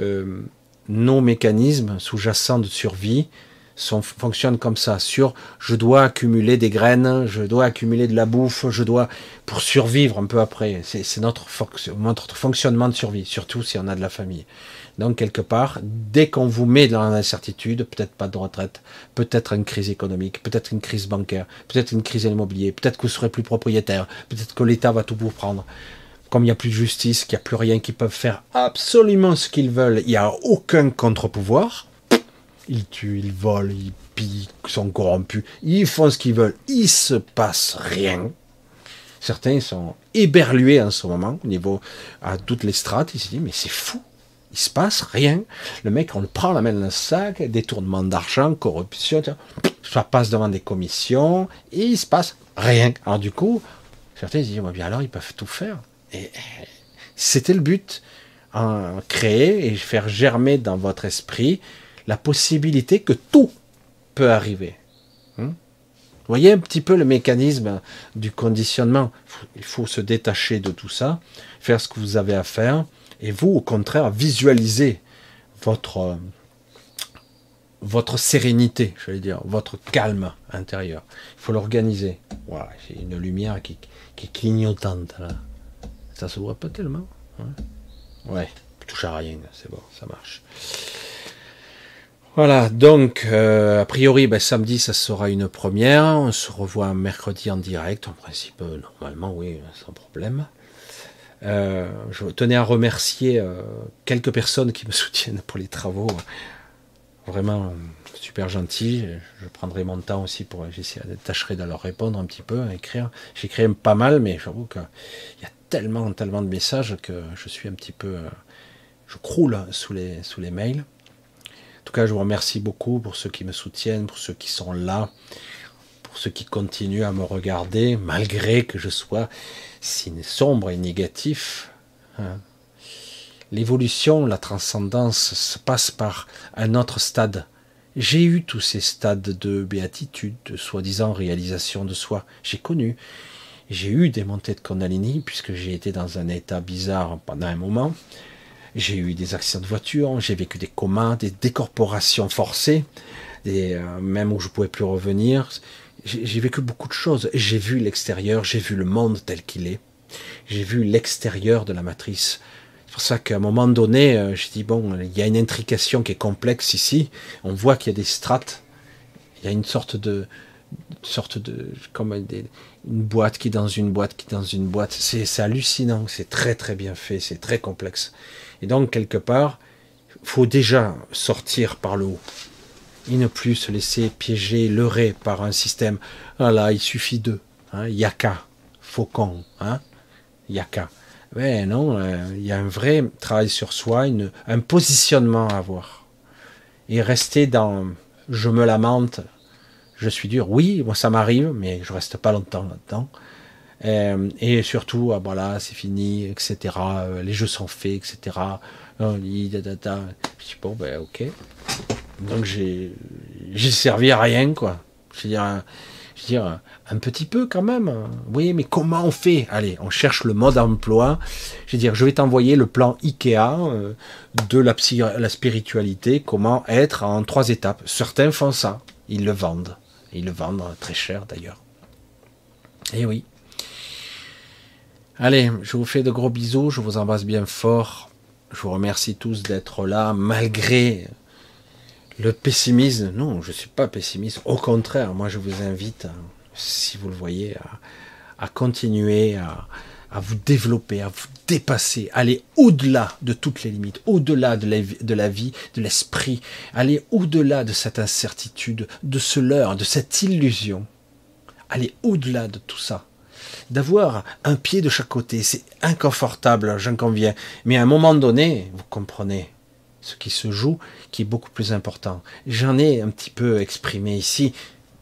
[0.00, 0.42] euh,
[0.88, 3.28] nos mécanismes sous-jacents de survie
[3.76, 8.26] sont, fonctionnent comme ça, sur je dois accumuler des graines, je dois accumuler de la
[8.26, 9.08] bouffe, je dois
[9.44, 10.80] pour survivre un peu après.
[10.82, 11.46] C'est notre,
[11.98, 14.46] notre fonctionnement de survie, surtout si on a de la famille.
[14.98, 18.80] Donc quelque part, dès qu'on vous met dans l'incertitude, peut-être pas de retraite,
[19.14, 23.08] peut-être une crise économique, peut-être une crise bancaire, peut-être une crise immobilière, peut-être que vous
[23.08, 25.64] serez plus propriétaire, peut-être que l'État va tout vous prendre.
[26.30, 28.42] Comme il n'y a plus de justice, qu'il n'y a plus rien, qu'ils peuvent faire
[28.54, 31.85] absolument ce qu'ils veulent, il n'y a aucun contre-pouvoir.
[32.68, 37.14] Ils tuent, ils volent, ils pillent, sont corrompus, ils font ce qu'ils veulent, il se
[37.14, 38.30] passe rien.
[39.20, 41.80] Certains sont éberlués en ce moment, au niveau
[42.22, 44.02] à toutes les strates, ils se disent mais c'est fou,
[44.52, 45.42] il se passe rien.
[45.84, 49.22] Le mec, on le prend, on l'amène dans le sac, détournement d'argent, corruption,
[49.82, 52.92] ça passe devant des commissions, et il se passe rien.
[53.04, 53.62] Alors du coup,
[54.18, 55.78] certains disent, bien alors ils peuvent tout faire.
[56.12, 56.30] Et
[57.14, 58.02] c'était le but,
[58.52, 61.60] en créer et faire germer dans votre esprit
[62.06, 63.50] la possibilité que tout
[64.14, 64.76] peut arriver.
[66.26, 67.80] Vous voyez un petit peu le mécanisme
[68.16, 69.12] du conditionnement.
[69.54, 71.20] Il faut se détacher de tout ça,
[71.60, 72.84] faire ce que vous avez à faire,
[73.20, 75.00] et vous, au contraire, visualisez
[75.62, 76.18] votre,
[77.80, 81.04] votre sérénité, je vais dire, votre calme intérieur.
[81.38, 82.18] Il faut l'organiser.
[82.48, 83.78] Voilà, j'ai une lumière qui,
[84.16, 85.14] qui est clignotante.
[86.12, 87.06] Ça se voit pas tellement.
[87.38, 87.50] Hein?
[88.28, 88.48] Ouais,
[88.84, 90.42] touche à rien, c'est bon, ça marche.
[92.36, 96.04] Voilà, donc euh, a priori, ben, samedi, ça sera une première.
[96.04, 98.08] On se revoit mercredi en direct.
[98.08, 100.46] En principe, euh, normalement, oui, sans problème.
[101.42, 103.42] Euh, je tenais à remercier
[104.04, 106.08] quelques personnes qui me soutiennent pour les travaux.
[107.26, 107.72] Vraiment
[108.14, 109.06] super gentil.
[109.40, 112.74] Je prendrai mon temps aussi pour j'essaierai tâcherai de leur répondre un petit peu, à
[112.74, 113.10] écrire.
[113.34, 114.86] J'écris pas mal, mais j'avoue qu'il
[115.40, 118.18] y a tellement, tellement de messages que je suis un petit peu,
[119.06, 120.84] je croule sous les mails.
[121.86, 124.50] En tout cas, je vous remercie beaucoup pour ceux qui me soutiennent, pour ceux qui
[124.50, 125.08] sont là,
[126.02, 129.28] pour ceux qui continuent à me regarder, malgré que je sois
[129.80, 131.70] si sombre et négatif.
[132.18, 132.40] Hein.
[133.52, 136.26] L'évolution, la transcendance se passe par
[136.56, 137.46] un autre stade.
[137.94, 142.26] J'ai eu tous ces stades de béatitude, de soi-disant réalisation de soi.
[142.42, 142.96] J'ai connu.
[143.70, 147.54] J'ai eu des montées de Kundalini, puisque j'ai été dans un état bizarre pendant un
[147.54, 147.94] moment.
[148.76, 152.84] J'ai eu des accidents de voiture, j'ai vécu des comas, des décorporations forcées,
[153.44, 155.50] des, euh, même où je ne pouvais plus revenir
[156.06, 157.30] j'ai vécu beaucoup de choses.
[157.34, 159.80] J'ai vu l'extérieur, j'ai vu le monde tel qu'il est.
[160.46, 162.40] J'ai vu l'extérieur de la matrice.
[162.86, 165.36] C'est pour ça qu'à un moment donné, euh, je dis bon, il y a une
[165.36, 167.10] intrication qui est complexe ici.
[167.44, 168.62] On voit qu'il y a des strates.
[169.38, 170.26] Il y a une sorte de,
[171.02, 172.46] sorte de, comme une
[172.84, 174.92] boîte qui est dans une boîte qui est dans une boîte.
[174.92, 176.06] C'est hallucinant.
[176.06, 177.18] C'est très très bien fait.
[177.18, 178.12] C'est très complexe.
[178.62, 179.58] Et donc quelque part,
[180.22, 182.20] faut déjà sortir par le haut
[183.10, 185.98] et ne plus se laisser piéger, leurrer par un système.
[186.38, 187.40] Voilà, il suffit d'eux.
[187.72, 188.44] Hein, yaka,
[188.80, 189.80] faucon, hein,
[190.48, 190.88] yaka.
[191.34, 194.06] Mais non, euh, il y a un vrai travail sur soi,
[194.46, 196.06] un positionnement à avoir.
[196.88, 197.86] Et rester dans
[198.28, 199.20] je me lamente,
[199.96, 200.50] je suis dur.
[200.50, 203.08] Oui, moi ça m'arrive, mais je reste pas longtemps là-dedans.
[203.84, 206.74] Euh, et surtout, ah, voilà, c'est fini, etc.
[206.78, 208.38] Euh, les jeux sont faits, etc.
[208.98, 209.04] Je
[210.62, 211.24] bon, ben ok.
[212.20, 212.94] Donc j'ai
[213.70, 214.80] servi à rien, quoi.
[215.14, 215.62] Je veux dire,
[216.14, 217.92] je veux dire, un petit peu quand même.
[218.32, 219.46] Oui, mais comment on fait?
[219.50, 221.18] Allez, on cherche le mode emploi.
[221.66, 223.92] Je veux dire, je vais t'envoyer le plan IKEA euh,
[224.48, 224.74] de la,
[225.18, 227.82] la spiritualité, comment être en trois étapes.
[227.84, 228.80] Certains font ça.
[229.08, 229.76] Ils le vendent.
[230.12, 231.62] Ils le vendent très cher d'ailleurs.
[232.94, 233.24] Eh oui.
[235.18, 238.10] Allez, je vous fais de gros bisous, je vous embrasse bien fort.
[238.52, 241.08] Je vous remercie tous d'être là, malgré
[242.18, 244.42] le pessimisme, non, je ne suis pas pessimiste.
[244.44, 246.06] Au contraire, moi je vous invite,
[246.52, 247.56] si vous le voyez,
[248.38, 249.66] à, continuer à,
[250.20, 254.66] vous développer, à vous dépasser, aller au-delà de toutes les limites, au-delà de,
[255.00, 256.42] de la, vie, de l'esprit,
[256.74, 260.84] aller au-delà de cette incertitude, de ce leurre, de cette illusion.
[261.70, 263.05] Aller au-delà de tout ça.
[263.70, 267.34] D'avoir un pied de chaque côté, c'est inconfortable, j'en conviens.
[267.64, 269.50] Mais à un moment donné, vous comprenez,
[270.00, 270.78] ce qui se joue,
[271.10, 272.22] qui est beaucoup plus important.
[272.46, 274.54] J'en ai un petit peu exprimé ici,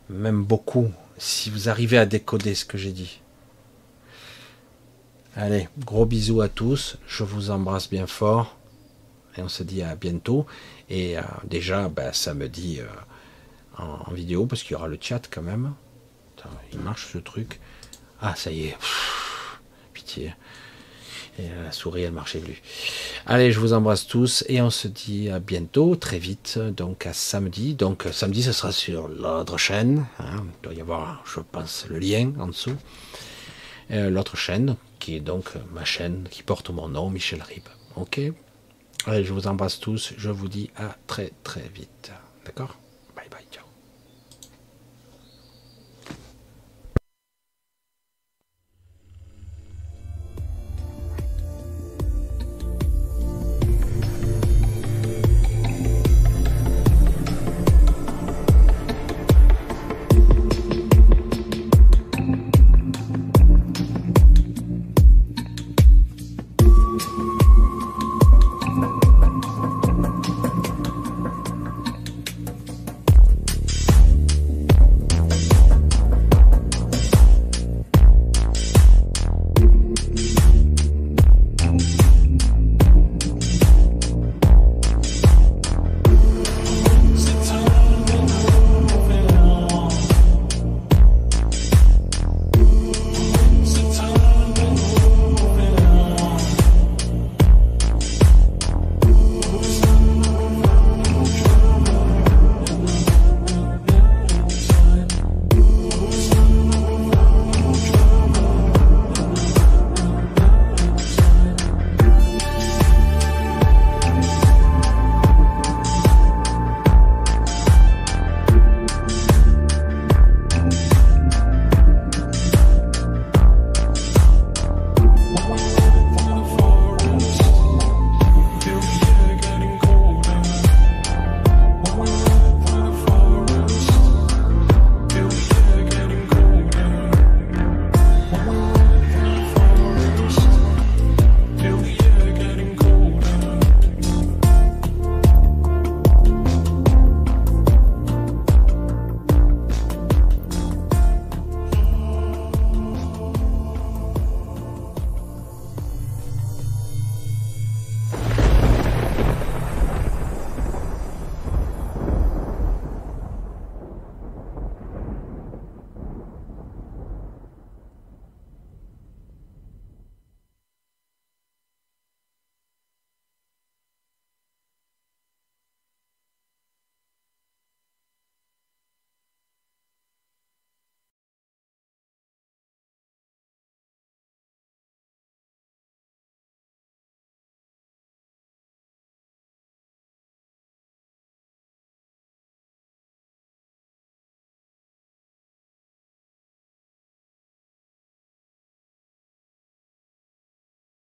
[0.09, 3.21] même beaucoup, si vous arrivez à décoder ce que j'ai dit.
[5.37, 8.57] Allez, gros bisous à tous, je vous embrasse bien fort,
[9.37, 10.47] et on se dit à bientôt.
[10.89, 15.43] Et euh, déjà, ben, samedi euh, en, vidéo, parce qu'il y aura le chat quand
[15.43, 15.75] même.
[16.73, 17.61] il marche ce truc.
[18.27, 18.77] Ah, ça y est,
[19.93, 20.33] pitié.
[21.39, 22.63] Et la souris, elle marchait plus.
[23.27, 27.13] Allez, je vous embrasse tous et on se dit à bientôt, très vite, donc à
[27.13, 27.75] samedi.
[27.75, 30.07] Donc samedi, ce sera sur l'autre chaîne.
[30.21, 30.43] Hein.
[30.47, 32.77] Il doit y avoir, je pense, le lien en dessous.
[33.91, 37.65] Euh, l'autre chaîne, qui est donc ma chaîne qui porte mon nom, Michel Rib.
[37.97, 38.21] Ok?
[39.05, 40.15] Allez, je vous embrasse tous.
[40.17, 42.11] Je vous dis à très très vite.
[42.47, 42.75] D'accord?